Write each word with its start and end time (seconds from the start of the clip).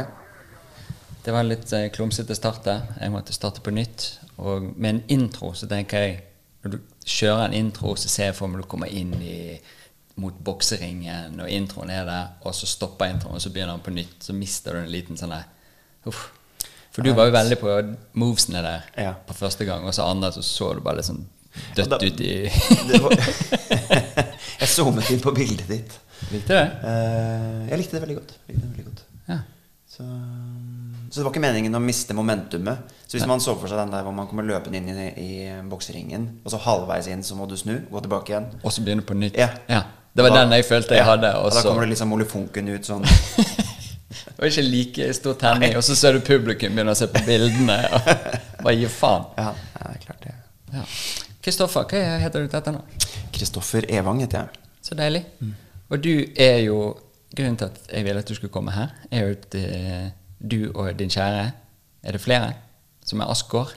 det. 0.00 0.06
Det 1.24 1.32
var 1.32 1.44
litt 1.44 1.72
eh, 1.72 1.90
klumsete 1.92 2.34
start 2.34 2.64
der. 2.64 2.80
Jeg 3.00 3.12
måtte 3.12 3.34
starte 3.36 3.62
på 3.64 3.72
nytt. 3.74 4.06
Og 4.40 4.72
med 4.76 4.90
en 4.90 5.02
intro 5.08 5.52
så 5.54 5.68
tenker 5.68 6.06
jeg 6.06 6.20
Når 6.62 6.70
du 6.70 6.78
kjører 7.08 7.46
en 7.46 7.54
intro, 7.56 7.94
så 7.96 8.08
ser 8.08 8.24
jeg 8.28 8.34
for 8.36 8.52
meg 8.52 8.60
du 8.60 8.66
kommer 8.68 8.90
inn 8.92 9.14
i, 9.24 9.54
mot 10.16 10.34
bokseringen, 10.44 11.38
og 11.40 11.48
introen 11.48 11.90
er 11.94 12.04
der, 12.04 12.26
og 12.44 12.54
så 12.54 12.66
stopper 12.66 13.06
introen, 13.14 13.36
og 13.38 13.40
så 13.42 13.50
begynner 13.54 13.76
han 13.76 13.84
på 13.84 13.92
nytt. 13.94 14.18
Så 14.26 14.34
mister 14.36 14.74
du 14.76 14.82
en 14.82 14.90
liten 14.92 15.16
sånn 15.20 15.30
der 15.36 15.44
Uff. 16.08 16.30
For 16.90 17.02
du 17.06 17.12
var 17.14 17.28
jo 17.28 17.32
veldig 17.36 17.56
på 17.60 17.74
movesene 18.18 18.62
der 18.64 18.82
Ja. 18.98 19.12
på 19.14 19.34
første 19.36 19.64
gang, 19.64 19.84
og 19.86 19.94
så 19.94 20.02
andre 20.10 20.32
så 20.32 20.42
så 20.42 20.72
du 20.74 20.80
bare 20.80 20.96
litt 20.96 21.06
sånn 21.06 21.22
dødt 21.76 21.78
Ja, 21.78 21.84
da- 21.84 22.06
ut 22.06 22.20
i 22.20 22.50
var, 23.04 23.14
jeg 24.60 24.68
zoomet 24.68 25.10
inn 25.10 25.20
på 25.22 25.32
bildet 25.36 25.68
ditt. 25.68 25.98
Likte 26.32 26.56
det? 26.56 26.66
Eh, 26.84 27.68
jeg 27.70 27.78
likte 27.80 27.96
det 27.96 28.02
veldig 28.04 28.16
godt. 28.18 28.34
Likte 28.48 28.62
det 28.66 28.70
veldig 28.74 28.86
godt. 28.90 29.04
Ja. 29.28 29.38
Så, 29.90 30.04
så 31.10 31.20
det 31.20 31.24
var 31.26 31.32
ikke 31.32 31.42
meningen 31.46 31.74
å 31.74 31.80
miste 31.82 32.14
momentumet. 32.14 32.90
Så 33.06 33.16
hvis 33.18 33.26
man 33.26 33.40
så 33.42 33.56
for 33.58 33.66
seg 33.70 33.80
den 33.80 33.90
der 33.94 34.04
hvor 34.06 34.14
man 34.14 34.28
kommer 34.30 34.46
løpende 34.46 34.78
inn 34.78 34.90
i, 34.90 35.06
i 35.18 35.30
bokseringen, 35.70 36.28
og 36.44 36.52
så 36.52 36.60
halvveis 36.62 37.08
inn 37.10 37.24
så 37.26 37.34
må 37.38 37.46
du 37.50 37.56
snu, 37.58 37.80
gå 37.90 38.02
tilbake 38.04 38.30
igjen 38.34 38.46
Og 38.62 38.70
så 38.72 38.84
begynne 38.86 39.02
på 39.06 39.16
nytt. 39.18 39.38
Ja. 39.40 39.82
Det 40.14 40.22
var 40.26 40.30
Da- 40.34 40.40
den 40.44 40.52
jeg 40.56 40.64
følte 40.66 40.94
jeg 40.94 41.04
ja, 41.04 41.10
hadde. 41.10 41.34
Og 41.38 41.44
Og 41.44 41.52
da 41.52 41.62
kommer 41.62 41.80
det 41.86 41.88
liksom 41.94 42.08
molefonken 42.08 42.68
ut 42.68 42.86
sånn. 42.86 43.04
Det 44.10 44.38
var 44.38 44.46
ikke 44.48 44.62
like 44.70 45.12
stor 45.14 45.34
tenning, 45.34 45.76
og 45.76 45.82
så 45.84 45.94
ser 45.94 46.12
du 46.16 46.20
publikum 46.24 46.72
begynne 46.74 46.90
å 46.94 46.96
se 46.96 47.06
på 47.12 47.20
bildene. 47.26 47.76
Og 47.92 48.00
bare 48.64 48.74
gi 48.74 48.88
faen. 48.88 49.26
Ja, 49.36 49.50
det 49.76 49.90
er 49.90 49.98
klart 50.06 50.22
det. 50.24 50.32
Ja. 50.72 50.84
Kristoffer, 51.44 51.84
hva 51.84 52.18
heter 52.22 52.40
du 52.40 52.48
til 52.48 52.58
etternavn? 52.58 53.04
Kristoffer 53.32 53.84
Evang 53.88 54.20
heter 54.24 54.38
jeg. 54.46 54.48
Så 54.82 54.96
deilig. 54.96 55.22
Og 55.90 56.00
du 56.02 56.24
er 56.36 56.58
jo 56.64 56.80
Grunnen 57.36 57.56
til 57.60 57.68
at 57.68 57.76
jeg 57.92 58.04
ville 58.04 58.18
at 58.18 58.26
du 58.26 58.34
skulle 58.34 58.50
komme 58.50 58.72
her, 58.74 58.88
er 59.12 59.20
jo 59.28 59.34
at 59.36 59.54
eh, 59.54 60.08
du 60.42 60.72
og 60.74 60.88
din 60.98 61.08
kjære 61.12 61.44
Er 62.02 62.12
det 62.16 62.20
flere 62.20 62.48
som 63.06 63.20
er 63.20 63.30
Asgård? 63.30 63.70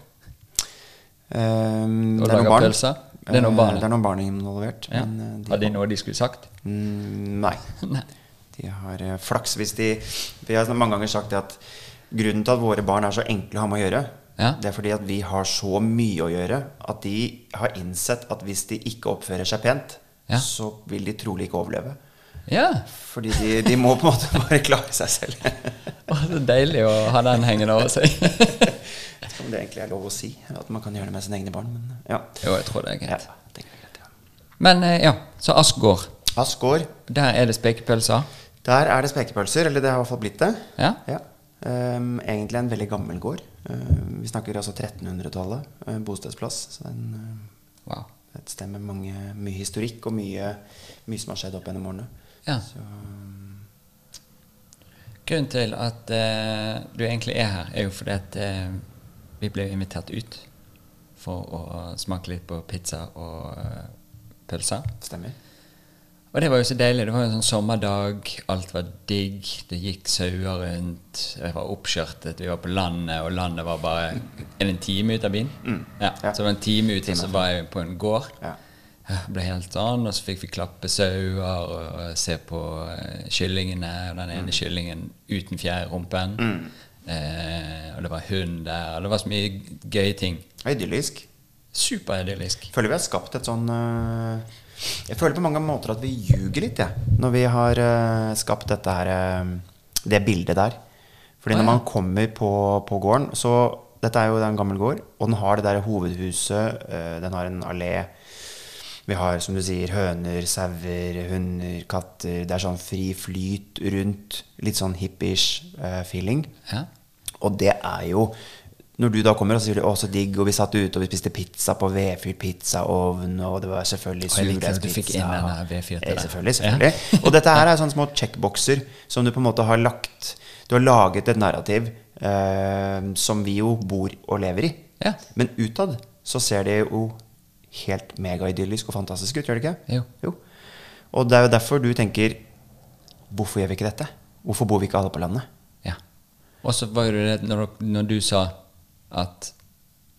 Um, 1.33 2.21
Og 2.21 2.27
er 2.27 2.33
lager 2.33 2.59
pølser? 2.65 2.97
Det 3.27 3.37
er 3.39 3.41
noen 3.45 3.55
barn, 3.55 3.75
Eh. 3.75 3.79
Det 3.79 3.87
er 3.87 3.93
noen 3.93 4.03
barn 4.03 4.19
involvert. 4.19 4.87
Ja. 4.91 5.05
Men, 5.05 5.19
eh, 5.21 5.37
de 5.45 5.51
Har 5.53 5.57
de 5.61 5.69
noe 5.69 5.87
de 5.87 5.95
skulle 5.97 6.15
sagt? 6.17 6.49
Mm, 6.65 7.39
nei. 7.41 7.55
Nei. 7.95 8.03
De 8.57 8.67
har 8.69 9.01
eh, 9.01 9.17
flaks 9.17 9.55
hvis 9.57 9.71
de 9.77 9.87
Vi 10.47 10.53
har 10.55 10.67
mange 10.73 10.97
ganger 10.97 11.07
sagt 11.09 11.29
det 11.31 11.39
at 11.39 11.55
grunnen 12.13 12.43
til 12.45 12.53
at 12.53 12.59
våre 12.61 12.83
barn 12.85 13.03
er 13.07 13.11
så 13.15 13.23
enkle 13.25 13.57
å 13.57 13.63
ha 13.63 13.67
med 13.71 13.79
å 13.79 13.83
gjøre, 13.87 14.03
Ja. 14.37 14.51
det 14.61 14.65
er 14.69 14.73
fordi 14.75 14.91
at 14.93 15.01
vi 15.05 15.21
har 15.21 15.43
så 15.45 15.79
mye 15.81 16.21
å 16.25 16.29
gjøre 16.29 16.59
at 16.89 17.01
de 17.01 17.15
har 17.53 17.73
innsett 17.77 18.25
at 18.33 18.41
hvis 18.45 18.67
de 18.69 18.77
ikke 18.89 19.09
oppfører 19.15 19.45
seg 19.45 19.61
pent, 19.61 19.97
Ja. 20.29 20.37
så 20.37 20.73
vil 20.87 21.03
de 21.05 21.13
trolig 21.13 21.47
ikke 21.49 21.57
overleve. 21.63 21.95
Ja. 22.51 22.69
Fordi 22.85 23.29
de, 23.39 23.61
de 23.61 23.75
må 23.79 23.95
på 23.95 24.07
en 24.09 24.13
måte 24.13 24.29
bare 24.35 24.59
klare 24.65 24.91
seg 24.91 25.09
selv. 25.09 25.35
Å, 26.11 26.15
så 26.27 26.39
deilig 26.43 26.83
å 26.85 26.93
ha 27.15 27.21
den 27.25 27.43
hengende 27.47 27.73
over 27.77 27.87
seg. 27.89 28.09
Jeg 29.33 29.39
vet 29.39 29.39
ikke 29.39 29.45
om 29.47 29.53
det 29.53 29.59
egentlig 29.63 29.81
er 29.81 29.89
lov 29.89 30.03
å 30.05 30.13
si, 30.13 30.27
at 30.53 30.67
man 30.69 30.81
kan 30.83 30.93
gjøre 30.93 31.09
det 31.09 31.13
med 31.15 31.23
sine 31.25 31.37
egne 31.39 31.51
barn, 31.53 31.71
men 31.73 31.95
ja. 32.05 32.19
jo, 32.43 32.51
jeg 32.53 32.65
tror 32.67 32.85
det 32.85 32.91
er 32.93 33.15
ja 33.15 33.17
det 33.55 33.63
er 33.63 33.69
greit, 33.71 33.97
ja. 33.97 34.09
Men 34.61 34.83
eh, 34.85 34.99
ja, 35.01 35.13
så 35.41 35.55
Askgård. 35.57 36.05
Askgård. 36.37 36.85
Der 37.09 37.33
er 37.39 37.49
det 37.49 37.55
spekepølser. 37.57 38.21
Der 38.65 38.91
er 38.93 39.01
det 39.01 39.09
spekepølser, 39.09 39.71
eller 39.71 39.81
det 39.81 39.89
har 39.89 39.97
i 39.97 40.03
hvert 40.03 40.11
fall 40.11 40.21
blitt 40.21 40.37
det. 40.41 40.51
Ja. 40.77 41.17
Ehm, 41.65 42.19
egentlig 42.21 42.59
en 42.61 42.69
veldig 42.71 42.89
gammel 42.91 43.19
gård. 43.23 43.41
Uh, 43.65 44.21
vi 44.21 44.27
snakker 44.27 44.57
altså 44.59 44.73
1300-tallet. 44.75 45.67
Uh, 45.87 45.97
bostedsplass. 46.05 46.61
Så 46.77 46.85
den, 46.87 47.13
uh, 47.17 47.89
Wow. 47.89 48.05
et 48.35 48.49
sted 48.49 48.67
med 48.71 48.79
mange, 48.79 49.13
mye 49.35 49.57
historikk 49.57 50.05
og 50.07 50.13
mye, 50.15 50.53
mye 51.11 51.19
som 51.19 51.33
har 51.33 51.41
skjedd 51.41 51.57
opp 51.57 51.67
gjennom 51.67 51.89
årene. 51.91 52.07
Ja. 52.47 52.59
Så, 52.63 52.85
Grunnen 55.23 55.47
til 55.51 55.75
at 55.79 56.09
uh, 56.11 56.83
du 56.97 57.05
egentlig 57.05 57.35
er 57.39 57.51
her, 57.51 57.69
er 57.73 57.85
jo 57.87 57.93
fordi 57.95 58.11
at 58.11 58.35
eh, 58.35 58.73
vi 59.43 59.51
ble 59.53 59.67
invitert 59.71 60.11
ut 60.13 60.39
for 61.23 61.55
å 61.55 61.63
smake 61.99 62.31
litt 62.31 62.45
på 62.47 62.61
pizza 62.67 63.05
og 63.19 63.57
uh, 63.59 63.83
pølser. 64.49 64.87
stemmer. 65.03 65.35
Og 66.33 66.41
det 66.41 66.49
var 66.49 66.63
jo 66.63 66.65
så 66.65 66.75
deilig. 66.77 67.05
Det 67.05 67.13
var 67.13 67.27
en 67.27 67.35
sånn 67.35 67.45
sommerdag. 67.45 68.29
Alt 68.49 68.71
var 68.73 68.87
digg. 69.09 69.45
Det 69.69 69.77
gikk 69.77 70.09
sauer 70.09 70.63
rundt. 70.63 71.21
Jeg 71.37 71.53
var 71.53 71.69
oppskjørtet. 71.69 72.41
Vi 72.41 72.49
var 72.49 72.57
på 72.63 72.71
landet, 72.73 73.19
og 73.21 73.35
landet 73.37 73.67
var 73.67 73.83
bare 73.83 74.07
Er 74.15 74.63
det 74.65 74.71
en 74.71 74.81
time 74.81 75.13
ut 75.13 75.27
av 75.27 75.35
byen? 75.35 75.51
Ja. 76.01 76.09
Ja. 76.09 76.31
Så 76.31 76.41
det 76.41 76.47
var 76.47 76.55
en 76.55 76.63
time 76.65 76.95
ut, 76.97 77.09
og 77.09 77.19
så 77.19 77.29
var 77.29 77.51
jeg 77.51 77.67
på 77.75 77.83
en 77.83 77.93
gård. 78.01 78.31
Ja. 78.41 78.55
Jeg 79.03 79.35
ble 79.35 79.45
helt 79.45 79.77
sånn, 79.77 80.07
og 80.07 80.15
så 80.15 80.25
fikk 80.25 80.41
vi 80.45 80.49
klappe 80.55 80.89
sauer 80.89 81.69
og 81.75 82.17
se 82.17 82.39
på 82.49 82.63
uh, 82.81 83.29
kyllingene. 83.29 83.93
Og 84.09 84.21
den 84.23 84.33
ene 84.39 84.57
kyllingen 84.57 85.11
uten 85.29 85.61
fjær 85.61 85.85
i 85.85 85.91
rumpen. 85.93 86.33
Eh, 87.03 87.91
og 87.97 88.03
det 88.03 88.11
var 88.11 88.25
hund 88.29 88.63
der. 88.67 88.95
Og 88.95 89.05
det 89.05 89.11
var 89.11 89.21
så 89.21 89.31
mye 89.31 89.51
gøye 89.91 90.15
ting. 90.19 90.39
Idyllisk. 90.63 91.23
Superidyllisk. 91.73 92.69
Føler 92.73 92.91
vi 92.91 92.97
har 92.97 93.01
skapt 93.01 93.33
et 93.39 93.47
sånn 93.49 93.65
uh, 93.65 94.37
Jeg 95.09 95.17
føler 95.17 95.33
på 95.33 95.41
mange 95.41 95.61
måter 95.63 95.95
at 95.95 96.03
vi 96.03 96.11
ljuger 96.13 96.67
litt, 96.67 96.81
jeg. 96.83 97.05
Når 97.17 97.33
vi 97.33 97.45
har 97.49 97.81
uh, 97.81 98.33
skapt 98.37 98.69
dette 98.69 98.93
her 98.93 99.09
uh, 99.09 99.55
Det 100.05 100.21
bildet 100.25 100.59
der. 100.59 100.77
Fordi 101.41 101.57
når 101.57 101.67
man 101.67 101.81
kommer 101.87 102.29
på, 102.31 102.51
på 102.87 102.99
gården 103.03 103.33
så 103.35 103.55
Dette 104.03 104.19
er 104.19 104.29
jo 104.29 104.39
en 104.43 104.59
gammel 104.59 104.77
gård, 104.79 104.99
og 105.17 105.29
den 105.29 105.37
har 105.39 105.57
det 105.57 105.63
der 105.63 105.77
hovedhuset. 105.85 106.81
den 107.23 107.35
har 107.37 107.47
en 107.47 107.61
allé. 107.63 107.93
Vi 109.03 109.15
har, 109.19 109.39
som 109.43 109.55
du 109.57 109.59
sier, 109.63 109.91
høner, 109.91 110.45
sauer, 110.47 111.17
hunder, 111.27 111.81
katter. 111.91 112.45
Det 112.47 112.55
er 112.55 112.63
sånn 112.63 112.79
fri 112.79 113.09
flyt 113.17 113.81
rundt. 113.91 114.43
Litt 114.63 114.79
sånn 114.79 114.95
hippish 114.95 115.75
uh, 115.75 116.01
feeling. 116.07 116.45
Ja. 116.71 116.85
Og 117.43 117.57
det 117.59 117.73
er 117.75 118.11
jo 118.13 118.29
Når 119.01 119.09
du 119.09 119.23
da 119.25 119.31
kommer 119.33 119.57
og 119.57 119.63
sier 119.63 119.79
'Å, 119.81 119.95
så 119.97 120.05
digg', 120.07 120.37
og 120.37 120.45
vi 120.45 120.51
satt 120.53 120.75
ute 120.75 120.99
og 120.99 121.01
vi 121.01 121.07
spiste 121.09 121.31
pizza 121.33 121.73
på 121.73 121.87
vedfyrt 121.89 122.37
pizzaovn, 122.37 123.39
og 123.41 123.55
det 123.63 123.69
var 123.71 123.83
selvfølgelig 123.89 124.29
surdeigspizza. 124.29 125.17
Eh. 125.73 126.19
Selvfølgelig. 126.21 126.55
selvfølgelig 126.55 127.25
Og 127.25 127.33
dette 127.33 127.49
her 127.49 127.67
er 127.67 127.79
sånne 127.81 127.95
små 127.95 128.05
checkboxer 128.13 128.85
som 129.07 129.25
du 129.25 129.31
på 129.31 129.41
en 129.41 129.49
måte 129.49 129.65
har 129.65 129.81
lagt 129.81 130.37
Du 130.69 130.75
har 130.75 130.85
laget 130.85 131.27
et 131.27 131.41
narrativ 131.41 131.89
uh, 132.21 133.01
som 133.15 133.43
vi 133.43 133.57
jo 133.57 133.75
bor 133.81 134.13
og 134.27 134.39
lever 134.39 134.69
i. 134.69 134.75
Ja. 135.03 135.13
Men 135.35 135.49
utad 135.57 135.97
så 136.23 136.39
ser 136.39 136.63
det 136.63 136.79
jo 136.85 137.09
helt 137.73 138.17
megaidyllisk 138.21 138.89
og 138.91 138.97
fantastisk 138.99 139.37
ut, 139.39 139.47
gjør 139.47 139.59
det 139.59 139.63
ikke? 139.63 140.01
Jo. 140.23 140.33
Og 141.13 141.29
det 141.29 141.37
er 141.37 141.45
jo 141.47 141.53
derfor 141.53 141.81
du 141.81 141.91
tenker 141.93 142.37
Hvorfor 143.33 143.59
gjør 143.63 143.71
vi 143.71 143.77
ikke 143.79 143.87
dette? 143.87 144.05
Hvorfor 144.45 144.67
bor 144.69 144.77
vi 144.81 144.85
ikke 144.85 144.99
alle 144.99 145.09
på 145.09 145.21
landet? 145.23 145.47
Ja. 145.85 145.95
Og 146.61 146.75
så 146.77 146.85
var 146.93 147.07
jo 147.07 147.13
det 147.17 147.39
når, 147.49 147.63
når 147.81 148.05
du 148.11 148.19
sa 148.21 148.43
at 149.09 149.47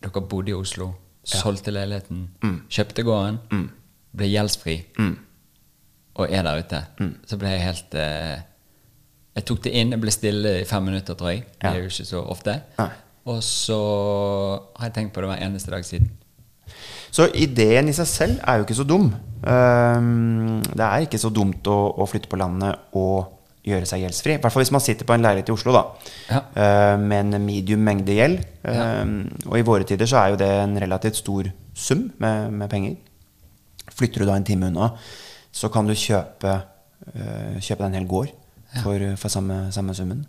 dere 0.03 0.23
bodde 0.29 0.51
i 0.51 0.57
Oslo, 0.57 0.89
solgte 1.25 1.71
leiligheten, 1.71 2.25
kjøpte 2.69 3.05
gården, 3.07 3.39
ble 4.15 4.27
gjeldsfri 4.33 4.75
og 6.15 6.27
er 6.31 6.43
der 6.47 6.59
ute, 6.63 6.81
så 7.27 7.39
ble 7.41 7.55
jeg 7.55 7.63
helt 7.65 7.95
eh, 7.99 8.43
Jeg 9.35 9.47
tok 9.49 9.63
det 9.65 9.73
inn, 9.75 9.91
jeg 9.95 10.03
ble 10.03 10.13
stille 10.15 10.53
i 10.61 10.67
fem 10.69 10.85
minutter, 10.87 11.15
tror 11.19 11.33
jeg. 11.33 11.41
Det 11.59 11.71
er 11.71 11.81
jo 11.83 11.89
ikke 11.91 12.05
så 12.07 12.21
ofte. 12.23 12.53
Nei. 12.79 12.91
Og 13.27 13.41
så 13.43 13.79
har 14.77 14.91
jeg 14.91 14.95
tenkt 14.95 15.15
på 15.15 15.25
det 15.25 15.31
hver 15.33 15.43
eneste 15.43 15.73
dag 15.73 15.87
siden. 15.87 16.11
Så 17.15 17.29
ideen 17.39 17.89
i 17.91 17.95
seg 17.95 18.09
selv 18.11 18.41
er 18.43 18.59
jo 18.59 18.65
ikke 18.67 18.75
så 18.81 18.87
dum. 18.89 19.13
Ehm, 19.47 20.61
det 20.75 20.83
er 20.83 21.05
ikke 21.07 21.21
så 21.23 21.31
dumt 21.31 21.67
å, 21.71 21.77
å 22.03 22.07
flytte 22.11 22.31
på 22.33 22.39
landet 22.41 22.89
og 22.99 23.31
gjøre 23.65 23.87
seg 23.89 24.03
gjeldsfri. 24.03 24.35
I 24.37 24.41
hvert 24.43 24.53
fall 24.53 24.65
hvis 24.65 24.73
man 24.75 24.83
sitter 24.85 25.07
på 25.09 25.15
en 25.15 25.23
leilighet 25.25 25.49
i 25.49 25.55
Oslo 25.55 25.73
da, 25.73 25.83
Ja. 26.29 26.41
eh, 26.53 26.97
med 27.01 27.35
en 27.35 27.45
medium 27.47 27.81
mengde 27.87 28.13
gjeld. 28.19 28.43
Ja. 28.67 28.89
Og 29.49 29.57
i 29.61 29.65
våre 29.65 29.87
tider 29.89 30.11
så 30.11 30.19
er 30.21 30.35
jo 30.35 30.41
det 30.43 30.51
en 30.65 30.75
relativt 30.83 31.17
stor 31.23 31.49
sum 31.75 32.11
med, 32.21 32.51
med 32.53 32.69
penger. 32.73 32.97
Flytter 33.95 34.25
du 34.25 34.29
da 34.29 34.37
en 34.37 34.45
time 34.45 34.69
unna, 34.73 34.91
så 35.55 35.71
kan 35.73 35.87
du 35.89 35.95
kjøpe, 35.95 36.59
eh, 37.15 37.57
kjøpe 37.61 37.85
deg 37.85 37.89
en 37.93 37.99
hel 38.01 38.11
gård 38.11 38.35
for, 38.83 38.99
for 39.21 39.31
samme, 39.33 39.69
samme 39.73 39.95
summen. 39.95 40.25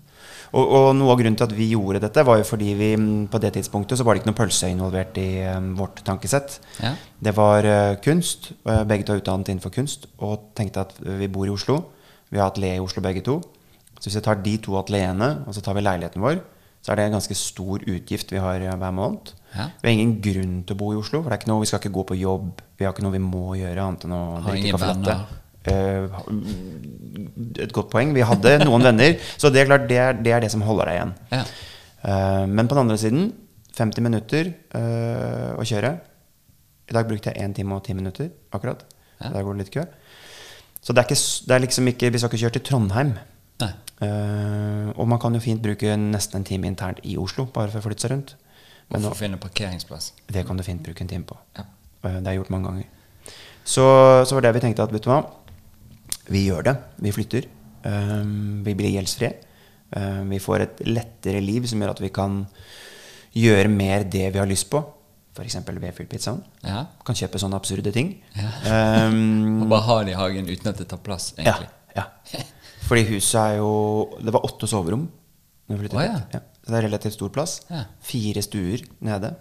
Og, 0.53 0.63
og 0.63 0.87
noe 0.97 1.13
av 1.13 1.19
grunnen 1.21 1.37
til 1.39 1.47
at 1.47 1.55
vi 1.57 1.71
gjorde 1.71 2.03
dette, 2.03 2.25
var 2.27 2.39
jo 2.39 2.47
fordi 2.47 2.75
vi 2.77 2.91
mm, 2.99 3.27
på 3.33 3.41
det 3.43 3.55
tidspunktet 3.57 3.99
så 3.99 4.05
var 4.05 4.15
det 4.15 4.23
ikke 4.23 4.31
noe 4.31 4.39
pølse 4.39 4.69
involvert 4.71 5.19
i 5.21 5.29
um, 5.49 5.73
vårt 5.79 6.03
tankesett. 6.07 6.59
Ja. 6.83 6.93
Det 7.27 7.35
var 7.37 7.67
uh, 7.67 7.97
kunst. 8.05 8.51
og 8.63 8.87
Begge 8.89 9.07
to 9.07 9.15
er 9.15 9.23
utdannet 9.23 9.51
innenfor 9.53 9.73
kunst. 9.75 10.09
Og 10.23 10.51
tenkte 10.57 10.85
at 10.85 10.97
vi 11.01 11.31
bor 11.31 11.49
i 11.49 11.53
Oslo. 11.53 11.81
Vi 12.29 12.41
har 12.41 12.51
atelier 12.51 12.79
i 12.79 12.83
Oslo 12.83 13.03
begge 13.05 13.23
to. 13.25 13.39
Så 13.99 14.09
hvis 14.09 14.19
vi 14.19 14.25
tar 14.27 14.41
de 14.43 14.57
to 14.61 14.75
atelierene, 14.77 15.31
og 15.47 15.55
så 15.55 15.63
tar 15.63 15.77
vi 15.77 15.85
leiligheten 15.85 16.23
vår, 16.23 16.41
så 16.85 16.91
er 16.91 16.99
det 16.99 17.05
en 17.07 17.15
ganske 17.17 17.37
stor 17.37 17.81
utgift 17.89 18.29
vi 18.29 18.41
har 18.41 18.61
eh, 18.61 18.75
hver 18.77 18.91
måned. 18.93 19.31
Ja. 19.55 19.69
Vi 19.81 19.87
har 19.87 19.95
ingen 19.95 20.19
grunn 20.21 20.59
til 20.67 20.75
å 20.75 20.77
bo 20.77 20.91
i 20.93 20.99
Oslo, 20.99 21.23
for 21.23 21.31
det 21.31 21.39
er 21.39 21.41
ikke 21.41 21.49
noe, 21.49 21.63
vi 21.63 21.69
skal 21.71 21.81
ikke 21.81 21.95
gå 21.95 22.03
på 22.11 22.17
jobb. 22.19 22.61
Vi 22.77 22.85
har 22.85 22.93
ikke 22.93 23.05
noe 23.05 23.15
vi 23.15 23.23
må 23.23 23.55
gjøre 23.57 23.87
annet 23.87 24.05
enn 24.05 24.13
å 24.13 24.21
drikke 24.45 24.75
kaffe 24.75 24.91
latte. 24.91 25.15
Eh, 25.71 26.07
et 27.63 27.73
godt 27.75 27.91
poeng. 27.93 28.13
Vi 28.15 28.25
hadde 28.25 28.57
noen 28.63 28.85
venner, 28.85 29.15
så 29.37 29.51
det 29.53 29.63
er 29.63 29.69
klart 29.69 29.87
det 29.89 29.99
er 30.01 30.17
det, 30.17 30.33
er 30.35 30.45
det 30.45 30.51
som 30.53 30.65
holder 30.65 30.91
deg 30.91 30.99
igjen. 30.99 31.13
Ja. 31.33 31.43
Eh, 32.05 32.45
men 32.51 32.67
på 32.69 32.77
den 32.77 32.83
andre 32.85 32.99
siden 33.01 33.29
50 33.75 34.05
minutter 34.05 34.51
eh, 34.51 35.51
å 35.55 35.65
kjøre. 35.65 35.95
I 36.85 36.95
dag 36.95 37.07
brukte 37.09 37.31
jeg 37.33 37.41
1 37.41 37.55
time 37.57 37.77
og 37.77 37.85
10 37.85 37.97
minutter 37.97 38.29
akkurat. 38.53 38.85
Ja. 39.19 39.31
Der 39.31 39.45
går 39.45 39.55
det 39.55 39.65
litt 39.65 39.73
kø. 39.73 39.85
Så 40.85 40.93
det 40.93 41.01
er, 41.01 41.07
ikke, 41.09 41.23
det 41.49 41.55
er 41.55 41.63
liksom 41.63 41.87
ikke 41.89 42.09
Vi 42.13 42.19
skal 42.21 42.29
ikke 42.29 42.43
kjøre 42.43 42.55
til 42.59 42.67
Trondheim. 42.67 43.15
Eh, 44.03 44.89
og 44.99 45.07
man 45.07 45.19
kan 45.23 45.35
jo 45.35 45.39
fint 45.39 45.61
bruke 45.63 45.93
nesten 45.95 46.41
en 46.41 46.47
time 46.47 46.67
internt 46.67 46.99
i 47.07 47.15
Oslo 47.19 47.45
bare 47.47 47.71
for 47.71 47.79
å 47.79 47.87
flytte 47.87 48.05
seg 48.05 48.11
rundt. 48.11 48.35
Og 48.91 48.99
for 48.99 49.13
å 49.13 49.17
finne 49.17 49.39
parkeringsplass. 49.41 50.11
det 50.29 50.43
kan 50.45 50.57
du 50.59 50.63
fint 50.63 50.83
bruke 50.83 51.01
en 51.01 51.09
time 51.09 51.25
på. 51.25 51.37
Ja. 51.57 51.65
Uh, 52.03 52.19
Det 52.19 52.27
er 52.27 52.37
gjort 52.37 52.51
mange 52.53 52.69
ganger. 52.69 53.31
Så, 53.63 53.85
så 54.27 54.35
var 54.35 54.45
det 54.45 54.53
vi 54.59 54.65
tenkte 54.67 54.83
at 54.83 54.93
vet 54.93 55.01
du 55.01 55.09
hva, 55.09 55.23
vi 56.31 56.45
gjør 56.47 56.65
det. 56.69 56.75
Vi 57.05 57.13
flytter. 57.15 57.47
Um, 57.85 58.63
vi 58.65 58.73
blir 58.77 58.95
gjeldsfrie. 58.95 59.33
Um, 59.95 60.31
vi 60.33 60.41
får 60.41 60.65
et 60.65 60.83
lettere 60.89 61.41
liv 61.43 61.67
som 61.69 61.81
gjør 61.81 61.93
at 61.95 62.03
vi 62.03 62.11
kan 62.13 62.43
gjøre 63.35 63.71
mer 63.71 64.05
det 64.07 64.29
vi 64.33 64.41
har 64.41 64.49
lyst 64.49 64.69
på. 64.71 64.81
F.eks. 65.35 65.57
vedfyllpizzaen. 65.67 66.39
Ja. 66.63 66.85
Kan 67.05 67.17
kjøpe 67.19 67.41
sånne 67.41 67.59
absurde 67.59 67.91
ting. 67.95 68.15
Ja. 68.37 69.07
Um, 69.09 69.61
Og 69.65 69.69
bare 69.73 69.85
ha 69.89 69.97
det 70.07 70.15
i 70.15 70.19
hagen 70.19 70.47
uten 70.47 70.71
at 70.71 70.79
det 70.79 70.87
tar 70.91 71.01
plass, 71.03 71.33
ja, 71.37 71.51
egentlig. 71.51 71.71
ja. 71.97 72.45
Fordi 72.85 73.01
huset 73.09 73.39
er 73.41 73.55
jo 73.57 73.69
Det 74.21 74.33
var 74.33 74.45
åtte 74.45 74.69
soverom. 74.69 75.07
Når 75.65 75.77
vi 75.77 75.81
flyttet 75.83 75.99
Å, 75.99 76.05
ja. 76.05 76.19
ja. 76.37 76.41
Så 76.61 76.71
det 76.71 76.77
er 76.79 76.87
relativt 76.87 77.17
stor 77.17 77.33
plass. 77.33 77.59
Ja. 77.69 77.83
Fire 78.05 78.43
stuer 78.45 78.85
nede. 79.05 79.33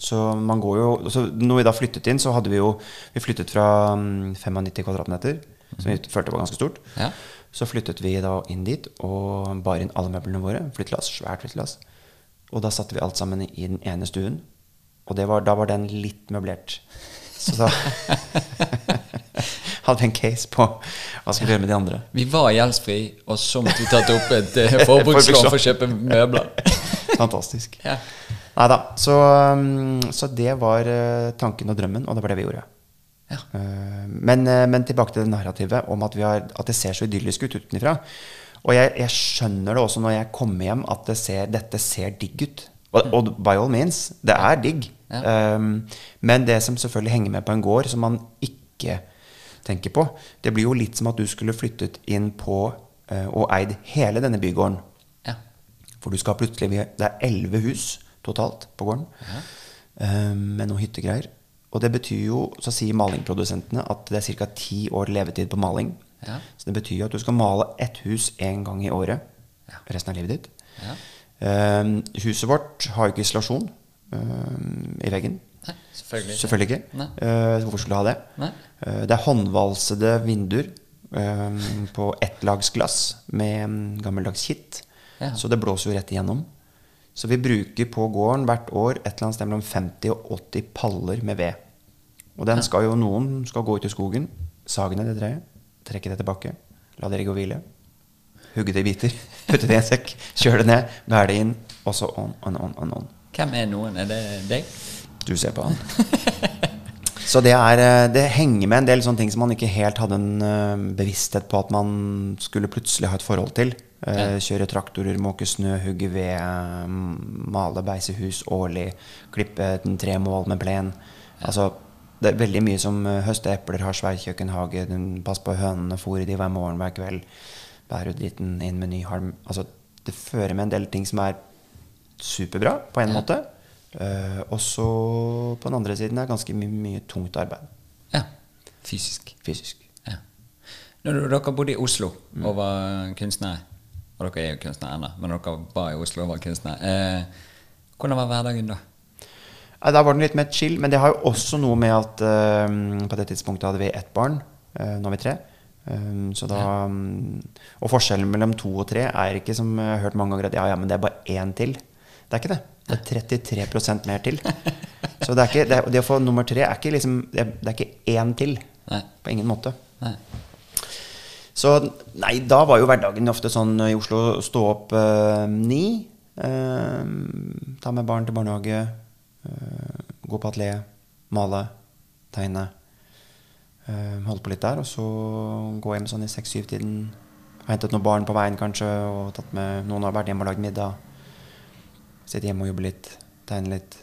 Så 0.00 0.18
man 0.36 0.62
går 0.64 0.78
jo 0.80 1.12
så 1.12 1.26
Når 1.28 1.60
vi 1.60 1.66
da 1.68 1.74
flyttet 1.76 2.08
inn, 2.10 2.20
så 2.22 2.32
hadde 2.32 2.52
vi 2.52 2.60
jo 2.60 2.72
Vi 3.14 3.22
flyttet 3.22 3.52
fra 3.52 3.94
mm, 4.00 4.34
95 4.40 4.86
kvadratmeter, 4.86 5.40
som 5.82 5.92
vi 5.92 5.98
følte 6.12 6.34
var 6.34 6.44
ganske 6.44 6.58
stort. 6.58 6.80
Ja. 6.96 7.10
Så 7.50 7.66
flyttet 7.66 8.02
vi 8.04 8.14
da 8.22 8.36
inn 8.52 8.62
dit 8.66 8.86
og 9.02 9.62
bar 9.66 9.82
inn 9.82 9.90
alle 9.98 10.12
møblene 10.14 10.42
våre. 10.44 10.62
Flyttelass, 10.76 11.10
svært 11.18 11.42
flyttelass. 11.42 11.78
Og 12.54 12.62
da 12.64 12.70
satte 12.74 12.96
vi 12.96 13.02
alt 13.02 13.18
sammen 13.18 13.42
i 13.46 13.66
den 13.66 13.80
ene 13.86 14.06
stuen. 14.06 14.40
Og 15.10 15.18
det 15.18 15.26
var, 15.26 15.42
da 15.46 15.56
var 15.58 15.70
den 15.70 15.88
litt 15.90 16.30
møblert. 16.30 16.78
Så 17.40 17.56
da 17.56 17.70
hadde 19.86 20.02
vi 20.02 20.06
en 20.06 20.14
case 20.14 20.48
på 20.52 20.66
hva 20.66 21.34
skulle 21.34 21.48
vi 21.48 21.54
gjøre 21.54 21.64
med 21.64 21.72
de 21.72 21.76
andre. 21.76 22.00
Vi 22.16 22.26
var 22.30 22.50
gjeldsfri, 22.54 22.98
og 23.26 23.38
så 23.40 23.62
måtte 23.64 23.82
vi 23.82 23.88
tatt 23.90 24.10
opp 24.12 24.34
et 24.36 24.58
eh, 24.60 24.76
forbrukslån 24.90 25.48
for 25.48 25.58
å 25.58 25.62
kjøpe 25.62 25.88
møbler. 25.90 26.50
Fantastisk. 27.20 27.78
Ja. 27.84 27.96
Nei 28.56 28.66
da. 28.70 28.80
Så, 29.00 29.16
um, 29.56 30.00
så 30.14 30.28
det 30.36 30.54
var 30.60 30.88
eh, 30.90 31.30
tanken 31.40 31.72
og 31.72 31.78
drømmen, 31.78 32.06
og 32.06 32.16
det 32.16 32.24
var 32.24 32.34
det 32.34 32.40
vi 32.40 32.46
gjorde. 32.46 32.64
Ja. 33.30 33.38
Eh, 33.54 34.06
men, 34.08 34.46
eh, 34.46 34.66
men 34.68 34.84
tilbake 34.84 35.14
til 35.14 35.22
det 35.22 35.30
narrativet 35.30 35.88
om 35.88 36.02
at, 36.02 36.16
vi 36.16 36.26
har, 36.26 36.48
at 36.50 36.66
det 36.66 36.74
ser 36.74 36.96
så 36.96 37.06
idyllisk 37.06 37.46
ut 37.46 37.54
utenfra. 37.60 37.96
Og 38.62 38.74
jeg, 38.74 38.92
jeg 38.98 39.14
skjønner 39.14 39.76
det 39.76 39.82
også 39.82 40.02
når 40.04 40.16
jeg 40.16 40.32
kommer 40.36 40.66
hjem, 40.66 40.84
at 40.90 41.06
det 41.08 41.16
ser, 41.16 41.46
dette 41.52 41.78
ser 41.80 42.16
digg 42.20 42.42
ut. 42.42 42.66
Og, 42.90 43.06
og 43.14 43.30
by 43.38 43.54
all 43.54 43.70
means, 43.70 44.10
det 44.26 44.34
er 44.34 44.58
digg. 44.60 44.90
Ja. 45.10 45.54
Um, 45.56 45.86
men 46.20 46.44
det 46.46 46.58
som 46.62 46.76
selvfølgelig 46.76 47.12
henger 47.12 47.30
med 47.30 47.46
på 47.46 47.54
en 47.54 47.62
gård, 47.62 47.88
som 47.90 48.02
man 48.04 48.18
ikke 48.42 48.98
tenker 49.66 49.94
på, 49.94 50.04
det 50.44 50.52
blir 50.54 50.68
jo 50.68 50.76
litt 50.76 50.98
som 50.98 51.08
at 51.10 51.18
du 51.18 51.26
skulle 51.30 51.54
flyttet 51.56 52.00
inn 52.10 52.30
på 52.38 52.60
uh, 52.70 53.28
og 53.28 53.48
eid 53.54 53.76
hele 53.94 54.22
denne 54.22 54.42
bygården. 54.42 54.78
Ja. 55.26 55.38
For 56.02 56.10
du 56.10 56.18
skal 56.20 56.38
plutselig 56.40 56.70
Det 56.70 57.06
er 57.06 57.18
elleve 57.26 57.62
hus 57.64 58.00
totalt 58.26 58.68
på 58.76 58.90
gården. 58.90 59.06
um, 60.00 60.36
med 60.58 60.66
noen 60.66 60.82
hyttegreier. 60.82 61.30
Og 61.70 61.80
det 61.84 61.92
betyr 61.94 62.24
jo, 62.26 62.38
så 62.58 62.72
sier 62.74 62.96
malingprodusentene 62.98 63.84
at 63.92 64.08
det 64.10 64.18
er 64.18 64.38
ca. 64.40 64.48
ti 64.58 64.88
år 64.90 65.12
levetid 65.14 65.50
på 65.52 65.58
maling. 65.60 65.92
Ja. 66.26 66.40
Så 66.58 66.66
det 66.68 66.74
betyr 66.80 66.96
jo 66.98 67.06
at 67.06 67.14
du 67.14 67.18
skal 67.22 67.36
male 67.38 67.68
ett 67.78 68.02
hus 68.04 68.32
én 68.38 68.64
gang 68.66 68.82
i 68.84 68.90
året 68.90 69.20
Ja. 69.70 69.78
resten 69.88 70.10
av 70.10 70.16
livet 70.18 70.30
ditt. 70.30 70.48
Ja. 70.82 70.96
Um, 71.80 72.02
huset 72.20 72.48
vårt 72.50 72.88
har 72.92 73.06
jo 73.06 73.14
ikke 73.14 73.22
isolasjon 73.24 73.70
um, 74.12 74.98
i 75.00 75.12
veggen. 75.14 75.38
Nei, 75.68 75.74
selvfølgelig 75.94 76.34
ikke. 76.34 76.40
Selvfølgelig 76.40 76.68
ikke. 76.70 77.06
Eh, 77.22 77.62
hvorfor 77.64 77.78
skulle 77.78 77.96
du 77.96 78.00
ha 78.00 78.10
det? 78.10 78.50
Eh, 78.82 79.00
det 79.06 79.14
er 79.16 79.24
håndvalsede 79.26 80.12
vinduer 80.24 80.70
um, 81.12 81.58
på 81.94 82.10
ettlagsglass 82.24 82.96
med 83.36 83.64
um, 83.64 83.80
gammeldags 84.02 84.46
kitt. 84.48 84.82
Ja. 85.20 85.34
Så 85.36 85.48
det 85.52 85.60
blåser 85.60 85.92
jo 85.92 85.96
rett 85.98 86.10
igjennom. 86.12 86.42
Så 87.14 87.28
vi 87.28 87.40
bruker 87.40 87.88
på 87.90 88.06
gården 88.14 88.46
hvert 88.48 88.70
år 88.72 89.00
et 89.00 89.12
eller 89.12 89.26
annet 89.28 89.38
sted 89.38 89.50
mellom 89.50 89.64
50 89.66 90.14
og 90.14 90.30
80 90.38 90.70
paller 90.76 91.24
med 91.26 91.40
ved. 91.40 91.66
Og 92.38 92.46
den 92.48 92.62
skal 92.64 92.86
jo 92.86 92.96
noen 92.96 93.42
skal 93.48 93.66
gå 93.66 93.76
ut 93.76 93.84
i 93.84 93.92
skogen, 93.92 94.28
sage 94.64 94.96
ned 94.96 95.10
det 95.10 95.18
treet, 95.18 95.44
trekke 95.84 96.12
det 96.12 96.20
tilbake, 96.22 96.54
la 97.02 97.10
det 97.10 97.20
ligge 97.20 97.34
og 97.34 97.38
hvile. 97.40 97.60
Hugge 98.54 98.72
det 98.74 98.82
i 98.82 98.88
biter, 98.88 99.14
putte 99.50 99.68
det 99.68 99.76
i 99.76 99.80
en 99.80 99.88
sekk, 99.90 100.14
kjøre 100.40 100.62
det 100.62 100.70
ned, 100.70 100.98
bære 101.10 101.30
det 101.30 101.38
inn, 101.44 101.54
og 101.84 101.96
så 101.96 102.08
on, 102.16 102.32
on, 102.46 102.56
on, 102.56 102.74
on, 102.80 102.96
on. 103.02 103.14
Hvem 103.36 103.54
er 103.60 103.70
noen? 103.70 104.00
Er 104.00 104.08
det 104.10 104.20
deg? 104.50 104.74
Du 105.26 105.36
ser 105.36 105.54
på 105.54 105.68
han. 105.68 105.76
Så 107.30 107.38
det, 107.44 107.52
er, 107.54 107.78
eh, 107.78 108.08
det 108.10 108.24
henger 108.34 108.66
med 108.70 108.78
en 108.82 108.88
del 108.88 109.02
sånne 109.04 109.20
ting 109.22 109.30
som 109.30 109.44
man 109.44 109.52
ikke 109.54 109.68
helt 109.70 110.00
hadde 110.02 110.16
en 110.18 110.42
eh, 110.42 110.80
bevissthet 110.98 111.46
på 111.50 111.60
at 111.60 111.70
man 111.74 111.92
skulle 112.42 112.70
plutselig 112.72 113.10
ha 113.12 113.18
et 113.20 113.26
forhold 113.26 113.52
til. 113.58 113.74
Eh, 114.02 114.16
Ja. 114.16 114.38
Kjøre 114.40 114.66
traktorer, 114.66 115.18
måke 115.20 115.46
snø, 115.46 115.76
hugge 115.84 116.08
ved, 116.10 116.32
eh, 116.40 116.88
male 116.88 117.82
beisehus 117.86 118.42
årlig, 118.50 118.88
klippe 119.30 119.76
den 119.84 119.98
tre 120.00 120.16
mål 120.18 120.48
med 120.48 120.58
plen. 120.58 120.92
Altså, 121.44 121.68
det 122.20 122.32
er 122.34 122.40
veldig 122.40 122.62
mye 122.66 122.78
som 122.82 123.04
høste 123.24 123.52
epler, 123.52 123.80
har 123.86 123.92
svær 123.96 124.16
kjøkkenhage, 124.18 124.88
den- 124.88 125.22
pass 125.22 125.38
på 125.38 125.54
hønene, 125.56 125.96
fôre 126.00 126.26
de 126.26 126.34
hver 126.36 126.50
morgen, 126.50 126.78
hver 126.78 126.90
kveld, 126.96 127.22
bære 127.90 128.08
ut 128.10 128.18
dritten 128.18 128.60
inn 128.62 128.78
med 128.80 128.90
ny 128.90 129.04
halm. 129.04 129.34
Altså, 129.46 129.66
det 130.04 130.14
fører 130.14 130.54
med 130.54 130.64
en 130.64 130.70
del 130.80 130.86
ting 130.86 131.06
som 131.06 131.18
er 131.20 131.34
superbra 132.20 132.80
på 132.92 133.00
en 133.02 133.08
Ja. 133.12 133.20
måte. 133.20 133.44
Eh, 133.98 134.40
og 134.54 134.60
så 134.62 134.84
på 135.58 135.66
den 135.66 135.74
andre 135.80 135.96
siden 135.98 136.18
er 136.18 136.28
det 136.28 136.30
ganske 136.30 136.54
mye, 136.54 136.70
mye 136.70 137.00
tungt 137.10 137.34
arbeid 137.36 137.64
Ja. 138.14 138.22
Fysisk. 138.86 139.34
fysisk. 139.44 139.76
Ja. 140.06 140.18
Når 141.04 141.28
dere 141.32 141.52
bodde 141.56 141.72
i 141.72 141.76
Oslo 141.76 142.12
Mm. 142.32 142.46
og 142.46 142.56
var 142.56 143.12
kunstnere, 143.18 143.58
og 144.18 144.30
dere 144.30 144.44
er 144.46 144.50
jo 144.54 144.60
kunstnere 144.68 144.94
ennå, 144.94 145.10
men 145.20 145.30
dere 145.30 145.58
var 145.74 145.90
i 145.90 145.94
Oslo 145.98 146.22
og 146.22 146.28
var 146.28 146.38
kunstnere, 146.38 146.78
uh, 146.78 147.24
hvordan 147.98 148.16
var 148.16 148.26
hverdagen 148.30 148.68
da? 148.68 148.76
Ja, 149.82 149.90
da 149.90 150.02
var 150.02 150.12
den 150.12 150.22
litt 150.22 150.34
mer 150.36 150.46
chill, 150.52 150.78
men 150.78 150.90
det 150.90 151.00
har 151.00 151.08
jo 151.08 151.22
også 151.32 151.58
noe 151.58 151.74
med 151.76 151.90
at 151.90 152.20
uh, 152.22 153.08
på 153.08 153.16
det 153.16 153.26
tidspunktet 153.28 153.64
hadde 153.64 153.78
vi 153.78 153.90
ett 153.92 154.12
barn. 154.14 154.42
nå 154.78 155.02
har 155.02 155.10
vi 155.10 155.16
tre. 155.16 155.38
Um, 155.90 156.30
så 156.32 156.46
da, 156.46 156.84
um, 156.84 157.40
og 157.82 157.90
forskjellen 157.90 158.30
mellom 158.30 158.52
to 158.54 158.68
og 158.78 158.86
tre 158.86 159.08
er 159.10 159.34
ikke 159.40 159.54
som 159.56 159.72
jeg 159.78 159.88
har 159.98 159.98
hørt 160.04 160.14
mange 160.14 160.30
ganger 160.36 160.46
at 160.46 160.54
ja, 160.54 160.66
ja, 160.68 160.76
men 160.76 160.86
det 160.88 160.94
er 160.94 161.02
bare 161.02 161.24
én 161.26 161.52
til. 161.56 161.76
Det 162.30 162.36
er 162.36 162.42
ikke 162.44 162.54
det. 162.54 162.60
Det 162.86 162.96
er 162.96 163.22
33% 163.66 164.06
mer 164.06 164.20
til. 164.22 164.36
Så 165.24 165.34
det, 165.34 165.48
ikke, 165.50 165.64
det, 165.66 165.80
det 165.90 166.00
å 166.00 166.06
få 166.06 166.20
nummer 166.22 166.46
tre 166.46 166.62
er 166.62 166.78
ikke 166.78 166.92
liksom 166.94 167.16
Det 167.32 167.42
er, 167.42 167.50
det 167.58 167.74
ikke 167.74 168.14
én 168.14 168.30
til. 168.38 168.54
Nei. 168.90 169.00
På 169.22 169.32
ingen 169.32 169.48
måte. 169.50 169.72
Nei. 170.00 170.14
Så 171.60 171.74
nei, 172.22 172.36
da 172.48 172.62
var 172.68 172.78
jo 172.80 172.86
hverdagen 172.88 173.28
ofte 173.28 173.50
sånn 173.52 173.74
i 173.84 173.96
Oslo 173.98 174.38
stå 174.44 174.62
opp 174.68 174.94
øh, 174.96 175.44
ni. 175.50 176.06
øh, 176.38 177.10
ta 177.82 177.92
med 177.92 178.06
barn 178.06 178.28
til 178.28 178.38
barnehage. 178.38 178.80
øh, 179.50 180.00
gå 180.30 180.38
på 180.38 180.54
atelier. 180.54 180.84
Male. 181.34 181.66
Tegne. 182.30 182.68
holde 183.90 184.42
på 184.42 184.50
litt 184.52 184.62
der. 184.62 184.78
Og 184.78 184.86
så 184.86 185.02
gå 185.82 185.94
hjem 185.96 186.06
sånn 186.06 186.22
i 186.22 186.30
seks-syv-tiden. 186.30 187.10
Hentet 187.66 187.90
noen 187.90 188.06
barn 188.06 188.24
på 188.26 188.34
veien 188.34 188.56
kanskje, 188.56 188.86
og 188.86 189.32
tatt 189.34 189.50
med 189.52 189.88
noen 189.90 190.06
har 190.06 190.14
vært 190.14 190.30
hjemme 190.30 190.46
og 190.46 190.52
lagd 190.52 190.62
middag. 190.62 191.09
Sitte 192.30 192.46
hjemme 192.46 192.66
og 192.66 192.70
jobbe 192.70 192.84
litt. 192.86 193.08
Tegne 193.50 193.74
litt. 193.74 193.96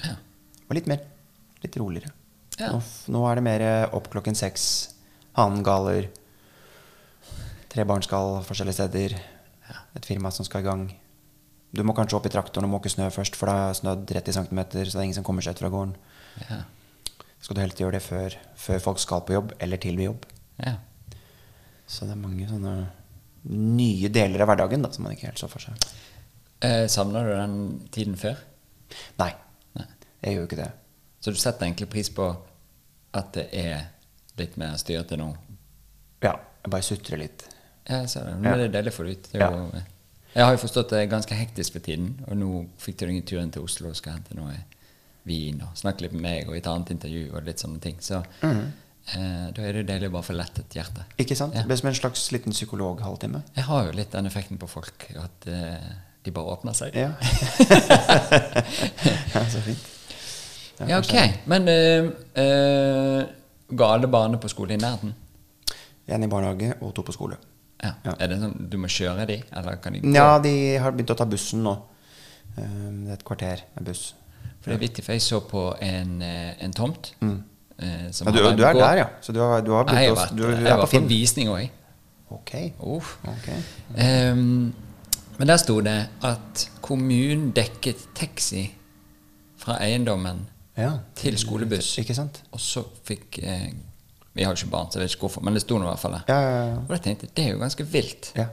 Ja. 0.00 0.14
Og 0.68 0.76
litt 0.78 0.88
mer. 0.88 1.02
Litt 1.60 1.76
roligere. 1.80 2.14
Ja. 2.58 2.72
Nå, 2.72 2.80
nå 3.12 3.24
er 3.28 3.38
det 3.38 3.44
mer 3.44 3.64
eh, 3.66 3.82
opp 3.94 4.08
klokken 4.12 4.38
seks. 4.38 4.64
Hanegaler. 5.36 6.08
Tre 7.68 7.84
barn 7.86 8.02
skal 8.06 8.40
forskjellige 8.46 8.78
steder. 8.78 9.18
Et 9.98 10.08
firma 10.08 10.32
som 10.32 10.46
skal 10.48 10.64
i 10.64 10.68
gang. 10.68 10.88
Du 11.76 11.82
må 11.84 11.92
kanskje 11.92 12.16
opp 12.16 12.26
i 12.26 12.32
traktoren 12.32 12.64
og 12.64 12.78
måke 12.78 12.88
snø 12.88 13.10
først, 13.12 13.36
for 13.36 13.50
det 13.50 13.56
har 13.58 13.76
snødd 13.76 14.06
30 14.08 14.38
cm, 14.38 14.60
så 14.72 14.88
det 14.88 15.00
er 15.02 15.04
ingen 15.04 15.18
som 15.18 15.26
kommer 15.26 15.44
seg 15.44 15.58
ut 15.58 15.60
fra 15.60 15.72
gården. 15.74 15.92
Ja. 16.48 16.62
Skal 17.44 17.58
du 17.58 17.60
helst 17.60 17.80
gjøre 17.82 17.98
det 17.98 18.02
før, 18.06 18.36
før 18.58 18.80
folk 18.86 19.02
skal 19.02 19.20
på 19.28 19.36
jobb, 19.36 19.52
eller 19.60 19.80
til 19.82 20.00
ved 20.00 20.08
jobb. 20.10 20.24
ja. 20.64 20.78
Så 21.88 22.04
det 22.04 22.12
er 22.12 22.20
mange 22.20 22.44
sånne 22.44 22.72
nye 23.48 24.10
deler 24.12 24.42
av 24.44 24.50
hverdagen 24.50 24.82
da, 24.84 24.90
som 24.92 25.06
man 25.06 25.14
ikke 25.14 25.30
helt 25.30 25.40
så 25.40 25.46
for 25.48 25.64
seg. 25.64 25.86
Eh, 26.64 26.86
Savna 26.90 27.22
du 27.22 27.30
den 27.30 27.56
tiden 27.94 28.16
før? 28.18 28.38
Nei, 29.20 29.30
Nei. 29.78 29.84
jeg 30.24 30.34
gjør 30.34 30.40
jo 30.42 30.46
ikke 30.48 30.60
det. 30.62 30.70
Så 31.20 31.30
du 31.34 31.38
setter 31.38 31.66
egentlig 31.66 31.88
pris 31.92 32.10
på 32.14 32.26
at 33.18 33.32
det 33.36 33.46
er 33.52 33.84
litt 34.38 34.56
mer 34.60 34.76
styrete 34.80 35.16
nå? 35.18 35.28
Ja, 36.24 36.32
jeg 36.64 36.70
bare 36.72 36.86
sutrer 36.86 37.20
litt. 37.20 37.44
Ja, 37.88 38.00
jeg 38.02 38.10
ser 38.12 38.24
det. 38.28 38.34
Men 38.40 38.50
Ja. 38.50 38.56
det 38.56 38.64
er 38.68 38.74
deilig 38.82 38.92
å 38.92 38.96
få 38.98 39.04
det 39.06 39.12
ut. 39.18 39.28
Det 39.32 39.40
er 39.42 39.50
jo, 39.54 39.82
jeg 40.34 40.44
har 40.44 40.52
jo 40.52 40.62
forstått 40.64 40.90
det 40.90 40.98
er 41.02 41.06
ganske 41.10 41.34
hektisk 41.34 41.72
for 41.72 41.80
tiden, 41.80 42.24
og 42.28 42.36
nå 42.36 42.66
fikk 42.78 42.98
du 42.98 43.06
ingen 43.06 43.22
turen 43.26 43.50
til 43.50 43.62
Oslo 43.62 43.88
og 43.90 43.96
skal 43.96 44.12
hente 44.18 44.34
noe 44.36 44.54
vin 45.28 45.60
og 45.62 45.76
snakke 45.76 46.02
litt 46.02 46.12
med 46.12 46.22
meg 46.22 46.48
og 46.48 46.56
et 46.56 46.66
annet 46.66 46.90
intervju 46.90 47.34
og 47.34 47.44
litt 47.44 47.58
sånne 47.60 47.80
ting. 47.80 47.96
Så 48.00 48.22
eh, 48.42 49.50
da 49.54 49.62
er 49.62 49.72
det 49.72 49.86
deilig 49.88 50.08
å 50.10 50.14
bare 50.18 50.22
få 50.28 50.36
lettet 50.36 50.74
hjertet. 50.76 51.04
Ikke 51.18 51.36
sant? 51.36 51.54
Ja. 51.54 51.62
Det 51.62 51.68
blir 51.68 51.76
som 51.80 51.88
en 51.88 51.94
slags 51.94 52.30
liten 52.32 52.52
psykologhalvtime. 52.52 53.42
Jeg 53.56 53.64
har 53.64 53.86
jo 53.86 53.92
litt 53.96 54.12
den 54.12 54.26
effekten 54.26 54.58
på 54.58 54.68
folk, 54.68 55.08
at 55.16 55.46
eh, 55.46 55.88
de 56.28 56.32
bare 56.36 56.52
åpner 56.54 56.72
seg. 56.76 56.94
Ja. 56.96 57.10
ja, 59.34 59.42
så 59.50 59.60
fint. 59.64 59.84
Ja, 60.86 60.98
ok. 61.00 61.14
Men 61.50 61.66
uh, 61.68 62.10
uh, 62.38 63.22
ga 63.68 63.84
alle 63.96 64.06
barna 64.10 64.38
på 64.38 64.48
skole 64.52 64.74
i 64.76 64.80
nærheten? 64.80 65.14
En 66.08 66.24
i 66.24 66.28
barnehage 66.30 66.74
og 66.80 66.94
to 66.96 67.02
på 67.04 67.12
skole. 67.16 67.36
Ja. 67.82 67.92
Ja. 68.04 68.14
Er 68.18 68.30
det 68.32 68.38
sånn 68.40 68.54
du 68.70 68.76
må 68.80 68.88
kjøre 68.90 69.26
de, 69.28 69.40
eller 69.54 69.76
kan 69.82 69.94
de 69.94 70.00
gå? 70.02 70.12
Ja, 70.14 70.38
de 70.42 70.52
har 70.82 70.94
begynt 70.94 71.12
å 71.14 71.18
ta 71.18 71.26
bussen 71.28 71.62
nå. 71.66 71.74
Eh, 72.56 72.64
Det 72.64 73.12
er 73.12 73.18
et 73.18 73.26
kvarter 73.26 73.58
med 73.76 73.90
buss. 73.90 74.04
For 74.58 74.72
det 74.72 74.78
er 74.78 74.82
vittig, 74.82 75.04
for 75.06 75.14
jeg 75.14 75.22
så 75.22 75.38
på 75.46 75.62
en, 75.84 76.16
eh, 76.22 76.54
en 76.64 76.72
tomt. 76.74 77.12
Mm. 77.20 77.38
som 78.10 78.26
Mm. 78.26 78.34
Ja, 78.34 78.42
du, 78.50 78.56
du 78.56 78.64
er 78.66 78.72
der, 78.74 78.96
ja. 78.96 79.06
Så 79.20 79.32
du 79.32 79.38
har, 79.40 79.60
du 79.62 79.70
har 79.70 79.84
Jeg 79.86 80.14
begynt 80.16 80.40
å 80.40 80.50
jeg 80.50 80.64
var 80.64 80.80
på 80.82 80.86
Finn? 80.90 81.06
visning 81.08 81.48
òg. 81.48 81.68
Ok. 82.30 82.52
Uh, 82.80 83.02
ok. 83.30 83.48
Ehm, 83.96 84.72
men 85.38 85.46
der 85.48 85.56
sto 85.60 85.80
det 85.80 85.96
at 86.24 86.64
kommunen 86.82 87.50
dekket 87.56 88.08
taxi 88.14 88.66
fra 89.58 89.78
eiendommen 89.84 90.46
Ja. 90.78 90.92
til 91.18 91.34
skolebuss. 91.38 91.96
Ikke 91.98 92.14
sant? 92.14 92.42
Og 92.52 92.60
så 92.62 92.84
fikk 93.04 93.38
eh, 93.42 93.72
Vi 94.34 94.42
har 94.44 94.52
jo 94.54 94.60
ikke 94.64 94.70
barn, 94.70 94.90
så 94.92 94.98
jeg 95.00 95.08
vet 95.08 95.14
ikke 95.16 95.20
hvorfor, 95.26 95.42
men 95.42 95.54
det 95.54 95.62
sto 95.64 95.78
nå 95.78 95.84
i 95.86 95.88
hvert 95.88 95.98
fall 95.98 96.12
der. 96.14 96.24
Ja, 96.28 96.36
ja, 96.40 96.60
ja. 96.68 96.76
Og 96.84 96.90
jeg 96.94 97.02
tenkte 97.02 97.26
det 97.34 97.44
er 97.44 97.50
jo 97.56 97.58
ganske 97.58 97.84
vilt. 97.86 98.32
ja. 98.36 98.46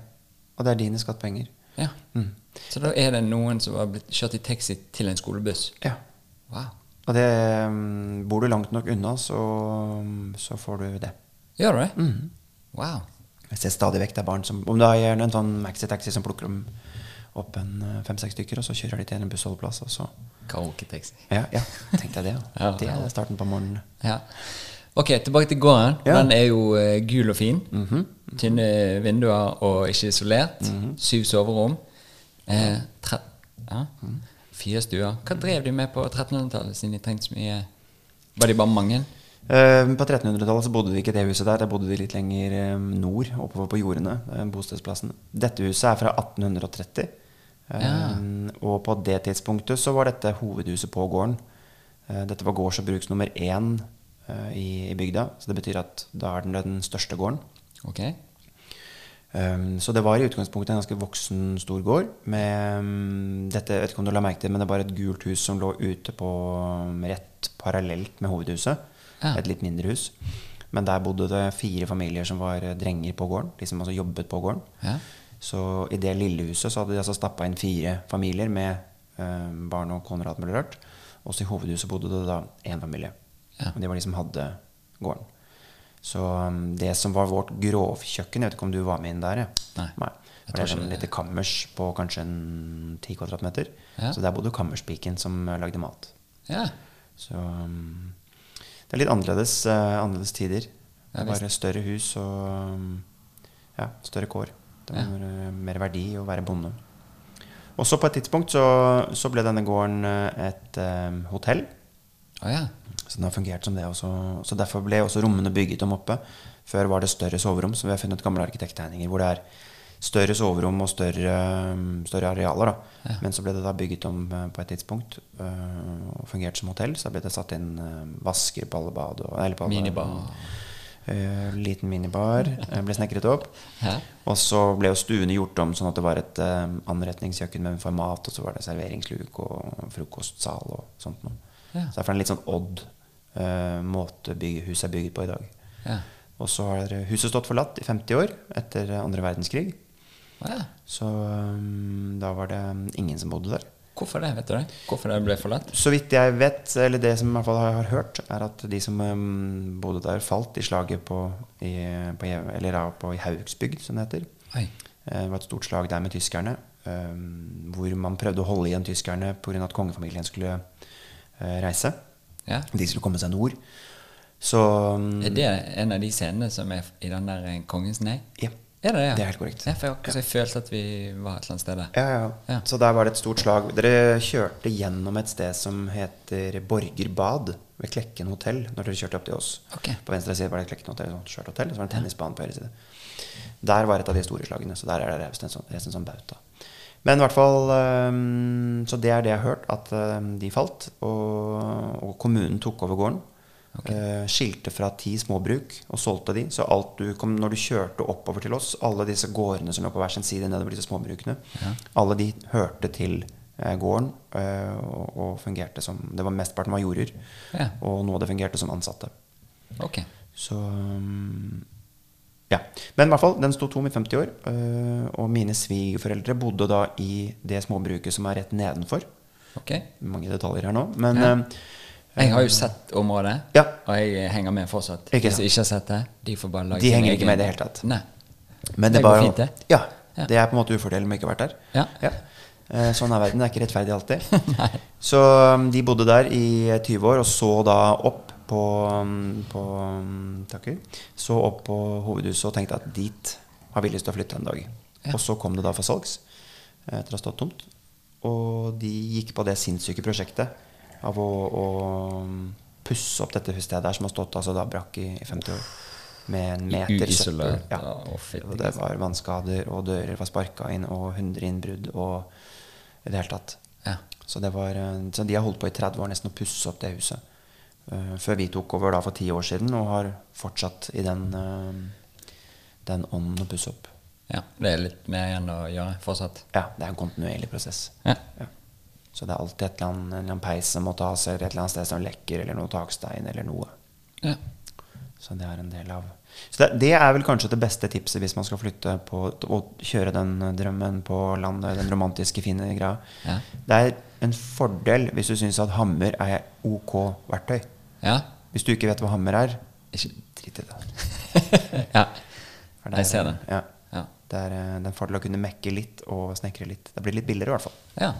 Og 0.57 0.65
det 0.65 0.71
er 0.71 0.75
dine 0.79 0.97
skattepenger. 0.99 1.45
Ja. 1.77 1.87
Mm. 2.13 2.29
Så 2.71 2.79
da 2.79 2.93
er 2.95 3.11
det 3.11 3.23
noen 3.27 3.59
som 3.59 3.75
har 3.75 3.85
blitt 3.91 4.07
kjørt 4.09 4.33
i 4.37 4.39
taxi 4.39 4.75
til 4.95 5.09
en 5.11 5.17
skolebuss. 5.19 5.73
Ja. 5.83 5.91
Wow. 6.53 6.69
Og 7.07 7.13
det 7.13 7.25
mm, 7.69 8.23
Bor 8.29 8.39
du 8.41 8.47
langt 8.47 8.71
nok 8.71 8.87
unna, 8.87 9.17
så, 9.17 9.35
så 10.37 10.55
får 10.57 10.77
du 10.77 10.85
det. 11.03 11.11
Gjør 11.59 11.71
du 11.75 11.79
det? 11.83 11.89
Mm. 11.97 12.31
Wow. 12.79 13.01
Jeg 13.55 13.63
ser 13.63 13.73
stadig 13.73 14.01
vekk 14.03 14.17
det 14.17 14.21
er 14.21 14.27
barn 14.27 14.43
som 14.43 14.61
Om 14.67 14.79
det 14.81 14.91
er 14.99 15.15
en 15.15 15.31
sånn 15.31 15.55
maxitaxi 15.63 16.11
som 16.11 16.23
plukker 16.25 16.49
dem 16.49 16.65
opp 17.39 17.57
en 17.59 17.81
eh, 17.83 18.03
fem-seks 18.07 18.35
stykker, 18.35 18.59
og 18.59 18.63
så 18.63 18.75
kjører 18.75 19.01
de 19.01 19.07
til 19.09 19.23
en 19.23 19.31
bussholdeplass, 19.31 19.81
og 19.83 19.91
så 19.91 20.05
Kalketaxi. 20.47 21.15
Ja, 21.31 21.43
ja 21.51 21.61
tenkte 21.97 22.21
jeg 22.21 22.29
det. 22.29 22.35
Ja. 22.61 22.69
Det 22.79 22.87
er 22.91 23.07
starten 23.11 23.39
på 23.39 23.47
morgenen. 23.47 23.81
Ja. 24.03 24.19
Ok, 24.95 25.11
tilbake 25.25 25.49
til 25.51 25.59
gården. 25.59 25.97
Ja. 26.05 26.19
Den 26.21 26.31
er 26.31 26.45
jo 26.45 26.75
eh, 26.79 27.01
gul 27.07 27.33
og 27.33 27.35
fin. 27.35 27.59
Tynne 28.39 28.67
vinduer 29.03 29.57
og 29.63 29.89
ikke 29.89 30.13
isolert. 30.13 30.63
Syv 30.97 31.25
soverom. 31.27 31.75
Eh, 32.47 32.77
tre, 33.03 33.19
ja. 33.71 33.83
Fire 34.55 34.81
stuer. 34.85 35.17
Hva 35.27 35.35
drev 35.35 35.65
de 35.65 35.75
med 35.75 35.91
på 35.91 36.05
1300-tallet, 36.05 36.77
siden 36.77 36.95
de 36.95 37.03
trengte 37.03 37.27
så 37.27 37.35
mye 37.35 37.63
Var 38.39 38.47
de 38.51 38.55
bare 38.55 38.71
mange? 38.71 39.03
Eh, 39.45 39.85
På 39.93 40.05
1300-tallet 40.05 40.65
så 40.65 40.71
bodde 40.73 40.91
de 40.93 41.01
ikke 41.01 41.13
i 41.13 41.17
det 41.19 41.25
huset 41.29 41.45
der. 41.45 41.61
Da 41.61 41.67
bodde 41.69 41.89
de 41.89 41.97
litt 41.99 42.15
lenger 42.17 42.55
eh, 42.57 42.77
nord, 42.97 43.29
oppover 43.37 43.69
på 43.69 43.81
jordene. 43.81 44.19
eh, 44.33 44.45
Bostedsplassen. 44.49 45.13
Dette 45.31 45.67
huset 45.67 45.91
er 45.91 45.99
fra 46.01 46.15
1830. 46.17 47.09
Eh, 47.69 47.81
Ja. 47.81 48.15
Og 48.61 48.83
på 48.85 48.93
det 49.05 49.23
tidspunktet 49.25 49.79
så 49.81 49.93
var 49.93 50.05
dette 50.09 50.33
hovedhuset 50.39 50.91
på 50.91 51.07
gården. 51.09 51.37
Dette 52.29 52.45
var 52.45 52.53
gårds- 52.53 52.77
og 52.79 52.85
bruks 52.85 53.09
nummer 53.09 53.25
én 53.33 53.79
i, 54.53 54.91
i 54.91 54.93
bygda. 54.93 55.23
Så 55.41 55.49
det 55.49 55.55
betyr 55.57 55.79
at 55.79 56.03
da 56.13 56.35
er 56.37 56.41
den 56.45 56.53
den 56.53 56.81
største 56.85 57.17
gården. 57.17 57.39
Ok. 57.89 57.99
Um, 59.33 59.79
så 59.81 59.91
det 59.91 60.03
var 60.05 60.17
i 60.21 60.27
utgangspunktet 60.29 60.69
en 60.69 60.77
ganske 60.79 60.95
voksen, 61.01 61.57
stor 61.59 61.81
gård. 61.81 62.05
Med 62.29 62.77
um, 62.79 63.49
dette, 63.49 63.73
jeg 63.73 63.81
vet 63.81 63.91
ikke 63.95 63.99
om 64.03 64.05
du 64.05 64.11
la 64.13 64.21
merke 64.21 64.39
til, 64.39 64.51
men 64.53 64.61
det 64.61 64.69
var 64.69 64.79
et 64.85 64.93
gult 64.95 65.25
hus 65.25 65.41
som 65.43 65.57
lå 65.59 65.73
ute 65.81 66.13
på 66.15 66.29
um, 66.85 67.01
rett 67.03 67.49
parallelt 67.57 68.21
med 68.21 68.29
hovedhuset. 68.29 68.77
Ja. 69.21 69.35
Et 69.35 69.47
litt 69.49 69.63
mindre 69.65 69.93
hus. 69.93 70.09
Men 70.75 70.87
der 70.87 71.03
bodde 71.03 71.29
det 71.31 71.43
fire 71.55 71.87
familier 71.87 72.27
som 72.27 72.41
var 72.41 72.63
eh, 72.63 72.75
drenger 72.77 73.15
på 73.17 73.27
gården. 73.31 73.53
De 73.59 73.69
som 73.69 73.81
altså 73.81 73.95
jobbet 73.95 74.29
på 74.31 74.41
gården. 74.43 74.63
Ja. 74.83 74.97
Så 75.39 75.61
i 75.93 75.99
det 76.01 76.15
lille 76.17 76.49
huset 76.49 76.71
så 76.71 76.81
hadde 76.81 76.95
de 76.95 77.01
altså 77.01 77.15
stappa 77.15 77.45
inn 77.47 77.57
fire 77.59 77.99
familier 78.11 78.49
med 78.51 78.75
eh, 79.21 79.51
barn 79.71 79.93
og 79.95 80.03
koner 80.07 80.27
og 80.27 80.35
alt 80.35 80.43
mulig. 80.43 80.65
Også 81.25 81.45
i 81.45 81.49
hovedhuset 81.49 81.89
bodde 81.89 82.11
det 82.11 82.25
da 82.27 82.41
én 82.65 82.81
familie. 82.81 83.13
Ja. 83.59 83.71
Og 83.73 83.81
det 83.81 83.89
var 83.89 83.97
de 83.97 84.03
som 84.05 84.17
hadde 84.17 84.49
gården. 84.99 85.31
Så 86.05 86.21
um, 86.21 86.75
det 86.77 86.91
som 86.99 87.15
var 87.15 87.31
vårt 87.31 87.49
grovkjøkken 87.57 88.43
Jeg 88.43 88.51
vet 88.51 88.55
ikke 88.59 88.67
om 88.67 88.73
du 88.73 88.83
var 88.85 89.01
med 89.01 89.15
inn 89.15 89.23
der? 89.23 89.45
Ja. 89.45 89.47
Nei. 89.81 90.11
For 90.45 90.51
det 90.51 90.59
var 90.59 90.67
et 90.67 90.73
sånn 90.75 90.91
lite 90.91 91.09
kammers 91.09 91.53
på 91.73 91.87
kanskje 91.97 92.21
en 92.21 92.35
ti 93.01 93.15
kvadratmeter. 93.17 93.71
Ja. 93.97 94.11
Så 94.13 94.21
der 94.21 94.35
bodde 94.35 94.53
kammerspiken 94.53 95.17
som 95.17 95.47
eh, 95.49 95.57
lagde 95.61 95.81
mat. 95.81 96.11
Ja. 96.51 96.67
Så 97.17 97.39
um, 97.39 98.13
det 98.85 98.97
er 98.97 99.01
litt 99.01 99.11
annerledes, 99.11 99.53
eh, 99.69 99.97
annerledes 99.99 100.33
tider. 100.35 100.67
Det 101.15 101.23
er 101.23 101.29
bare 101.29 101.49
større 101.49 101.81
hus 101.85 102.11
og 102.19 102.73
um, 102.75 102.89
ja, 103.79 103.89
større 104.05 104.29
kår. 104.29 104.51
Det 104.85 104.95
var 104.97 105.23
ja. 105.23 105.51
mer 105.51 105.79
verdi 105.81 106.03
å 106.19 106.25
være 106.27 106.43
bonde. 106.45 106.73
Og 107.75 107.87
så 107.87 107.97
på 107.99 108.07
et 108.07 108.19
tidspunkt 108.19 108.53
så, 108.53 108.63
så 109.15 109.31
ble 109.31 109.43
denne 109.43 109.63
gården 109.67 110.05
eh, 110.07 110.49
et 110.51 110.79
um, 110.79 111.23
hotell. 111.31 111.65
Å 112.43 112.51
ja. 112.51 112.65
Så 113.05 113.17
den 113.17 113.27
har 113.27 113.35
fungert 113.35 113.65
som 113.65 113.75
det 113.77 113.85
også. 113.87 114.09
Så 114.47 114.57
derfor 114.59 114.83
ble 114.85 115.01
også 115.03 115.23
rommene 115.23 115.53
bygget 115.53 115.83
om 115.85 115.95
oppe. 115.97 116.19
Før 116.65 116.89
var 116.91 117.03
det 117.03 117.11
større 117.11 117.39
soverom, 117.41 117.75
så 117.77 117.87
vi 117.87 117.93
har 117.93 118.01
funnet 118.01 118.23
gamle 118.25 118.45
arkitekttegninger 118.45 119.09
hvor 119.09 119.21
det 119.21 119.33
er 119.35 119.43
større 120.05 120.35
soverom 120.37 120.83
og 120.83 120.89
større, 120.91 121.37
um, 121.73 122.03
større 122.07 122.33
arealer. 122.35 122.71
Da. 122.71 123.15
Men 123.23 123.33
så 123.35 123.45
ble 123.45 123.55
det 123.55 123.63
da 123.65 123.73
bygget 123.77 124.05
om 124.09 124.25
eh, 124.33 124.45
på 124.53 124.61
et 124.63 124.71
tidspunkt 124.73 125.19
øh, 125.39 126.05
og 126.15 126.29
fungert 126.29 126.57
som 126.57 126.71
hotell. 126.71 126.95
Så 126.97 127.07
da 127.07 127.15
ble 127.15 127.23
det 127.25 127.33
satt 127.33 127.53
inn 127.57 127.75
øh, 127.81 128.13
vasker 128.25 128.69
på 128.69 128.81
alle 128.81 128.93
bad. 128.95 129.25
Og, 129.27 129.35
eller 129.41 129.57
på 129.57 129.67
alle, 129.67 129.81
Minibar. 129.81 130.15
Uh, 131.05 131.53
liten 131.61 131.85
minibar 131.85 132.47
ble 132.81 132.93
snekret 132.97 133.27
opp. 133.29 133.43
Ja. 133.85 133.99
Og 134.25 134.39
så 134.41 134.57
ble 134.79 134.89
jo 134.89 134.97
stuene 134.97 135.35
gjort 135.35 135.59
om 135.61 135.75
sånn 135.77 135.91
at 135.91 135.99
det 135.99 136.01
var 136.01 136.17
et 136.17 136.39
uh, 136.41 136.63
anretningskjøkken 136.89 137.61
med 137.61 137.77
format, 137.83 138.25
og 138.25 138.33
så 138.33 138.41
var 138.41 138.57
det 138.57 138.63
serveringsluk 138.65 139.37
og 139.43 139.91
frokostsal 139.93 140.73
og 140.73 140.95
sånt 140.97 141.21
noe. 141.27 141.37
Ja. 141.75 141.83
Så 141.91 141.99
derfor 141.99 142.07
er 142.07 142.07
det 142.07 142.15
en 142.15 142.23
litt 142.23 142.31
sånn 142.31 142.41
odd 142.49 142.81
uh, 143.37 143.85
måte 143.85 144.33
bygge, 144.33 144.65
huset 144.71 144.87
er 144.87 144.95
bygget 144.95 145.13
på 145.13 145.27
i 145.27 145.29
dag. 145.29 145.45
Ja. 145.85 145.99
Og 146.41 146.49
så 146.49 146.65
har 146.71 146.97
huset 147.11 147.29
stått 147.29 147.51
forlatt 147.51 147.77
i 147.77 147.85
50 147.85 148.23
år 148.23 148.33
etter 148.57 148.97
andre 148.97 149.27
verdenskrig. 149.27 149.75
Ja. 150.49 150.59
Så 150.85 151.07
um, 151.07 152.17
da 152.21 152.31
var 152.37 152.51
det 152.51 152.61
ingen 152.99 153.17
som 153.21 153.31
bodde 153.33 153.55
der. 153.55 153.65
Hvorfor 153.95 154.19
det? 154.19 154.33
vet 154.35 154.47
du 154.49 154.53
det? 154.57 154.65
Hvorfor 154.89 155.11
det 155.11 155.21
ble 155.23 155.37
forlatt? 155.39 155.69
Så 155.71 155.91
vidt 155.93 156.11
jeg 156.11 156.33
vet, 156.35 156.73
eller 156.83 156.99
det 156.99 157.13
som 157.21 157.29
i 157.29 157.35
hvert 157.37 157.47
fall 157.47 157.61
jeg 157.61 157.75
har 157.77 157.91
hørt, 157.93 158.19
er 158.27 158.43
at 158.49 158.65
de 158.71 158.79
som 158.83 158.99
um, 158.99 159.77
bodde 159.81 160.01
der, 160.03 160.19
falt 160.19 160.57
i 160.59 160.65
slaget 160.67 161.05
på, 161.07 161.19
i, 161.63 161.71
på, 162.19 162.31
eller, 162.57 162.79
på 162.99 163.13
i 163.15 163.21
Haugsbygd, 163.23 163.79
som 163.85 163.95
det 163.95 164.07
heter. 164.09 164.25
Oi. 164.59 164.65
Eh, 165.05 165.21
Det 165.21 165.29
var 165.31 165.39
et 165.39 165.47
stort 165.47 165.65
slag 165.65 165.87
der 165.89 166.03
med 166.03 166.11
tyskerne, 166.11 166.57
um, 166.85 167.71
hvor 167.75 167.95
man 167.95 168.17
prøvde 168.19 168.43
å 168.43 168.49
holde 168.49 168.67
igjen 168.73 168.83
tyskerne 168.83 169.31
pga. 169.41 169.63
at 169.63 169.73
kongefamilien 169.73 170.27
skulle 170.27 170.57
uh, 170.59 171.59
reise. 171.63 171.93
Ja. 172.47 172.61
De 172.73 172.87
skulle 172.87 173.01
komme 173.05 173.21
seg 173.21 173.31
nord. 173.31 173.55
Så 174.39 174.59
um, 174.59 175.21
Er 175.23 175.31
det 175.33 175.47
en 175.79 175.95
av 175.95 176.03
de 176.03 176.11
scenene 176.11 176.51
som 176.51 176.71
er 176.75 176.83
i 177.01 177.09
den 177.09 177.25
der 177.31 177.47
eh, 177.47 177.61
Kongens 177.65 178.01
nei? 178.03 178.19
Ja. 178.43 178.51
Er 178.85 178.93
det 178.93 179.01
det? 179.01 179.05
Ja? 179.07 179.13
Det 179.17 179.23
er 179.23 179.29
helt 179.31 179.39
korrekt. 179.41 179.63
Ja, 179.65 179.73
for 179.73 179.87
jeg, 179.87 179.95
akkurat 179.97 180.17
jeg 180.19 180.27
følte 180.29 180.59
at 180.61 180.67
vi 180.69 180.81
var 181.25 181.39
et 181.39 181.45
eller 181.47 181.53
annet 181.55 181.63
sted 181.63 181.79
der. 181.79 181.87
Ja, 181.97 182.03
ja. 182.11 182.25
Ja. 182.53 182.57
Så 182.69 182.77
der 182.81 182.91
var 182.93 183.07
det 183.07 183.15
et 183.15 183.21
stort 183.21 183.41
slag. 183.41 183.71
Dere 183.79 184.19
kjørte 184.21 184.69
gjennom 184.69 185.17
et 185.17 185.31
sted 185.31 185.57
som 185.57 185.87
heter 185.89 186.59
Borgerbad 186.69 187.55
ved 187.81 187.93
Klekken 187.95 188.29
hotell. 188.29 188.61
Når 188.75 188.85
dere 188.85 188.99
kjørte 188.99 189.17
opp 189.17 189.25
til 189.25 189.37
oss. 189.39 189.49
Okay. 189.79 189.97
På 190.05 190.13
venstre 190.13 190.37
side 190.37 190.51
var 190.53 190.61
det 190.61 190.69
Klekken 190.69 190.93
hotell, 190.93 191.09
sånn 191.15 191.25
skjørt 191.33 191.49
hotell. 191.49 191.73
Så 191.73 191.81
var 191.81 191.89
det 191.89 191.95
en 191.95 191.97
tennisbane 191.97 192.37
på 192.37 192.45
høyre 192.45 192.57
side. 192.59 192.69
Der 193.65 193.89
var 193.89 194.03
et 194.03 194.11
av 194.13 194.19
de 194.19 194.25
store 194.27 194.45
slagene. 194.45 194.77
Så 194.77 194.89
der 194.91 195.01
er 195.01 195.15
det 195.15 195.31
reist 195.31 195.47
en 195.47 195.55
sånn, 195.55 195.65
reist 195.73 195.89
en 195.89 195.97
sånn 195.97 196.05
bauta. 196.05 196.37
Men 197.05 197.19
i 197.19 197.25
hvert 197.25 197.35
fall 197.35 197.67
Så 198.89 198.97
det 198.97 199.11
er 199.13 199.25
det 199.25 199.29
jeg 199.33 199.41
har 199.41 199.45
hørt, 199.45 199.65
at 199.69 199.89
de 200.41 200.53
falt. 200.53 200.91
Og, 201.05 202.05
og 202.05 202.13
kommunen 202.21 202.61
tok 202.61 202.85
over 202.85 203.01
gården. 203.01 203.23
Eh, 203.83 204.23
skilte 204.31 204.71
fra 204.71 204.89
ti 204.97 205.15
småbruk 205.19 205.73
og 205.91 205.99
solgte 205.99 206.35
de. 206.37 206.45
Så 206.53 206.65
alt 206.71 206.95
du 207.01 207.09
kom, 207.19 207.35
når 207.39 207.53
du 207.53 207.59
kjørte 207.59 208.07
oppover 208.07 208.45
til 208.45 208.55
oss, 208.55 208.73
alle 208.85 209.07
disse 209.09 209.29
gårdene 209.35 209.73
som 209.75 209.85
lå 209.85 209.91
på 209.93 210.01
hver 210.01 210.13
sin 210.15 210.25
side 210.25 210.49
nedover 210.49 210.73
disse 210.73 210.87
småbrukene, 210.87 211.35
alle 211.99 212.17
de 212.19 212.29
hørte 212.53 212.91
til 212.95 213.19
eh, 213.57 213.75
gården 213.81 214.09
eh, 214.39 214.73
og, 214.79 215.19
og 215.19 215.37
fungerte 215.43 215.83
som 215.83 215.99
Det 216.11 216.25
var 216.25 216.35
mesteparten 216.35 216.75
var 216.75 216.83
jorder. 216.83 217.13
Ja. 217.53 217.69
Og 217.83 218.03
noe 218.07 218.17
av 218.17 218.23
det 218.23 218.31
fungerte 218.31 218.61
som 218.61 218.71
ansatte. 218.73 219.11
Okay. 219.83 220.07
Så 220.35 220.55
um, 220.55 221.63
Ja. 222.51 222.61
Men 222.95 223.09
i 223.09 223.11
hvert 223.11 223.23
fall, 223.25 223.39
den 223.41 223.53
sto 223.53 223.67
tom 223.67 223.87
i 223.89 223.91
50 223.91 224.19
år. 224.21 224.29
og 225.17 225.29
mine 225.29 225.53
svigerforeldre 225.57 226.35
bodde 226.39 226.67
da 226.69 226.85
i 227.01 227.33
det 227.43 227.63
småbruket 227.65 228.13
som 228.13 228.27
er 228.29 228.39
rett 228.39 228.53
nedenfor. 228.55 229.03
Okay. 229.57 229.81
Mange 229.99 230.29
detaljer 230.29 230.69
her 230.69 230.75
nå. 230.75 230.93
Men 230.95 231.17
Ja. 231.19 231.33
Eh, 232.15 232.25
Jeg 232.25 232.33
har 232.33 232.41
jo 232.41 232.49
sett 232.49 232.91
området, 232.95 233.35
Ja. 233.55 233.63
og 233.87 233.95
jeg 233.95 234.29
henger 234.31 234.51
med 234.51 234.69
fortsatt. 234.69 235.09
Ikke 235.13 235.29
Hvis 235.29 235.39
jeg 235.39 235.51
ikke 235.51 235.59
har 235.63 235.69
sett 235.71 235.87
det, 235.87 236.01
de 236.23 236.35
får 236.35 236.49
bare 236.51 236.67
lage 236.69 236.81
De 236.81 236.91
henger 236.91 237.13
ikke 237.13 237.25
med 237.25 237.33
i 237.39 237.43
det 237.43 237.45
hele 237.51 237.57
tatt. 237.57 237.83
Nei. 237.83 238.01
Men 238.77 238.91
Det 238.91 238.97
det, 238.99 239.03
går 239.03 239.09
bare, 239.11 239.23
fint, 239.23 239.37
det. 239.37 239.49
Ja, 239.69 239.81
Ja. 240.17 240.25
Det 240.25 240.37
er 240.37 240.45
på 240.47 240.55
en 240.55 240.61
måte 240.63 240.73
ufordelen 240.73 241.07
med 241.09 241.19
ikke 241.19 241.27
å 241.27 241.29
ha 241.29 241.35
vært 241.35 241.49
der. 241.49 241.55
Ja. 241.73 241.85
ja. 242.01 242.11
Sånn 242.95 243.11
er 243.11 243.19
verden. 243.19 243.39
Det 243.39 243.45
er 243.45 243.51
ikke 243.51 243.65
rettferdig 243.65 243.91
alltid. 243.93 244.21
Så 245.11 245.19
um, 245.53 245.65
de 245.71 245.81
bodde 245.83 246.05
der 246.07 246.29
i 246.31 246.71
20 246.79 247.03
år 247.03 247.19
og 247.19 247.25
så 247.27 247.49
da 247.67 247.75
opp 247.99 248.31
på, 248.47 248.61
um, 248.89 249.43
på 249.51 249.59
um, 249.59 250.45
Takker. 250.49 250.77
Så 251.19 251.35
opp 251.35 251.65
på 251.67 251.75
hovedhuset 252.07 252.45
og 252.47 252.53
tenkte 252.55 252.75
at 252.79 252.87
dit 252.95 253.35
har 253.75 253.83
vi 253.83 253.89
lyst 253.91 254.07
til 254.07 254.13
å 254.13 254.15
flytte 254.15 254.39
en 254.39 254.47
dag. 254.47 254.63
Og 255.13 255.19
så 255.19 255.35
kom 255.37 255.53
det 255.59 255.65
da 255.67 255.73
for 255.75 255.83
salgs 255.85 256.15
eh, 256.87 256.97
etter 257.01 257.11
å 257.11 257.17
ha 257.17 257.21
stått 257.21 257.37
tomt. 257.43 257.65
Og 258.25 258.79
de 258.79 258.89
gikk 259.19 259.35
på 259.35 259.43
det 259.45 259.57
sinnssyke 259.59 260.01
prosjektet 260.01 260.47
av 261.01 261.19
å, 261.19 261.29
å 261.47 261.65
um, 262.21 262.53
pusse 262.85 263.23
opp 263.23 263.33
dette 263.33 263.55
huset 263.55 263.81
der 263.81 263.97
som 263.97 264.07
har 264.07 264.13
stått 264.13 264.37
altså 264.39 264.53
da 264.55 264.65
brakk 264.69 264.97
i, 265.01 265.09
i 265.17 265.25
50 265.25 265.55
år. 265.55 265.67
Med 266.33 266.53
en 266.55 266.65
meter 266.71 267.11
søppel. 267.13 267.59
Ja. 267.69 267.79
Og 268.09 268.55
det 268.57 268.71
var 268.79 268.97
vannskader, 268.97 269.69
og 269.69 269.85
dører 269.89 270.17
var 270.17 270.29
sparka 270.29 270.71
inn, 270.73 270.87
og 270.89 271.11
100 271.13 271.45
innbrudd, 271.45 271.91
og 271.93 273.05
i 273.05 273.11
det 273.11 273.19
hele 273.19 273.29
tatt. 273.29 273.57
Ja. 273.85 273.99
Så, 274.25 274.41
det 274.41 274.49
var, 274.49 274.73
eh, 274.75 275.01
så 275.13 275.23
de 275.23 275.35
har 275.37 275.45
holdt 275.45 275.59
på 275.61 275.69
i 275.69 275.73
30 275.75 276.01
år 276.01 276.09
nesten 276.09 276.31
å 276.31 276.35
pusse 276.35 276.69
opp 276.71 276.81
det 276.81 276.95
huset. 276.95 277.31
Uh, 277.85 278.15
før 278.17 278.39
vi 278.39 278.47
tok 278.49 278.73
over 278.73 278.95
da 278.95 278.99
for 279.05 279.13
ti 279.13 279.27
år 279.29 279.43
siden, 279.45 279.69
og 279.77 279.91
har 279.91 280.07
fortsatt 280.33 280.87
i 280.97 281.03
den, 281.05 281.27
uh, 281.37 282.31
den 282.89 283.05
ånden 283.13 283.43
å 283.43 283.49
pusse 283.51 283.69
opp. 283.69 283.91
ja. 284.33 284.41
Det 284.57 284.71
er 284.71 284.81
litt 284.81 285.05
mer 285.13 285.27
igjen 285.29 285.51
å 285.53 285.59
gjøre 285.69 285.99
fortsatt. 286.01 286.41
Ja, 286.55 286.63
det 286.73 286.81
er 286.87 286.89
en 286.89 286.97
kontinuerlig 286.97 287.51
prosess. 287.51 287.91
Ja. 288.01 288.15
Ja. 288.39 288.49
Så 289.15 289.23
det 289.25 289.31
er 289.31 289.39
alltid 289.39 289.63
et 289.69 289.79
eller 289.79 289.93
annet, 289.93 290.05
en 290.11 290.17
eller 290.19 290.25
annen 290.35 290.43
peis 290.43 290.73
som 290.75 290.83
må 290.83 290.91
tas, 290.99 291.21
eller 291.31 291.45
et 291.45 291.53
eller 291.53 291.63
annet 291.63 291.71
sted 291.77 291.87
som 291.87 292.03
lekker, 292.03 292.41
eller 292.43 292.57
noe 292.57 292.67
takstein, 292.71 293.27
eller 293.31 293.47
noe. 293.47 293.69
ja. 294.25 294.35
Så 295.25 295.33
det 295.39 295.45
er 295.47 295.57
en 295.57 295.69
del 295.71 295.87
av 295.89 296.03
Så 296.51 296.59
det, 296.59 296.67
det 296.83 296.89
er 296.93 297.13
vel 297.15 297.23
kanskje 297.25 297.47
det 297.49 297.57
beste 297.57 297.87
tipset 297.89 298.19
hvis 298.21 298.35
man 298.37 298.45
skal 298.45 298.59
flytte 298.61 298.91
på 299.07 299.21
og 299.47 299.79
kjøre 299.81 300.11
den 300.13 300.33
drømmen 300.59 300.99
på 301.07 301.17
landet, 301.41 301.79
den 301.79 301.89
romantiske, 301.89 302.43
fine 302.45 302.67
greia. 302.75 302.97
Ja. 303.25 303.37
Det 303.65 303.79
er 303.79 303.93
en 304.27 304.35
fordel 304.35 305.07
hvis 305.15 305.31
du 305.31 305.37
syns 305.39 305.57
at 305.63 305.71
hammer 305.79 306.13
er 306.21 306.43
ok 306.67 306.93
verktøy. 307.31 307.63
Ja. 308.03 308.19
Hvis 308.51 308.67
du 308.67 308.73
ikke 308.75 308.91
vet 308.91 309.01
hva 309.01 309.15
hammer 309.15 309.39
er, 309.39 309.55
Ikke 309.95 310.11
drit 310.37 310.59
i 310.61 310.67
det. 310.67 310.77
Ja. 311.97 312.05
Jeg 312.91 313.07
ser 313.09 313.23
det. 313.31 313.35
Ja. 313.49 313.63
Ja. 313.95 314.05
Det 314.27 314.39
er, 314.41 314.51
eh, 314.57 314.79
det 314.81 314.87
er 314.87 314.89
en 314.89 314.95
fordel 314.97 315.17
å 315.19 315.21
kunne 315.21 315.37
mekke 315.37 315.71
litt 315.71 316.01
og 316.11 316.33
snekre 316.35 316.65
litt. 316.67 316.89
Det 316.95 317.01
blir 317.05 317.13
litt 317.13 317.27
billigere, 317.27 317.53
i 317.53 317.55
hvert 317.55 317.61
fall. 317.61 317.73
ja. 318.01 318.13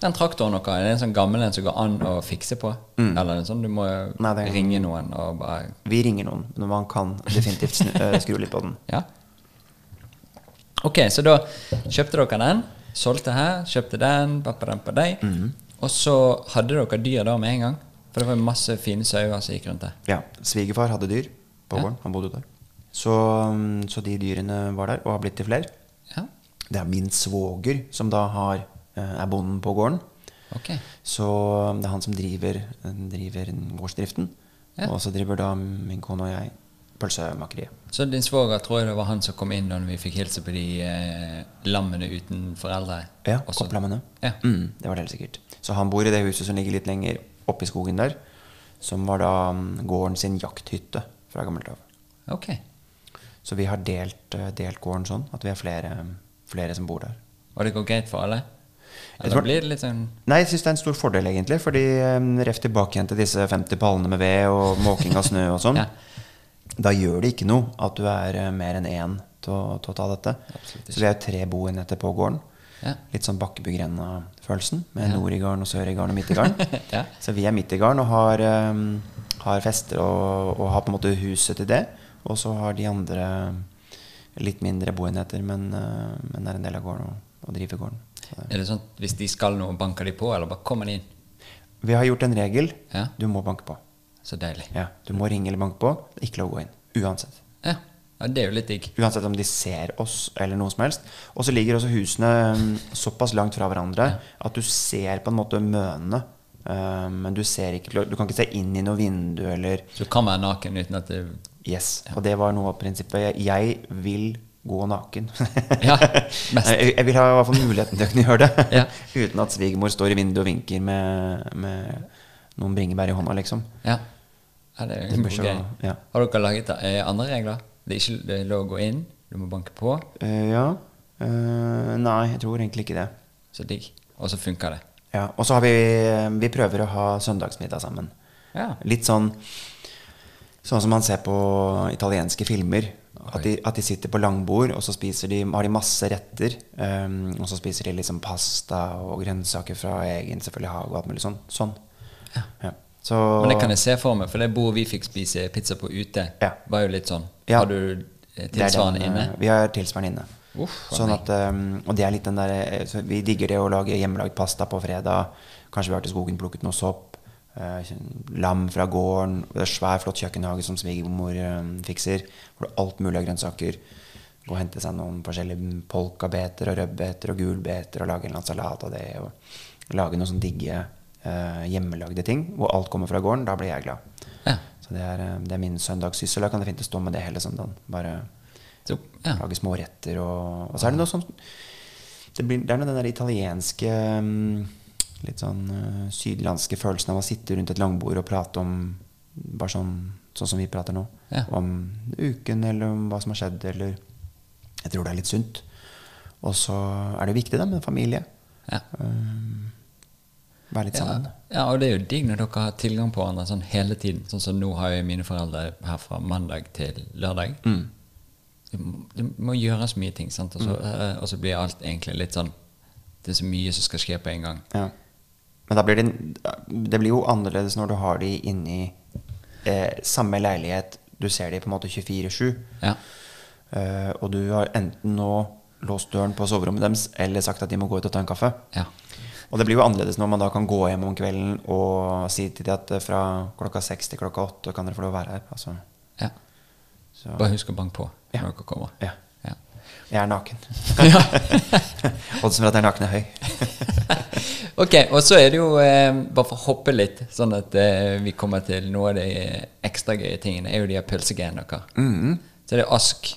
Den 0.00 0.12
traktoren 0.12 0.52
deres, 0.52 0.68
er 0.68 0.82
det 0.84 0.90
en 0.92 0.98
sånn 1.04 1.14
gammel 1.14 1.42
en 1.46 1.52
som 1.52 1.64
går 1.64 1.76
an 1.80 1.98
å 2.00 2.14
fikse 2.26 2.56
på? 2.60 2.74
Eller 2.98 3.36
en 3.38 3.44
sånn 3.44 3.62
du 3.62 3.68
må 3.68 3.84
Mm. 3.86 4.20
Nei, 4.20 4.32
er- 4.46 4.52
ringe 4.52 4.80
noen 4.82 5.12
og 5.14 5.38
bare 5.38 5.72
Vi 5.86 6.02
ringer 6.02 6.24
noen, 6.26 6.44
men 6.56 6.68
man 6.68 6.84
kan 6.86 7.14
definitivt 7.24 7.74
snu, 7.80 7.90
øh, 7.94 8.18
skru 8.20 8.36
litt 8.38 8.50
på 8.50 8.60
den. 8.62 8.76
Ja. 8.92 9.02
Ok, 10.84 10.98
så 11.08 11.22
da 11.24 11.38
kjøpte 11.88 12.18
dere 12.20 12.38
den, 12.38 12.62
solgte 12.94 13.32
her, 13.32 13.62
kjøpte 13.64 13.98
den, 13.98 14.42
pappa 14.44 14.66
den 14.66 14.80
på 14.84 14.94
deg. 14.94 15.20
Mhm. 15.22 15.52
Og 15.80 15.90
så 15.90 16.44
hadde 16.54 16.68
dere 16.74 16.98
dyr 17.02 17.24
da 17.24 17.36
med 17.38 17.54
en 17.54 17.60
gang? 17.60 17.76
For 18.12 18.20
det 18.20 18.28
var 18.28 18.36
masse 18.36 18.76
fine 18.78 19.02
sauer 19.04 19.40
som 19.42 19.54
gikk 19.54 19.66
rundt 19.66 19.80
der. 19.80 19.94
Ja, 20.06 20.20
Svigerfar 20.42 20.88
hadde 20.88 21.08
dyr 21.08 21.28
på 21.68 21.76
Ja. 21.78 21.82
gården. 21.82 21.96
Han 22.02 22.12
bodde 22.12 22.32
der. 22.32 22.42
Så, 22.94 23.12
mm, 23.50 23.88
så 23.90 24.02
de 24.06 24.16
dyrene 24.22 24.58
var 24.76 24.92
der, 24.92 25.02
og 25.04 25.16
har 25.16 25.22
blitt 25.24 25.36
til 25.40 25.48
flere. 25.48 25.66
Ja, 26.14 26.26
Det 26.70 26.80
er 26.80 26.88
min 26.88 27.10
svoger 27.10 27.84
som 27.92 28.10
da 28.10 28.26
har, 28.28 28.66
eh, 28.96 29.14
er 29.22 29.26
bonden 29.26 29.60
på 29.60 29.74
gården. 29.74 30.00
Okay. 30.54 30.78
Så 31.02 31.26
det 31.80 31.84
er 31.84 31.90
han 31.90 32.02
som 32.02 32.14
driver, 32.14 32.60
driver 32.84 33.50
gårdsdriften. 33.76 34.28
Ja. 34.78 34.88
Og 34.90 35.00
så 35.00 35.10
driver 35.12 35.36
da 35.36 35.54
min 35.54 36.00
kone 36.00 36.22
og 36.22 36.30
jeg 36.30 36.50
pølsemakeriet. 36.98 37.70
Så 37.90 38.06
din 38.10 38.22
svoger 38.22 38.58
tror 38.62 38.80
jeg 38.80 38.88
det 38.88 38.96
var 38.96 39.08
han 39.10 39.22
som 39.22 39.34
kom 39.38 39.52
inn 39.52 39.68
da 39.70 39.78
vi 39.82 39.98
fikk 40.00 40.18
hilse 40.22 40.42
på 40.46 40.54
de 40.54 40.64
eh, 40.82 41.40
lammene 41.66 42.08
uten 42.10 42.54
foreldre? 42.58 43.00
Ja, 43.26 43.40
også. 43.46 43.64
kopplammene. 43.64 44.00
Ja. 44.22 44.32
Mm, 44.44 44.72
det 44.80 44.88
var 44.88 44.94
det 44.94 45.06
helt 45.06 45.14
sikkert. 45.16 45.40
Så 45.60 45.74
han 45.74 45.90
bor 45.90 46.06
i 46.06 46.12
det 46.14 46.22
huset 46.26 46.46
som 46.46 46.56
ligger 46.56 46.72
litt 46.78 46.86
lenger 46.90 47.18
oppe 47.50 47.66
i 47.66 47.70
skogen 47.70 47.98
der. 48.00 48.16
Som 48.80 49.06
var 49.08 49.22
da 49.22 49.32
mm, 49.52 49.84
gården 49.88 50.16
sin 50.20 50.38
jakthytte 50.38 51.04
fra 51.32 51.44
gammelt 51.46 51.68
av. 51.72 51.82
Ok. 52.34 52.50
Så 53.44 53.54
vi 53.58 53.66
har 53.68 53.76
delt, 53.84 54.34
eh, 54.34 54.50
delt 54.56 54.80
gården 54.80 55.04
sånn 55.06 55.24
at 55.36 55.42
vi 55.44 55.50
er 55.52 55.58
flere, 55.60 55.90
flere 56.48 56.74
som 56.74 56.86
bor 56.88 57.00
der. 57.04 57.14
Og 57.56 57.64
det 57.66 57.74
går 57.74 57.84
greit 57.86 58.08
for 58.08 58.24
alle? 58.24 58.42
Eller 59.20 59.30
tror- 59.34 59.42
blir 59.44 59.60
det 59.60 59.68
litt 59.68 59.80
sånn 59.82 60.08
Nei, 60.26 60.38
jeg 60.42 60.48
syns 60.48 60.62
det 60.64 60.66
er 60.66 60.70
en 60.70 60.80
stor 60.80 60.96
fordel, 60.98 61.26
egentlig. 61.26 61.60
Fordi 61.60 61.84
um, 62.16 62.38
ref 62.46 62.58
tilbake 62.62 62.96
igjen 62.96 63.08
til 63.10 63.16
disse 63.20 63.44
50 63.50 63.76
pallene 63.78 64.08
med 64.08 64.18
ved 64.18 64.48
og 64.48 64.78
måking 64.82 65.14
av 65.16 65.24
snø 65.28 65.50
og 65.54 65.60
sånn. 65.60 65.76
Ja. 65.84 66.80
Da 66.80 66.90
gjør 66.90 67.20
det 67.22 67.34
ikke 67.36 67.46
noe 67.46 67.68
at 67.78 67.94
du 67.94 68.06
er 68.08 68.34
eh, 68.34 68.50
mer 68.50 68.74
enn 68.80 68.86
én 68.88 69.12
til, 69.44 69.52
å- 69.52 69.76
til 69.84 69.92
å 69.92 69.94
ta 69.94 70.08
dette. 70.16 70.32
Så 70.88 70.98
vi 70.98 71.04
er 71.06 71.12
jo 71.14 71.20
tre 71.20 71.44
boenheter 71.46 71.96
på 72.00 72.10
gården. 72.16 72.40
Ja. 72.82 72.94
Litt 73.12 73.22
sånn 73.22 73.38
Bakkebygrenda-følelsen, 73.38 74.82
med 74.96 75.12
nord 75.14 75.32
i 75.32 75.38
garden 75.38 75.62
og 75.62 75.68
sør 75.70 75.86
i 75.88 75.94
garden 75.94 76.10
og 76.10 76.18
midt 76.18 76.30
i 76.32 76.34
garden. 76.34 76.80
Ja. 76.92 77.04
Så 77.20 77.32
vi 77.36 77.44
er 77.46 77.52
midt 77.54 77.72
i 77.72 77.78
garden 77.78 78.00
og 78.02 78.06
har, 78.10 78.40
um, 78.70 79.02
har 79.44 79.60
fester 79.64 80.00
og, 80.02 80.58
og 80.60 80.70
har 80.72 80.82
på 80.82 80.90
en 80.92 80.96
måte 80.98 81.14
huset 81.20 81.56
til 81.60 81.66
det. 81.70 81.82
Og 82.24 82.38
så 82.40 82.52
har 82.56 82.76
de 82.76 82.88
andre 82.88 83.28
litt 84.42 84.62
mindre 84.64 84.94
boenheter, 84.96 85.42
men, 85.46 85.68
uh, 85.74 86.16
men 86.32 86.48
er 86.48 86.58
en 86.58 86.66
del 86.66 86.78
av 86.78 86.84
gården 86.86 87.10
og, 87.10 87.32
og 87.46 87.56
driver 87.56 87.84
gården. 87.84 88.02
Er 88.48 88.58
det 88.58 88.66
sånn 88.68 88.80
at 88.80 89.02
hvis 89.02 89.16
de 89.18 89.28
skal 89.30 89.58
noe, 89.58 89.76
banker 89.78 90.08
de 90.08 90.14
på, 90.16 90.32
eller 90.34 90.48
bare 90.50 90.64
kommer 90.66 90.88
de 90.88 90.98
inn? 90.98 91.08
Vi 91.84 91.92
har 91.92 92.06
gjort 92.08 92.24
en 92.24 92.36
regel. 92.36 92.70
Ja. 92.94 93.08
Du 93.20 93.26
må 93.28 93.42
banke 93.44 93.66
på. 93.68 93.76
Så 94.24 94.38
deilig. 94.40 94.70
Ja, 94.72 94.88
Du 95.04 95.12
må 95.12 95.28
ringe 95.28 95.50
eller 95.50 95.60
banke 95.60 95.76
på. 95.82 95.90
Det 96.14 96.22
er 96.22 96.30
ikke 96.30 96.40
lov 96.40 96.52
å 96.52 96.54
gå 96.54 96.62
inn. 96.62 96.70
Uansett. 97.02 97.42
Ja. 97.64 97.74
ja, 98.20 98.28
det 98.28 98.40
er 98.40 98.48
jo 98.48 98.54
litt 98.56 98.70
digg. 98.72 98.86
Uansett 98.96 99.26
om 99.28 99.36
de 99.36 99.44
ser 99.44 99.92
oss 100.00 100.30
eller 100.40 100.56
noe 100.56 100.72
som 100.72 100.84
helst. 100.86 101.04
Og 101.36 101.44
så 101.44 101.52
ligger 101.52 101.76
også 101.76 101.92
husene 101.92 102.30
mm, 102.56 102.70
såpass 102.96 103.34
langt 103.36 103.58
fra 103.58 103.68
hverandre 103.68 104.08
at 104.16 104.56
du 104.56 104.64
ser 104.64 105.20
på 105.20 105.32
en 105.32 105.38
måte 105.42 105.60
mønene. 105.60 106.22
Eh, 106.70 107.08
men 107.10 107.34
du 107.36 107.42
ser 107.44 107.78
ikke 107.78 108.04
Du 108.08 108.16
kan 108.16 108.28
ikke 108.28 108.42
se 108.42 108.48
inn 108.56 108.74
i 108.76 108.82
noe 108.84 108.96
vindu 108.98 109.44
eller 109.48 109.84
Så 109.94 110.04
du 110.04 110.10
kan 110.10 110.26
være 110.26 110.42
naken 110.42 110.80
uten 110.80 111.00
at 111.00 111.12
det 111.12 111.24
Yes. 111.64 112.02
Og 112.12 112.20
det 112.24 112.34
var 112.36 112.52
noe 112.52 112.74
av 112.74 112.76
prinsippet. 112.76 113.38
Jeg, 113.40 113.78
vil 114.04 114.34
gå 114.64 114.86
naken. 114.88 115.30
Ja, 115.84 115.96
jeg, 116.76 117.04
vil 117.06 117.16
ha 117.16 117.24
i 117.30 117.36
hvert 117.38 117.48
fall 117.48 117.60
muligheten 117.60 118.00
til 118.00 118.04
å 118.04 118.10
kunne 118.10 118.24
gjøre 118.26 118.46
det. 118.46 118.66
Ja. 118.72 118.84
Uten 119.22 119.42
at 119.44 119.56
svigermor 119.56 119.92
står 119.92 120.12
i 120.12 120.18
vinduet 120.18 120.42
og 120.42 120.48
vinker 120.48 120.84
med, 120.84 121.48
med 121.60 122.60
noen 122.60 122.76
bringebær 122.76 123.12
i 123.12 123.16
hånda, 123.16 123.36
liksom. 123.40 123.64
Ja. 123.84 123.98
ja 124.78 124.88
det 124.90 125.00
er 125.06 125.12
Det 125.12 125.32
så- 125.32 125.56
ja. 125.84 125.96
Har 126.12 126.26
dere 126.26 126.44
laget 126.44 126.72
andre 127.04 127.28
regler? 127.32 127.64
Det 127.84 127.96
er 127.96 128.00
ikke 128.00 128.26
det 128.28 128.40
lov 128.48 128.64
å 128.64 128.70
gå 128.72 128.80
inn, 128.80 129.04
du 129.28 129.36
må 129.40 129.48
banke 129.52 129.72
på. 129.76 129.98
Uh, 130.22 130.44
ja. 130.48 130.64
Uh, 131.20 131.96
nei, 132.00 132.32
jeg 132.32 132.40
tror 132.44 132.60
egentlig 132.60 132.86
ikke 132.86 132.96
det. 132.96 133.08
Så 133.52 133.66
digg. 133.68 133.90
Og 134.16 134.32
så 134.32 134.40
funker 134.40 134.76
det. 134.76 134.80
Ja, 135.14 135.28
og 135.38 135.46
så 135.46 135.54
har 135.56 135.62
vi 135.62 135.72
Vi 136.42 136.48
prøver 136.50 136.82
å 136.84 136.90
ha 136.90 137.06
søndagsmiddag 137.22 137.80
sammen. 137.84 138.10
Ja. 138.54 138.74
Litt 138.84 139.06
sånn 139.06 139.30
Sånn 140.64 140.80
som 140.80 140.88
man 140.94 141.02
ser 141.04 141.18
på 141.20 141.34
italienske 141.92 142.46
filmer. 142.48 142.86
At 143.24 143.42
de, 143.44 143.58
at 143.68 143.76
de 143.76 143.82
sitter 143.84 144.08
på 144.08 144.16
langbord, 144.20 144.72
og 144.72 144.80
så 144.84 144.94
spiser 144.96 145.28
de, 145.28 145.42
har 145.44 145.66
de 145.66 145.72
masse 145.72 146.08
retter. 146.08 146.56
Um, 146.76 147.34
og 147.36 147.48
så 147.50 147.58
spiser 147.58 147.84
de 147.88 147.92
liksom 147.98 148.16
pasta 148.24 148.78
og 149.00 149.20
grønnsaker 149.20 149.76
fra 149.76 149.98
egen 150.08 150.40
selvfølgelig 150.44 150.72
hage 150.72 150.88
og 150.90 150.96
alt 151.02 151.10
mulig 151.10 151.20
sånn. 151.24 151.36
sånn. 151.52 151.74
Ja. 152.34 152.72
Så, 153.04 153.16
Men 153.44 153.52
det 153.52 153.58
kan 153.60 153.72
jeg 153.74 153.82
se 153.82 153.96
for 154.00 154.16
meg, 154.16 154.30
for 154.32 154.40
det 154.40 154.48
bordet 154.56 154.78
vi 154.80 154.86
fikk 154.94 155.04
spise 155.04 155.44
pizza 155.52 155.76
på 155.76 155.90
ute, 155.92 156.30
Ja. 156.40 156.54
var 156.72 156.86
jo 156.86 156.88
litt 156.96 157.12
sånn. 157.12 157.26
Ja. 157.46 157.58
Har 157.58 157.66
du 157.68 158.04
eh, 158.36 158.48
tilsvarende 158.48 159.00
den, 159.00 159.12
eh, 159.12 159.24
inne? 159.28 159.36
Vi 159.38 159.46
har 159.52 159.68
tilsvarende 159.68 160.12
inne. 160.14 160.24
Uff, 160.54 160.74
sånn 160.94 161.10
at, 161.10 161.30
um, 161.50 161.80
og 161.82 161.96
det 161.98 162.04
er 162.06 162.12
litt 162.14 162.26
den 162.28 162.38
der 162.38 162.52
eh, 162.54 162.84
så 162.86 163.00
Vi 163.02 163.24
digger 163.26 163.50
det 163.50 163.58
å 163.58 163.70
lage 163.72 163.96
hjemmelagd 163.98 164.36
pasta 164.38 164.68
på 164.70 164.78
fredag. 164.82 165.34
Kanskje 165.74 165.90
vi 165.90 165.96
har 165.96 166.04
til 166.04 166.14
skogen 166.14 166.38
plukket 166.38 166.62
noe 166.66 166.76
sopp. 166.76 167.18
Uh, 167.58 167.82
lam 168.38 168.68
fra 168.70 168.86
gården. 168.90 169.40
Det 169.50 169.64
er 169.64 169.70
svær, 169.70 170.00
flott 170.02 170.22
kjøkkenhage 170.22 170.66
som 170.66 170.78
svigermor 170.78 171.34
um, 171.58 171.74
fikser. 171.86 172.26
Hvor 172.54 172.68
det 172.68 172.72
er 172.72 172.82
alt 172.84 173.02
mulig 173.02 173.20
av 173.20 173.26
grønnsaker. 173.26 173.80
Gå 174.44 174.52
og 174.52 174.60
hente 174.60 174.82
seg 174.82 174.94
noen 174.94 175.22
forskjellige 175.26 175.80
polkabeter 175.90 176.70
og 176.70 176.78
rødbeter 176.78 177.32
og 177.32 177.40
gulbeter 177.40 178.04
og 178.04 178.10
lage 178.12 178.28
en 178.28 178.34
eller 178.34 178.42
annen 178.42 178.50
salat 178.50 178.86
av 178.86 178.94
det. 178.94 179.04
Og 179.24 179.96
lage 179.98 180.20
noen 180.20 180.30
sånne 180.30 180.44
digge 180.44 180.78
uh, 181.24 181.64
hjemmelagde 181.66 182.26
ting 182.26 182.46
hvor 182.54 182.70
alt 182.76 182.92
kommer 182.94 183.10
fra 183.10 183.22
gården. 183.24 183.46
Da 183.48 183.58
blir 183.58 183.72
jeg 183.72 183.88
glad. 183.88 184.30
Ja. 184.44 184.58
Så 184.84 184.94
det 184.94 185.02
er, 185.02 185.26
det 185.42 185.56
er 185.56 185.62
min 185.62 185.80
søndagssyssel. 185.80 186.46
Da 186.46 186.52
kan 186.52 186.62
det 186.62 186.70
fint 186.70 186.86
stå 186.86 187.02
med 187.02 187.16
det 187.16 187.26
hele 187.26 187.42
søndagen. 187.42 187.74
Bare 187.90 188.18
Så, 188.84 188.98
ja. 189.24 189.36
lage 189.40 189.56
små 189.56 189.76
retter 189.80 190.18
og, 190.20 190.72
og 190.72 190.76
så 190.76 190.88
er 190.88 190.92
det 190.94 191.00
noe 191.00 191.08
sånn 191.08 191.24
det, 192.34 192.42
blir, 192.42 192.64
det 192.66 192.74
er 192.74 192.80
noe 192.80 192.88
den 192.88 192.98
der 192.98 193.08
italienske 193.08 193.92
mm, 194.20 194.64
Litt 195.24 195.40
sånn 195.40 195.62
uh, 195.70 196.00
sydlandske 196.12 196.76
følelsen 196.76 197.14
av 197.14 197.22
å 197.22 197.24
sitte 197.24 197.56
rundt 197.56 197.72
et 197.72 197.80
langbord 197.80 198.20
og 198.20 198.26
prate 198.28 198.60
om 198.60 198.74
Bare 199.34 199.72
sånn, 199.72 199.94
sånn 200.36 200.50
som 200.50 200.60
vi 200.60 200.68
prater 200.70 200.94
nå. 200.94 201.00
Ja. 201.32 201.40
Om 201.58 201.70
uken, 202.14 202.60
eller 202.68 202.92
om 202.92 203.08
hva 203.10 203.18
som 203.22 203.32
har 203.32 203.40
skjedd, 203.40 203.64
eller 203.72 203.96
Jeg 204.84 204.92
tror 204.92 205.06
det 205.06 205.10
er 205.10 205.18
litt 205.18 205.30
sunt. 205.30 205.58
Og 206.44 206.54
så 206.54 206.76
er 207.18 207.26
det 207.26 207.34
viktig, 207.40 207.58
det 207.58 207.66
med 207.66 207.82
familie. 207.82 208.20
Ja. 208.68 208.78
Um, 209.00 209.72
være 210.74 210.90
litt 210.90 211.00
sammen. 211.00 211.26
ja, 211.50 211.64
og 211.70 211.80
det 211.80 211.88
er 211.88 211.96
jo 211.96 212.04
digg 212.10 212.28
når 212.28 212.40
dere 212.44 212.62
har 212.66 212.78
tilgang 212.80 213.10
på 213.14 213.22
hverandre 213.22 213.46
sånn 213.48 213.64
hele 213.72 213.96
tiden. 213.98 214.22
Sånn 214.30 214.42
som 214.44 214.60
nå 214.60 214.70
har 214.78 214.94
jeg 214.94 215.08
mine 215.08 215.26
foreldre 215.26 215.66
her 215.86 216.00
fra 216.02 216.20
mandag 216.22 216.70
til 216.76 217.02
lørdag. 217.14 217.58
Mm. 217.66 217.82
Det, 218.74 219.24
må, 219.38 219.54
gjøres 219.54 219.96
mye 220.00 220.14
ting, 220.16 220.30
sant? 220.34 220.56
Og 220.58 220.66
så, 220.66 220.76
eh, 220.76 221.16
og 221.22 221.30
så 221.30 221.38
blir 221.40 221.58
alt 221.58 221.82
egentlig 221.82 222.16
litt 222.18 222.36
sånn 222.36 222.50
Det 223.24 223.32
er 223.32 223.38
så 223.38 223.46
mye 223.48 223.72
som 223.72 223.86
skal 223.86 224.02
skje 224.02 224.18
på 224.20 224.32
en 224.34 224.42
gang. 224.44 224.60
Ja. 224.74 224.88
Men 225.70 225.80
blir 225.86 225.96
det, 225.96 226.04
det 226.68 227.00
blir 227.00 227.14
jo 227.14 227.22
annerledes 227.30 227.76
når 227.78 227.92
du 227.92 227.94
har 227.96 228.20
de 228.20 228.34
inni 228.44 228.80
eh, 229.64 230.00
samme 230.04 230.40
leilighet, 230.42 230.98
du 231.18 231.30
ser 231.32 231.54
de 231.54 231.60
på 231.62 231.70
en 231.70 231.76
måte 231.76 231.88
24-7. 231.88 232.50
Ja. 232.82 232.96
Eh, 233.70 234.10
og 234.20 234.30
du 234.34 234.42
har 234.50 234.72
enten 234.76 235.16
nå 235.16 235.30
låst 235.84 236.12
døren 236.12 236.34
på 236.36 236.46
soverommet 236.48 236.84
deres 236.84 237.08
eller 237.20 237.44
sagt 237.44 237.64
at 237.64 237.72
de 237.72 237.78
må 237.80 237.88
gå 237.88 237.98
ut 237.98 238.06
og 238.08 238.12
ta 238.12 238.20
en 238.22 238.28
kaffe. 238.28 238.52
Ja. 238.76 238.86
Og 239.50 239.60
det 239.60 239.66
blir 239.68 239.78
jo 239.78 239.84
annerledes 239.84 240.18
når 240.18 240.30
man 240.32 240.42
da 240.42 240.48
kan 240.52 240.68
gå 240.68 240.80
hjem 240.88 241.04
om 241.06 241.16
kvelden 241.16 241.58
og 241.70 242.30
si 242.32 242.48
til 242.50 242.68
dem 242.68 242.76
at 242.76 242.94
eh, 242.96 243.02
fra 243.02 243.20
klokka 243.58 243.82
seks 243.84 244.12
til 244.12 244.20
klokka 244.20 244.48
åtte 244.48 244.76
kan 244.76 244.88
dere 244.88 244.98
få 244.98 245.06
lov 245.06 245.14
å 245.14 245.18
være 245.18 245.36
her. 245.36 245.46
Altså, 245.54 245.76
ja. 246.20 246.30
Så, 247.24 247.34
Bare 247.40 247.54
husk 247.56 247.70
å 247.72 247.76
banke 247.76 247.96
på 248.02 248.10
Ja. 248.34 248.42
når 248.44 248.52
dere 248.54 248.66
kommer. 248.68 248.90
ja. 249.02 249.14
Ja. 249.44 249.54
Jeg 250.10 250.20
er 250.22 250.26
naken. 250.28 250.56
Oddsen 252.44 252.62
for 252.62 252.68
at 252.68 252.76
jeg 252.76 252.80
er 252.80 252.86
naken, 252.86 253.04
er 253.04 253.12
høy. 253.14 253.24
Ok, 254.84 254.94
og 255.14 255.20
så 255.22 255.36
er 255.38 255.52
det 255.54 255.58
jo 255.60 255.76
eh, 255.78 256.08
Bare 256.34 256.48
for 256.48 256.56
å 256.58 256.62
hoppe 256.64 256.90
litt, 256.90 257.20
sånn 257.30 257.52
at 257.54 257.74
eh, 257.78 258.16
vi 258.24 258.32
kommer 258.34 258.64
til 258.66 258.88
noe 258.90 259.12
av 259.12 259.20
de 259.20 259.26
ekstra 259.86 260.16
gøye 260.18 260.40
tingene, 260.42 260.72
er 260.74 260.82
jo 260.82 260.88
de 260.90 260.96
her 260.98 261.04
pølsegreiene 261.06 261.62
deres. 261.62 261.92
Mhm. 261.94 262.32
Så 262.66 262.74
det 262.78 262.82
er 262.82 262.90
Ask 262.96 263.28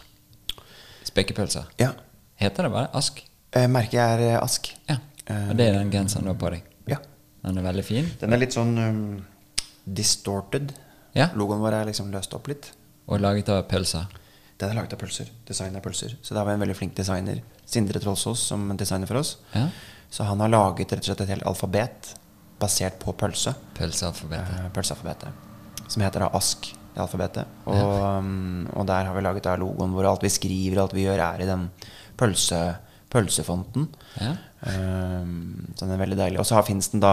spekepølser. 1.08 1.68
Ja. 1.80 1.92
Heter 2.42 2.68
det 2.68 2.72
bare 2.74 2.90
Ask? 2.98 3.22
Eh, 3.54 3.68
Merket 3.70 4.00
er 4.02 4.24
eh, 4.32 4.40
Ask. 4.42 4.72
Ja. 4.90 4.98
Og 5.50 5.54
det 5.60 5.68
er 5.70 5.78
den 5.78 5.92
genseren 5.94 6.26
du 6.26 6.32
har 6.32 6.40
på 6.40 6.50
deg. 6.56 6.64
Ja. 6.88 6.98
Den 7.44 7.58
er 7.60 7.66
veldig 7.68 7.84
fin. 7.86 8.06
Den 8.22 8.34
er 8.34 8.40
litt 8.42 8.56
sånn 8.56 8.74
um, 8.80 9.00
distorted. 9.86 10.72
Ja. 11.18 11.30
Logoen 11.36 11.60
vår 11.64 11.76
er 11.82 11.90
liksom 11.90 12.10
løst 12.14 12.34
opp 12.38 12.48
litt. 12.52 12.70
Og 13.08 13.22
laget 13.24 13.50
av 13.54 13.62
pølser. 13.72 14.08
Den 14.60 14.72
er 14.72 14.80
laget 14.80 14.94
av 14.98 15.00
pølser. 15.00 15.30
Design 15.48 15.76
av 15.78 15.84
pølser. 15.86 16.16
Så 16.26 16.34
der 16.36 16.44
var 16.48 16.54
en 16.58 16.64
veldig 16.64 16.76
flink 16.76 16.96
designer, 16.98 17.42
Sindre 17.68 18.00
Trollsås, 18.04 18.42
som 18.50 18.66
designer 18.80 19.08
for 19.10 19.20
oss. 19.22 19.36
Ja. 19.54 19.68
Så 20.10 20.24
han 20.28 20.40
har 20.44 20.50
laget 20.52 20.92
rett 20.96 21.04
og 21.04 21.10
slett 21.12 21.22
et 21.26 21.32
helt 21.36 21.46
alfabet 21.48 22.14
basert 22.60 22.98
på 23.00 23.14
pølse. 23.14 23.54
Pølsealfabetet. 23.78 24.60
eh, 24.66 24.70
Pølsealfabetet. 24.74 25.46
Som 25.88 26.02
heter 26.04 26.26
da 26.26 26.30
ASK, 26.36 26.72
det 26.96 27.04
alfabetet. 27.04 27.46
Og, 27.70 27.78
ja. 27.78 28.12
og 28.74 28.88
der 28.90 29.06
har 29.12 29.16
vi 29.16 29.22
laget 29.24 29.46
da 29.46 29.56
logoen 29.62 29.94
vår. 29.96 30.10
Alt 30.10 30.26
vi 30.26 30.32
skriver, 30.34 30.82
alt 30.82 30.96
vi 30.98 31.06
gjør, 31.06 31.22
er 31.28 31.44
i 31.46 31.50
den 31.50 31.68
pølse, 32.18 32.62
pølsefonten. 33.14 33.88
Ja. 34.20 34.34
Um, 34.62 35.68
så 35.78 35.86
den 35.86 35.94
er 35.94 36.02
veldig 36.02 36.18
deilig. 36.18 36.40
Og 36.42 36.48
så 36.50 36.60
fins 36.66 36.90
den 36.90 37.04
da 37.04 37.12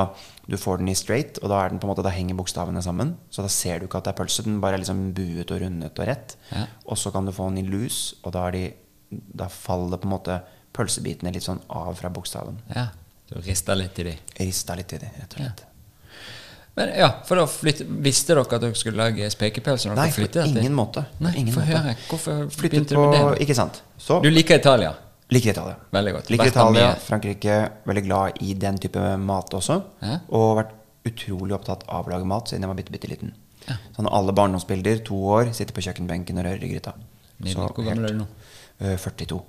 Du 0.49 0.57
får 0.61 0.79
den 0.81 0.89
i 0.89 0.95
straight, 0.97 1.39
og 1.43 1.49
da, 1.53 1.61
er 1.61 1.71
den 1.73 1.79
på 1.81 1.87
en 1.87 1.93
måte, 1.93 2.05
da 2.05 2.13
henger 2.13 2.37
bokstavene 2.39 2.83
sammen. 2.85 3.15
Så 3.31 3.45
da 3.45 3.49
ser 3.53 3.79
du 3.81 3.87
ikke 3.87 4.01
at 4.01 4.09
det 4.09 4.15
er 4.15 4.19
pølse. 4.23 4.45
Den 4.45 4.61
bare 4.61 4.77
er 4.79 4.83
liksom 4.83 5.07
buet 5.17 5.53
og 5.55 5.63
rundet 5.63 6.01
og 6.01 6.09
rett. 6.11 6.37
Ja. 6.51 6.67
Og 6.89 6.99
så 7.01 7.13
kan 7.15 7.25
du 7.29 7.33
få 7.33 7.49
den 7.51 7.63
i 7.63 7.69
loose, 7.69 8.17
og 8.25 8.35
da, 8.37 8.49
er 8.49 8.57
de, 8.59 8.65
da 9.11 9.49
faller 9.53 10.01
på 10.01 10.09
en 10.09 10.15
måte 10.17 10.41
pølsebitene 10.75 11.33
litt 11.33 11.47
sånn 11.47 11.63
av 11.69 11.95
fra 12.01 12.11
bokstaven. 12.13 12.61
ja. 12.75 12.89
Du 13.25 13.39
rister 13.41 13.75
litt 13.75 13.97
i 13.99 14.05
de. 14.05 14.13
Rista 14.37 14.75
litt 14.77 14.93
i 14.93 14.99
de, 15.01 15.09
rett 15.17 15.33
og 15.33 15.41
slett. 15.41 15.63
Men 16.77 16.91
ja, 16.99 17.07
for 17.25 17.39
da 17.39 17.47
flytte, 17.49 17.87
Visste 18.05 18.35
dere 18.35 18.43
at 18.45 18.53
dere 18.63 18.77
skulle 18.79 18.99
lage 18.99 19.29
spekepølser? 19.33 19.93
når 19.93 20.01
Nei, 20.01 20.11
på 20.13 20.43
ingen 20.51 20.75
måte. 20.75 21.05
Nei, 21.23 21.33
ingen 21.41 21.55
måte. 21.55 21.67
høre. 21.71 21.95
Hvorfor 22.11 22.45
Flyttet 22.53 22.93
på 22.93 22.99
du 22.99 23.15
med 23.15 23.17
det? 23.17 23.47
Ikke 23.47 23.57
sant. 23.57 23.81
Så 23.99 24.21
Du 24.23 24.29
liker 24.31 24.59
Italia? 24.59 24.93
Liker 25.33 25.55
Italia. 25.55 25.77
Veldig 25.95 26.13
godt. 26.17 26.31
Liker 26.31 26.45
der 26.45 26.53
Italia. 26.53 26.91
Frankrike. 27.01 27.57
Veldig 27.89 28.05
glad 28.05 28.43
i 28.45 28.55
den 28.55 28.79
type 28.83 29.05
mat 29.23 29.57
også. 29.57 29.81
Ja. 30.05 30.19
Og 30.37 30.59
vært 30.61 30.75
utrolig 31.09 31.57
opptatt 31.57 31.85
av 31.89 32.07
å 32.09 32.13
lage 32.13 32.29
mat 32.29 32.49
siden 32.49 32.65
jeg 32.65 32.73
var 32.73 32.79
bitte, 32.79 32.95
bitte 32.95 33.11
liten. 33.11 33.35
Sånn 33.97 34.09
alle 34.13 34.35
barndomsbilder, 34.37 35.01
to 35.07 35.17
år, 35.39 35.53
sitter 35.57 35.77
på 35.77 35.85
kjøkkenbenken 35.87 36.41
og 36.41 36.49
rører 36.49 36.65
i 36.65 36.73
gryta. 36.75 36.95
Hvor 37.41 37.81
gammel 37.81 38.09
er 38.09 38.17
du 38.17 38.23
nå? 38.23 38.27
Eh, 38.81 38.97
42. 39.01 39.41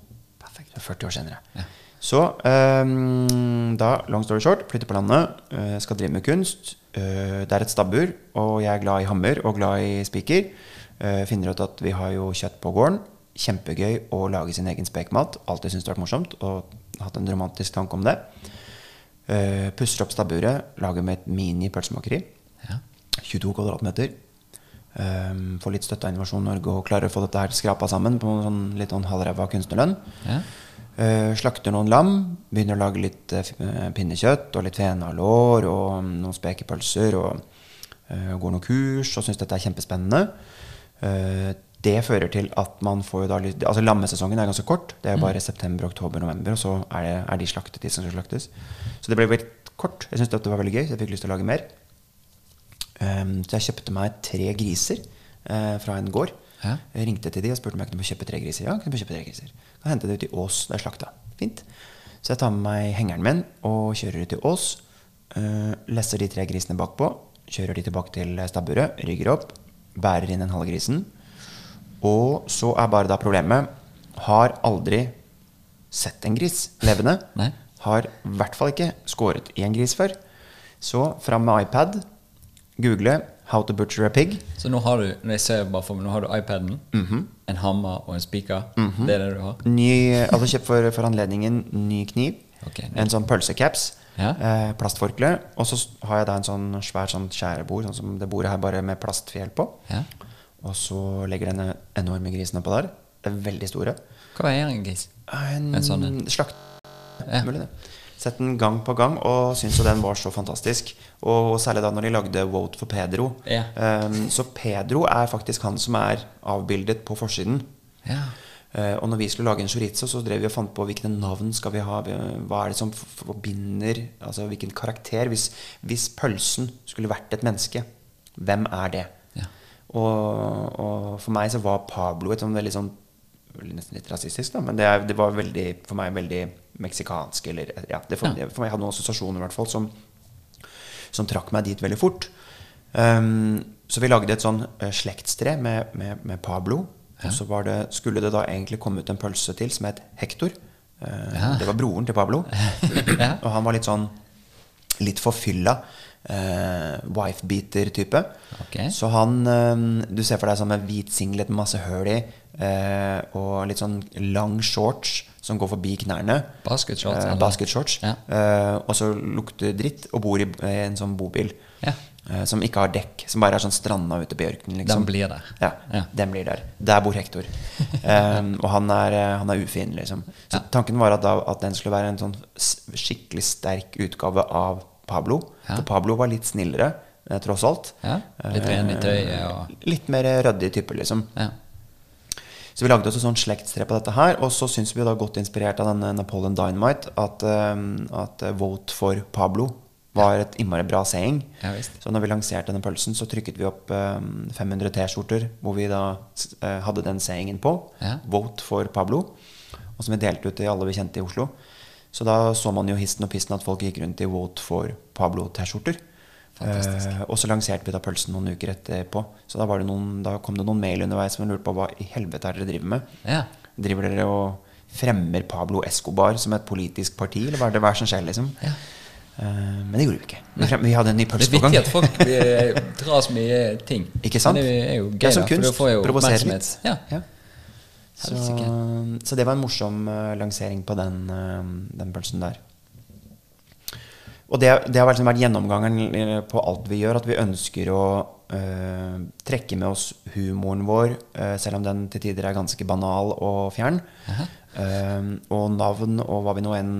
Perfekt. 0.41 0.77
40 0.79 1.09
år 1.09 1.15
senere. 1.15 1.41
Ja. 1.55 1.65
Så 2.05 2.21
um, 2.45 3.75
da, 3.79 3.91
long 4.13 4.23
story 4.25 4.43
short, 4.43 4.67
flytter 4.69 4.89
på 4.89 4.97
landet, 4.97 5.39
eh, 5.55 5.77
skal 5.81 5.97
drive 5.97 6.13
med 6.13 6.25
kunst. 6.25 6.75
Eh, 6.93 7.41
det 7.47 7.55
er 7.55 7.65
et 7.65 7.71
stabbur, 7.71 8.11
og 8.37 8.59
jeg 8.61 8.71
er 8.71 8.83
glad 8.83 9.03
i 9.03 9.09
hammer 9.09 9.41
og 9.43 9.57
glad 9.57 9.81
i 9.83 10.03
spiker. 10.07 10.51
Eh, 10.99 11.23
finner 11.27 11.51
ut 11.51 11.63
at 11.65 11.81
vi 11.83 11.95
har 11.95 12.13
jo 12.13 12.29
kjøtt 12.35 12.59
på 12.63 12.71
gården. 12.75 12.99
Kjempegøy 13.35 14.05
å 14.15 14.25
lage 14.31 14.55
sin 14.55 14.67
egen 14.71 14.87
spekmat. 14.87 15.39
Alltid 15.51 15.73
syntes 15.73 15.85
det 15.85 15.91
har 15.91 15.97
vært 15.97 16.05
morsomt, 16.05 16.35
og 16.39 17.01
hatt 17.03 17.17
en 17.19 17.27
romantisk 17.27 17.75
tanke 17.75 17.97
om 17.97 18.05
det. 18.05 18.15
Uh, 19.25 19.71
pusser 19.75 20.05
opp 20.05 20.13
stabburet, 20.13 20.75
lager 20.83 21.03
med 21.03 21.19
et 21.19 21.31
mini-pølsemakeri. 21.31 22.21
Ja. 22.69 22.79
22 23.25 23.55
kvadratmeter. 23.57 24.13
Um, 24.95 25.57
får 25.59 25.73
litt 25.75 25.83
støtte 25.83 26.07
av 26.07 26.13
Innovasjon 26.13 26.45
Norge 26.47 26.71
og 26.71 26.85
klarer 26.87 27.09
å 27.09 27.11
få 27.11 27.25
dette 27.25 27.41
her 27.41 27.51
skrapa 27.51 27.89
sammen 27.91 28.15
på 28.21 28.31
en 28.31 28.45
sånn, 28.45 28.61
litt 28.79 28.93
sånn 28.95 29.07
halvræva 29.09 29.49
kunstnerlønn. 29.51 29.97
Ja. 30.23 30.39
Uh, 30.95 31.31
slakter 31.35 31.73
noen 31.75 31.91
lam, 31.91 32.11
begynner 32.47 32.77
å 32.77 32.83
lage 32.85 33.01
litt 33.03 33.35
uh, 33.35 33.89
pinnekjøtt 33.95 34.55
og 34.55 34.63
litt 34.63 34.79
fenalår 34.79 35.67
og 35.67 35.97
um, 35.99 36.13
noen 36.21 36.37
spekepølser. 36.37 37.19
Og 37.19 37.43
uh, 38.07 38.33
går 38.39 38.55
noen 38.55 38.63
kurs 38.63 39.11
og 39.19 39.27
syns 39.27 39.41
dette 39.41 39.57
er 39.57 39.65
kjempespennende. 39.67 40.23
Det 41.85 41.99
fører 42.05 42.31
til 42.33 42.47
at 42.57 42.79
man 42.85 43.03
får 43.05 43.25
jo 43.25 43.29
da 43.29 43.37
litt 43.43 43.63
Altså 43.67 43.83
Lammesesongen 43.83 44.39
er 44.41 44.49
ganske 44.49 44.65
kort. 44.67 44.95
Det 45.03 45.11
er 45.11 45.21
bare 45.21 45.41
september, 45.43 45.85
oktober, 45.89 46.23
november, 46.23 46.55
og 46.55 46.61
så 46.61 46.75
er, 46.89 47.05
det, 47.05 47.15
er 47.29 47.41
de 47.41 47.49
slaktet, 47.49 47.81
de 47.83 47.91
som 47.93 48.05
skal 48.05 48.15
slaktes. 48.17 48.47
Så 49.01 49.11
det 49.11 49.19
ble 49.19 49.27
veldig 49.29 49.75
kort. 49.77 50.07
Jeg 50.09 50.21
syntes 50.21 50.33
dette 50.33 50.51
var 50.51 50.61
veldig 50.61 50.73
gøy, 50.73 50.85
så 50.85 50.95
jeg 50.95 51.03
fikk 51.03 51.13
lyst 51.13 51.25
til 51.25 51.31
å 51.31 51.35
lage 51.35 51.47
mer. 51.47 51.65
Um, 52.95 53.37
så 53.43 53.57
jeg 53.57 53.67
kjøpte 53.67 53.93
meg 53.95 54.17
tre 54.23 54.49
griser 54.57 55.01
uh, 55.03 55.75
fra 55.83 55.97
en 55.99 56.09
gård. 56.15 56.31
Hæ? 56.63 56.77
Jeg 56.95 57.09
ringte 57.09 57.31
til 57.33 57.43
de 57.43 57.51
og 57.53 57.59
spurte 57.59 57.77
om 57.77 57.83
jeg 57.83 57.91
kunne 57.91 58.07
kjøpe 58.07 58.29
tre 58.29 58.39
griser. 58.41 58.69
Ja, 58.69 58.77
kunne 58.81 59.01
kjøpe 59.01 59.13
tre 59.13 59.25
griser. 59.27 59.51
Kan 59.83 59.93
hente 59.93 60.09
det 60.09 60.17
ut 60.17 60.25
i 60.25 60.31
Ås, 60.41 60.61
det 60.69 60.77
er 60.77 60.85
slakta. 60.85 61.11
Fint. 61.39 61.61
Så 62.21 62.33
jeg 62.33 62.41
tar 62.41 62.55
med 62.55 62.65
meg 62.65 62.95
hengeren 62.97 63.25
min 63.25 63.43
og 63.67 63.93
kjører 63.99 64.23
ut 64.23 64.33
til 64.33 64.47
Ås. 64.47 64.69
Uh, 65.35 65.75
lesser 65.91 66.23
de 66.23 66.31
tre 66.31 66.47
grisene 66.49 66.79
bakpå. 66.79 67.11
Kjører 67.45 67.77
de 67.77 67.85
tilbake 67.85 68.15
til 68.15 68.39
stabburet, 68.49 68.97
rygger 69.05 69.35
opp, 69.35 69.51
bærer 70.01 70.31
inn 70.33 70.41
den 70.41 70.53
halve 70.55 70.71
grisen. 70.71 71.03
Og 72.03 72.49
så 72.51 72.73
er 72.77 72.87
bare 72.91 73.07
da 73.07 73.17
problemet 73.17 73.67
Har 74.27 74.59
aldri 74.63 75.09
sett 75.91 76.25
en 76.25 76.35
gris 76.35 76.71
levende. 76.83 77.19
Nei. 77.39 77.51
Har 77.85 78.07
i 78.07 78.09
hvert 78.39 78.55
fall 78.57 78.71
ikke 78.73 78.93
skåret 79.05 79.51
i 79.55 79.63
en 79.63 79.73
gris 79.75 79.93
før. 79.95 80.13
Så 80.79 81.15
fram 81.23 81.45
med 81.45 81.67
iPad, 81.67 82.01
google 82.81 83.21
'How 83.47 83.61
to 83.63 83.73
butcher 83.73 84.05
a 84.05 84.09
pig'. 84.09 84.39
Så 84.57 84.69
nå 84.69 84.79
har 84.81 84.97
du 84.97 85.13
når 85.23 85.31
jeg 85.37 85.39
ser 85.41 85.63
bare 85.69 85.83
for 85.83 85.93
meg, 85.95 86.05
nå 86.05 86.11
har 86.11 86.21
du 86.21 86.27
iPaden, 86.33 86.79
Mhm. 86.93 87.27
en 87.47 87.55
hammer 87.57 88.01
og 88.09 88.15
en 88.15 88.19
spiker. 88.21 88.63
Det 88.75 89.09
er 89.09 89.19
det 89.19 89.35
du 89.37 89.41
har? 89.41 89.55
Ny, 89.65 90.13
altså 90.33 90.47
kjøpt 90.57 90.65
for, 90.65 90.91
for 90.91 91.03
anledningen 91.03 91.65
ny 91.71 92.05
kniv. 92.05 92.35
Okay, 92.65 92.89
en 92.95 93.07
sånn 93.07 93.25
pølsecaps. 93.27 93.91
Ja. 94.17 94.29
Eh, 94.31 94.73
plastforkle. 94.73 95.39
Og 95.57 95.65
så 95.67 95.77
har 96.03 96.17
jeg 96.17 96.25
da 96.27 96.35
en 96.37 96.43
sånn 96.43 96.81
svær 96.81 97.05
sånn 97.07 97.29
skjærebord, 97.29 97.85
sånn 97.85 97.93
som 97.95 98.17
det 98.17 98.27
bordet 98.29 98.49
her, 98.49 98.57
bare 98.57 98.81
med 98.81 98.99
plastfjell 98.99 99.49
på. 99.53 99.69
Ja. 99.91 100.03
Og 100.65 100.75
så 100.77 100.99
legger 101.29 101.51
denne 101.51 101.75
enorme 101.97 102.31
grisen 102.33 102.59
oppå 102.61 102.73
der. 102.73 102.89
Er 103.25 103.37
veldig 103.45 103.69
store. 103.69 103.95
Hva 104.37 104.51
er 104.51 104.67
en 104.67 104.83
gris? 104.85 105.07
En, 105.33 105.71
En 105.77 105.85
sånn 105.85 106.05
en. 106.05 106.23
slakt. 106.29 106.57
Ja. 107.25 107.41
Mulig 107.45 107.63
det. 107.63 107.69
Sett 108.25 108.39
den 108.39 108.55
gang 108.57 108.79
på 108.85 108.95
gang, 108.97 109.17
og 109.27 109.57
syns 109.59 109.77
jo 109.77 109.85
den 109.85 110.01
var 110.01 110.17
så 110.17 110.31
fantastisk. 110.33 110.93
Og 111.27 111.59
særlig 111.61 111.83
da 111.83 111.91
når 111.93 112.07
de 112.07 112.13
lagde 112.13 112.45
Vote 112.49 112.79
for 112.79 112.89
Pedro. 112.89 113.27
Ja. 113.49 113.65
Um, 113.75 114.29
så 114.33 114.47
Pedro 114.55 115.03
er 115.09 115.29
faktisk 115.29 115.65
han 115.67 115.77
som 115.81 115.97
er 115.99 116.23
avbildet 116.41 117.03
på 117.05 117.17
forsiden. 117.19 117.59
Ja. 118.07 118.23
Uh, 118.75 118.95
og 119.01 119.09
når 119.11 119.21
vi 119.21 119.29
skulle 119.31 119.51
lage 119.51 119.65
en 119.65 119.71
chorizo, 119.71 120.07
så 120.09 120.23
drev 120.25 120.41
vi 120.41 120.49
og 120.49 120.55
fant 120.55 120.73
på 120.75 120.87
hvilke 120.87 121.11
navn 121.11 121.53
skal 121.55 121.75
vi 121.75 121.83
ha. 121.85 122.01
Hva 122.05 122.63
er 122.63 122.73
det 122.73 122.79
som 122.79 122.93
forbinder 122.95 124.01
Altså 124.19 124.47
hvilken 124.49 124.73
karakter. 124.75 125.29
Hvis, 125.31 125.49
hvis 125.81 126.09
pølsen 126.17 126.71
skulle 126.85 127.11
vært 127.11 127.35
et 127.35 127.45
menneske, 127.45 127.83
hvem 128.35 128.65
er 128.71 128.95
det? 128.95 129.05
Ja. 129.95 130.01
Og, 130.01 130.79
og 130.85 131.19
for 131.23 131.31
meg 131.37 131.51
så 131.53 131.61
var 131.63 131.85
Pablo 131.89 132.33
et 132.35 132.43
sånn 132.43 132.55
veldig 132.57 132.73
sånn 132.75 132.91
Nesten 133.55 133.95
litt 133.95 134.09
rasistisk, 134.11 134.51
da, 134.51 134.59
men 134.59 134.75
det, 134.75 134.83
er, 134.83 135.05
det 135.07 135.15
var 135.15 135.31
veldig, 135.31 135.63
for 135.87 135.95
meg 135.95 136.09
veldig 136.11 136.41
meksikansk. 136.83 137.45
Eller, 137.53 137.69
ja, 137.87 138.01
det 138.03 138.17
for, 138.19 138.35
Ja. 138.35 138.49
for 138.51 138.65
meg 138.65 138.73
hadde 138.73 138.83
noen 138.83 138.91
assosiasjoner 138.91 139.39
i 139.39 139.43
hvert 139.45 139.55
fall 139.55 139.69
som, 139.71 139.85
som 141.15 141.23
trakk 141.29 141.53
meg 141.55 141.63
dit 141.69 141.79
veldig 141.79 141.97
fort. 142.01 142.27
Um, 142.91 143.63
så 143.87 144.03
vi 144.03 144.09
lagde 144.11 144.35
et 144.35 144.43
sånn 144.43 144.59
eh, 144.83 144.91
slektstre 144.91 145.55
med, 145.61 145.95
med, 145.95 146.25
med 146.27 146.41
Pablo. 146.43 146.81
Og 147.23 147.31
så 147.31 147.47
var 147.47 147.63
det, 147.63 147.77
skulle 147.95 148.19
det 148.19 148.33
da 148.35 148.43
egentlig 148.43 148.81
komme 148.83 148.99
ut 149.05 149.09
en 149.15 149.21
pølse 149.23 149.55
til 149.55 149.71
som 149.71 149.87
het 149.87 150.03
Hector. 150.19 150.51
Uh, 150.99 151.31
Ja. 151.39 151.53
Det 151.55 151.71
var 151.71 151.79
broren 151.79 152.05
til 152.11 152.17
Pablo. 152.17 152.43
Ja. 153.23 153.37
Og 153.39 153.47
han 153.55 153.63
var 153.63 153.79
litt 153.79 153.87
sånn 153.87 154.09
litt 154.99 155.23
forfylla. 155.23 155.77
Uh, 156.25 156.97
Wife-beater-type. 157.13 158.17
Okay. 158.65 158.89
Så 158.89 159.11
han 159.13 159.43
uh, 159.45 159.75
Du 160.09 160.23
ser 160.25 160.39
for 160.41 160.49
deg 160.49 160.57
sånn 160.57 160.71
med 160.73 160.87
hvit 160.89 161.11
singlet 161.13 161.51
med 161.51 161.59
masse 161.59 161.77
høl 161.85 162.09
i, 162.09 162.17
uh, 162.57 163.19
og 163.37 163.67
litt 163.69 163.81
sånn 163.83 163.99
lang 164.33 164.57
shorts 164.65 165.19
som 165.45 165.59
går 165.61 165.69
forbi 165.75 165.93
knærne. 166.01 166.39
Basketshorts, 166.65 167.27
Uh, 167.29 167.35
basket. 167.37 167.69
Ja. 168.01 168.15
Og 168.87 168.95
så 168.97 169.11
lukter 169.13 169.75
dritt 169.77 170.07
og 170.17 170.23
bor 170.25 170.41
i 170.41 170.47
en 170.87 170.97
sånn 170.97 171.13
bobil. 171.19 171.53
Ja. 171.85 171.93
som 172.49 172.63
ikke 172.65 172.81
har 172.81 172.89
dekk. 172.89 173.27
Som 173.29 173.43
bare 173.43 173.59
er 173.59 173.61
sånn 173.61 173.73
stranda 173.75 174.17
ute 174.17 174.33
på 174.33 174.47
ørkenen. 174.47 174.79
Liksom. 174.79 175.03
Den 175.03 175.05
blir 175.05 175.27
der. 175.29 175.43
Ja, 175.61 175.69
Ja. 175.93 176.01
den 176.09 176.31
blir 176.33 176.47
der. 176.47 176.63
Der 176.81 177.03
bor 177.05 177.13
Hector. 177.13 177.45
um, 178.01 178.55
og 178.63 178.69
han 178.73 178.89
er, 178.89 179.37
han 179.37 179.51
er 179.53 179.61
ufin, 179.61 179.93
liksom. 179.93 180.23
Så 180.49 180.63
tanken 180.73 180.97
var 180.97 181.13
at, 181.13 181.21
da, 181.21 181.35
at 181.45 181.61
den 181.61 181.77
skulle 181.77 181.93
være 181.93 182.15
en 182.15 182.17
sånn 182.17 182.33
skikkelig 182.57 183.45
sterk 183.45 183.99
utgave 184.01 184.41
av 184.49 184.81
Pablo. 185.07 185.39
Ja. 185.67 185.75
For 185.77 185.83
Pablo 185.83 186.15
var 186.15 186.27
litt 186.27 186.43
snillere. 186.45 186.93
eh, 187.29 187.39
tross 187.41 187.63
alt. 187.63 187.93
Ja, 188.03 188.19
litt 188.53 188.65
ren 188.69 188.87
litt, 188.87 189.03
Eh, 189.03 189.47
og- 189.49 189.71
Litt 189.89 190.07
mer 190.09 190.23
ryddig 190.43 190.71
type, 190.73 190.93
liksom. 190.93 191.23
Ja. 191.35 191.49
Så 192.75 192.83
vi 192.83 192.89
lagde 192.91 193.07
også 193.09 193.21
sånn 193.23 193.37
slektstre 193.39 193.85
på 193.87 193.95
dette 193.97 194.11
her, 194.11 194.35
og 194.43 194.51
så 194.51 194.67
syns 194.67 194.93
vi 194.93 195.03
da 195.03 195.13
godt 195.15 195.37
inspirert 195.39 195.79
av 195.79 195.87
denne 195.87 196.13
Napoleon 196.17 196.53
Dynamite 196.55 197.09
at, 197.17 197.41
eh, 197.43 198.19
at 198.21 198.43
eh, 198.43 198.51
'vote 198.53 198.91
for 198.91 199.15
Pablo' 199.31 199.73
var 200.13 200.39
et 200.39 200.55
innmari 200.59 200.83
bra 200.87 201.03
saying. 201.03 201.43
Ja, 201.63 201.71
så 201.73 202.11
når 202.11 202.21
vi 202.21 202.27
lanserte 202.27 202.67
denne 202.67 202.81
pølsen, 202.81 203.13
så 203.15 203.25
trykket 203.27 203.57
vi 203.57 203.63
opp 203.65 203.89
eh, 203.91 204.19
500 204.53 204.89
T-skjorter 204.91 205.49
hvor 205.63 205.73
vi 205.75 205.87
da 205.87 206.17
eh, 206.61 206.81
hadde 206.81 207.01
den 207.03 207.17
sayingen 207.19 207.59
på. 207.59 207.89
Ja. 208.01 208.19
'Vote 208.29 208.61
for 208.61 208.85
Pablo'. 208.85 209.31
Og 209.97 210.03
som 210.03 210.13
vi 210.17 210.25
delte 210.27 210.45
ut 210.47 210.55
til 210.55 210.67
alle 210.67 210.85
vi 210.85 210.91
kjente 210.93 211.17
i 211.17 211.21
Oslo. 211.25 211.49
Så 212.15 212.23
da 212.27 212.53
så 212.55 212.71
man 212.71 212.87
jo 212.87 212.95
histen 212.95 213.25
og 213.27 213.31
pissen 213.33 213.55
at 213.57 213.63
folk 213.65 213.81
gikk 213.83 213.97
rundt 214.03 214.21
i 214.23 214.27
'Vote 214.31 214.63
for 214.63 214.93
Pablo'-T-skjorter. 215.17 215.97
Eh, 216.63 217.23
og 217.27 217.35
så 217.35 217.49
lanserte 217.51 217.83
vi 217.83 217.91
da 217.91 217.99
pølsen 217.99 218.31
noen 218.31 218.53
uker 218.55 218.71
etterpå. 218.71 219.25
Så 219.51 219.59
da, 219.59 219.65
var 219.67 219.81
det 219.83 219.87
noen, 219.89 220.21
da 220.23 220.37
kom 220.39 220.55
det 220.55 220.63
noen 220.65 220.79
mail 220.79 221.03
underveis 221.03 221.35
som 221.35 221.49
lurte 221.49 221.65
på 221.67 221.73
hva 221.75 221.89
i 221.99 222.07
helvete 222.13 222.47
er 222.47 222.53
dere 222.61 222.69
driver 222.69 222.87
med. 222.93 223.01
Ja. 223.27 223.41
Driver 223.75 224.07
dere 224.07 224.25
og 224.31 224.77
fremmer 224.95 225.43
Pablo 225.43 225.81
Escobar 225.83 226.37
som 226.39 226.53
et 226.55 226.63
politisk 226.65 227.17
parti, 227.19 227.43
eller 227.49 227.59
hva 227.59 227.67
er 227.67 227.75
det 227.75 227.81
hva 227.83 227.91
er 227.91 227.99
som 227.99 228.07
skjer, 228.07 228.23
liksom? 228.29 228.47
Ja. 228.63 228.71
Eh, 229.35 229.43
men 229.83 229.91
det 229.99 230.05
gjorde 230.07 230.19
vi 230.21 230.27
ikke. 230.29 230.39
Vi, 230.55 230.67
frem, 230.71 230.83
vi 230.87 230.93
hadde 230.95 231.11
en 231.11 231.17
ny 231.19 231.25
Det 231.25 231.33
er 231.33 231.37
pølse 231.37 231.51
på 231.51 231.59
gang. 231.65 231.75
viktig 231.75 231.83
at 231.83 231.91
folk 231.91 232.19
eh, 232.23 232.83
dras 233.03 233.29
mye 233.35 233.61
ting. 233.91 234.07
Ikke 234.23 234.39
sant? 234.39 234.55
Men 234.55 234.63
det 234.63 234.77
er 234.87 234.95
jo 235.01 235.09
gøy, 235.11 235.19
ja, 235.19 235.27
er 235.27 235.35
som 235.35 235.43
da, 235.43 235.47
for 235.49 235.55
kunst. 235.57 235.67
du 235.67 235.77
får 235.83 235.89
jo 235.91 236.03
Provosere 236.07 236.39
oppmerksomhet. 236.39 236.69
litt. 236.71 236.85
Ja. 236.87 236.95
Ja. 237.11 237.21
Så, 238.15 238.31
så 239.27 239.35
det 239.35 239.43
var 239.43 239.57
en 239.57 239.63
morsom 239.65 240.05
eh, 240.07 240.35
lansering 240.39 240.85
på 240.87 240.95
den, 240.95 241.25
eh, 241.29 241.73
den 241.99 242.13
pølsen 242.15 242.45
der. 242.45 242.61
Og 244.45 244.61
det, 244.61 244.69
det 244.93 245.01
har 245.01 245.09
liksom 245.09 245.27
vært 245.27 245.41
gjennomgangen 245.41 245.99
eh, 246.15 246.39
på 246.47 246.61
alt 246.61 246.87
vi 246.89 247.01
gjør, 247.01 247.19
at 247.19 247.27
vi 247.27 247.37
ønsker 247.41 247.89
å 247.93 248.03
eh, 248.53 249.17
trekke 249.47 249.77
med 249.81 249.89
oss 249.89 250.11
humoren 250.35 250.85
vår, 250.87 251.15
eh, 251.33 251.55
selv 251.61 251.79
om 251.79 251.87
den 251.87 252.05
til 252.13 252.27
tider 252.27 252.47
er 252.47 252.57
ganske 252.57 252.87
banal 252.87 253.33
og 253.35 253.73
fjern. 253.75 254.01
Uh, 254.75 255.39
og 255.55 255.69
navn 255.71 256.17
og 256.19 256.41
hva 256.43 256.51
vi 256.57 256.63
nå 256.65 256.73
enn 256.75 256.95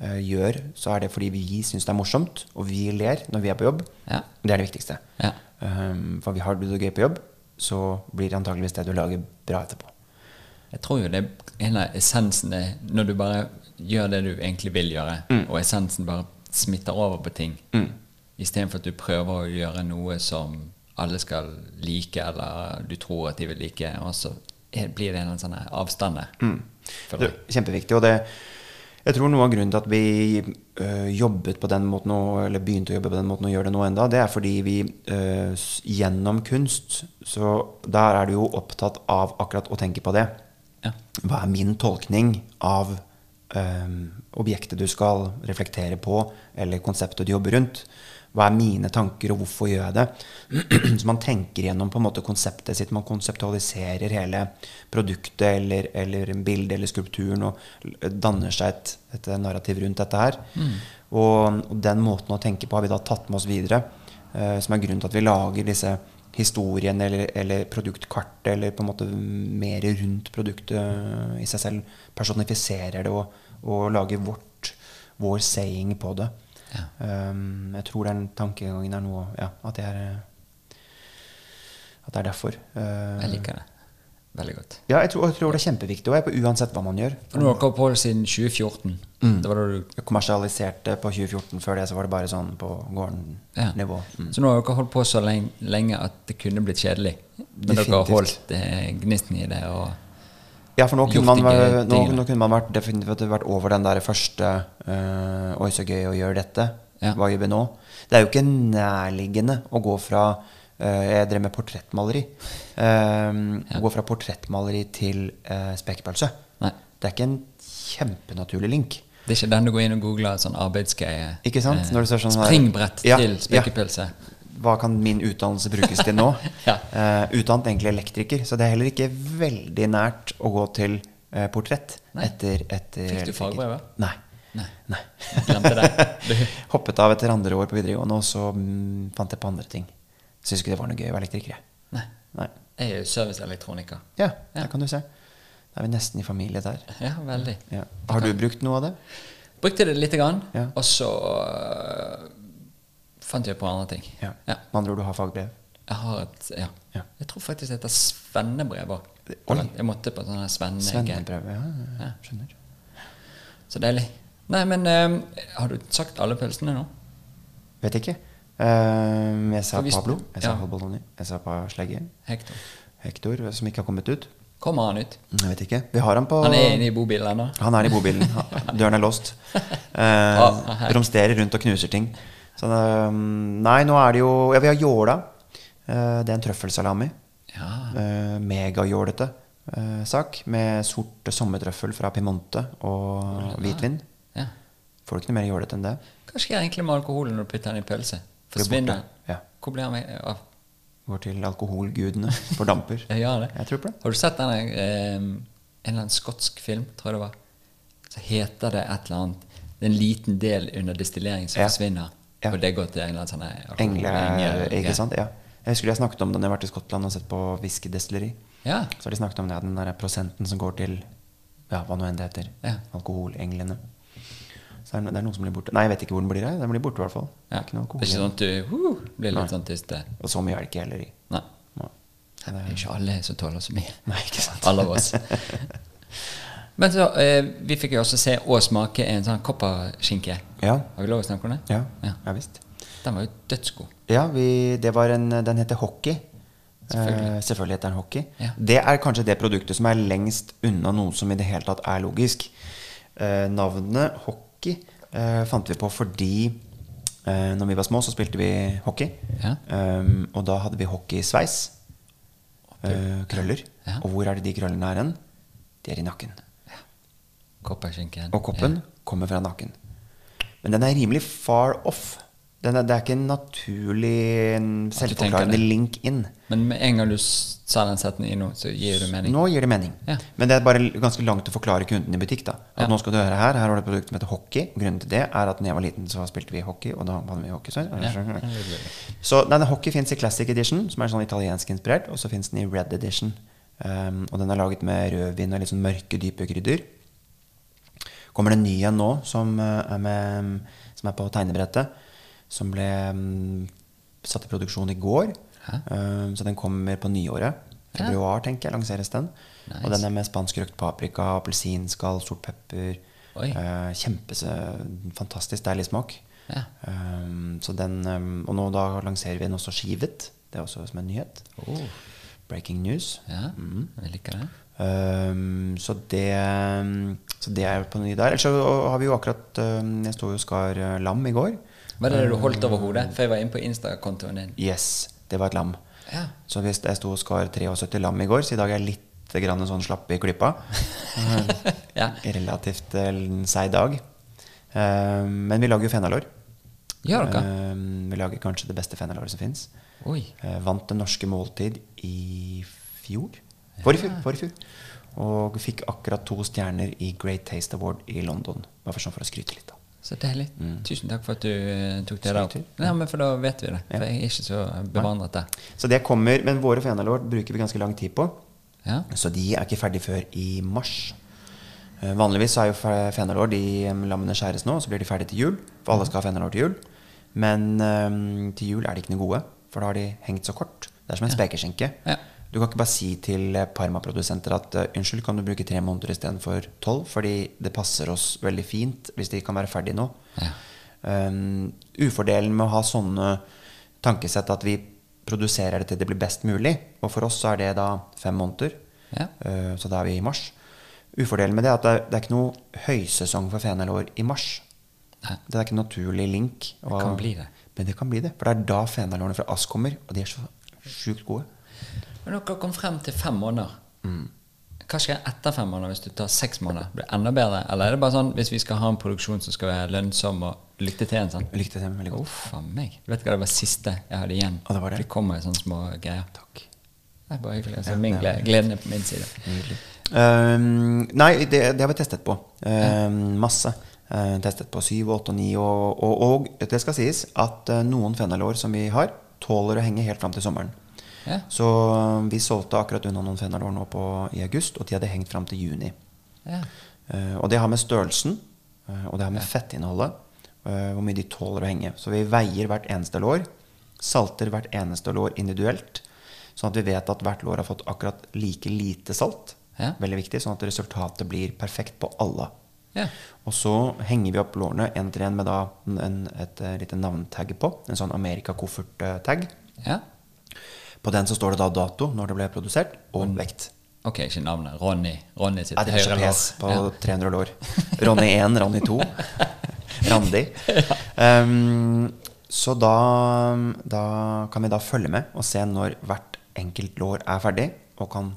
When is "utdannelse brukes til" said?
125.22-126.16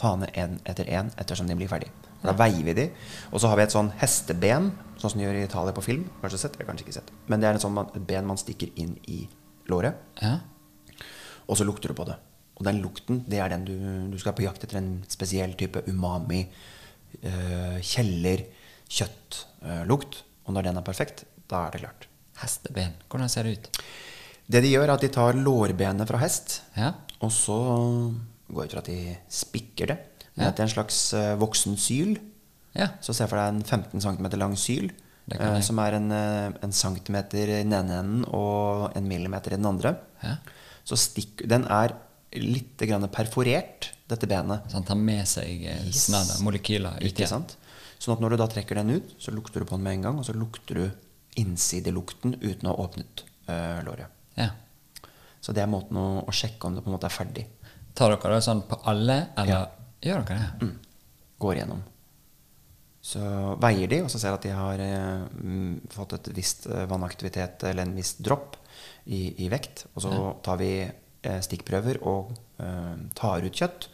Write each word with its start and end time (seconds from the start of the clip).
ta 0.00 0.14
ned 0.20 0.30
én 0.38 0.58
etter 0.68 0.88
én 0.92 1.10
ettersom 1.20 1.48
de 1.50 1.56
blir 1.58 1.68
ferdig. 1.72 1.88
Da 2.22 2.32
veier 2.36 2.62
vi 2.64 2.74
de. 2.76 2.86
Og 3.32 3.40
så 3.40 3.48
har 3.48 3.56
vi 3.56 3.64
et 3.64 3.72
sånn 3.74 3.90
hesteben, 4.00 4.70
sånn 5.00 5.14
som 5.14 5.20
de 5.20 5.24
gjør 5.26 5.40
i 5.40 5.44
Italia 5.48 5.72
på 5.76 5.84
film. 5.84 6.04
Kanskje 6.22 6.38
sett, 6.44 6.56
eller 6.60 6.68
kanskje 6.68 6.84
ikke 6.86 6.98
sett. 7.00 7.10
Men 7.32 7.40
det 7.40 7.48
er 7.48 7.56
et 7.58 7.64
sånn 7.64 7.72
man- 7.76 7.90
ben 7.96 8.26
man 8.28 8.36
stikker 8.40 8.68
inn 8.76 8.98
i 9.08 9.22
låret, 9.72 9.94
Ja. 10.20 10.38
Og 11.50 11.58
så 11.58 11.66
lukter 11.66 11.90
du 11.92 11.98
på 11.98 12.06
det. 12.08 12.16
Og 12.60 12.66
den 12.68 12.80
lukten, 12.84 13.22
det 13.28 13.40
er 13.40 13.50
den 13.52 13.64
du, 13.66 13.74
du 14.12 14.18
skal 14.20 14.36
på 14.36 14.44
jakt 14.44 14.62
etter 14.66 14.78
en 14.80 14.90
spesiell 15.10 15.54
type 15.58 15.82
umami, 15.88 16.44
uh, 17.24 17.78
kjeller, 17.82 18.44
kjøttlukt. 18.90 20.22
og 20.46 20.54
når 20.54 20.68
den 20.68 20.78
er 20.80 20.86
perfekt, 20.86 21.24
da 21.50 21.66
er 21.66 21.74
det 21.74 21.82
klart. 21.84 22.06
Hesteben. 22.40 22.94
Hvordan 23.10 23.28
ser 23.32 23.46
det 23.48 23.56
ut? 23.58 23.80
Det 24.50 24.62
de 24.64 24.72
gjør, 24.72 24.88
er 24.88 24.94
at 24.96 25.04
de 25.04 25.10
tar 25.14 25.38
lårbenet 25.38 26.08
fra 26.08 26.18
hest, 26.18 26.60
Ja. 26.76 26.92
og 27.20 27.30
så 27.30 27.56
går 28.50 28.64
jeg 28.64 28.70
ut 28.70 28.72
fra 28.74 28.82
at 28.82 28.90
de 28.90 29.16
spikker 29.28 29.86
det. 29.92 29.98
Ja. 30.36 30.50
Til 30.50 30.64
en 30.64 30.72
slags 30.72 30.98
eh, 31.14 31.36
voksen 31.38 31.76
syl. 31.78 32.16
Ja. 32.74 32.88
Så 33.02 33.14
se 33.14 33.26
for 33.28 33.36
deg 33.38 33.54
en 33.54 33.62
15 33.62 34.00
cm 34.00 34.26
lang 34.38 34.56
syl 34.58 34.90
eh, 35.34 35.60
som 35.66 35.78
er 35.82 35.96
en, 35.98 36.10
eh, 36.14 36.52
en 36.62 36.72
centimeter 36.72 37.50
i 37.50 37.60
den 37.62 37.74
ene 37.76 37.98
enden 38.00 38.24
og 38.26 38.90
en 38.96 39.08
millimeter 39.10 39.52
i 39.54 39.58
den 39.58 39.66
andre. 39.66 39.96
Ja. 40.22 40.36
Så 40.84 40.96
stikk, 40.98 41.42
den 41.48 41.64
er 41.70 41.94
litt 42.38 42.76
perforert, 43.12 43.90
dette 44.08 44.26
benet. 44.30 44.66
Så 44.70 44.78
han 44.78 44.84
tar 44.86 44.96
med 44.98 45.26
seg 45.28 45.64
eh, 45.66 45.84
Yes. 45.86 46.06
snadder, 46.08 46.42
molekyler, 46.46 46.96
ut 47.02 47.18
igjen. 47.20 47.46
Sånn 48.00 48.14
at 48.16 48.20
når 48.22 48.30
du 48.30 48.36
da 48.40 48.46
trekker 48.48 48.74
den 48.80 48.90
ut, 48.96 49.14
så 49.20 49.30
lukter 49.34 49.60
du 49.60 49.66
på 49.68 49.76
den 49.76 49.84
med 49.84 49.98
en 49.98 50.02
gang, 50.08 50.18
og 50.18 50.24
så 50.24 50.32
lukter 50.32 50.74
du 50.74 50.90
innsidelukten 51.40 52.38
uten 52.40 52.66
å 52.70 52.72
ha 52.74 52.84
åpnet 52.86 53.24
øh, 53.50 53.80
låret. 53.86 54.08
Ja. 54.38 54.50
Så 55.40 55.52
det 55.56 55.62
er 55.64 55.70
måten 55.72 55.96
å, 56.00 56.06
å 56.26 56.32
sjekke 56.34 56.66
om 56.68 56.74
det 56.76 56.82
på 56.84 56.90
en 56.90 56.96
måte 56.96 57.08
er 57.10 57.14
ferdig. 57.14 57.46
Tar 57.98 58.14
dere 58.14 58.34
det 58.38 58.44
sånn 58.46 58.62
på 58.68 58.78
alle, 58.88 59.18
eller 59.36 59.52
Ja. 59.52 59.60
gjør 60.06 60.26
dere 60.28 60.38
det? 60.60 60.66
Mm. 60.66 60.74
Går 61.40 61.54
igjennom. 61.58 61.82
Så 63.02 63.20
veier 63.62 63.88
de, 63.88 64.02
og 64.04 64.10
så 64.12 64.18
ser 64.20 64.34
at 64.36 64.44
de 64.44 64.50
har 64.52 64.80
eh, 64.84 65.22
fått 65.94 66.12
et 66.18 66.28
visst 66.36 66.66
eh, 66.68 66.84
vannaktivitet 66.90 67.64
eller 67.70 67.86
en 67.88 67.94
viss 67.96 68.14
dropp 68.20 68.58
i, 69.06 69.44
i 69.44 69.48
vekt. 69.52 69.86
Og 69.94 70.04
så 70.04 70.12
tar 70.44 70.60
vi 70.60 70.72
eh, 70.82 71.40
stikkprøver 71.44 72.02
og 72.08 72.34
eh, 72.62 72.94
tar 73.16 73.46
ut 73.46 73.62
kjøtt. 73.62 73.88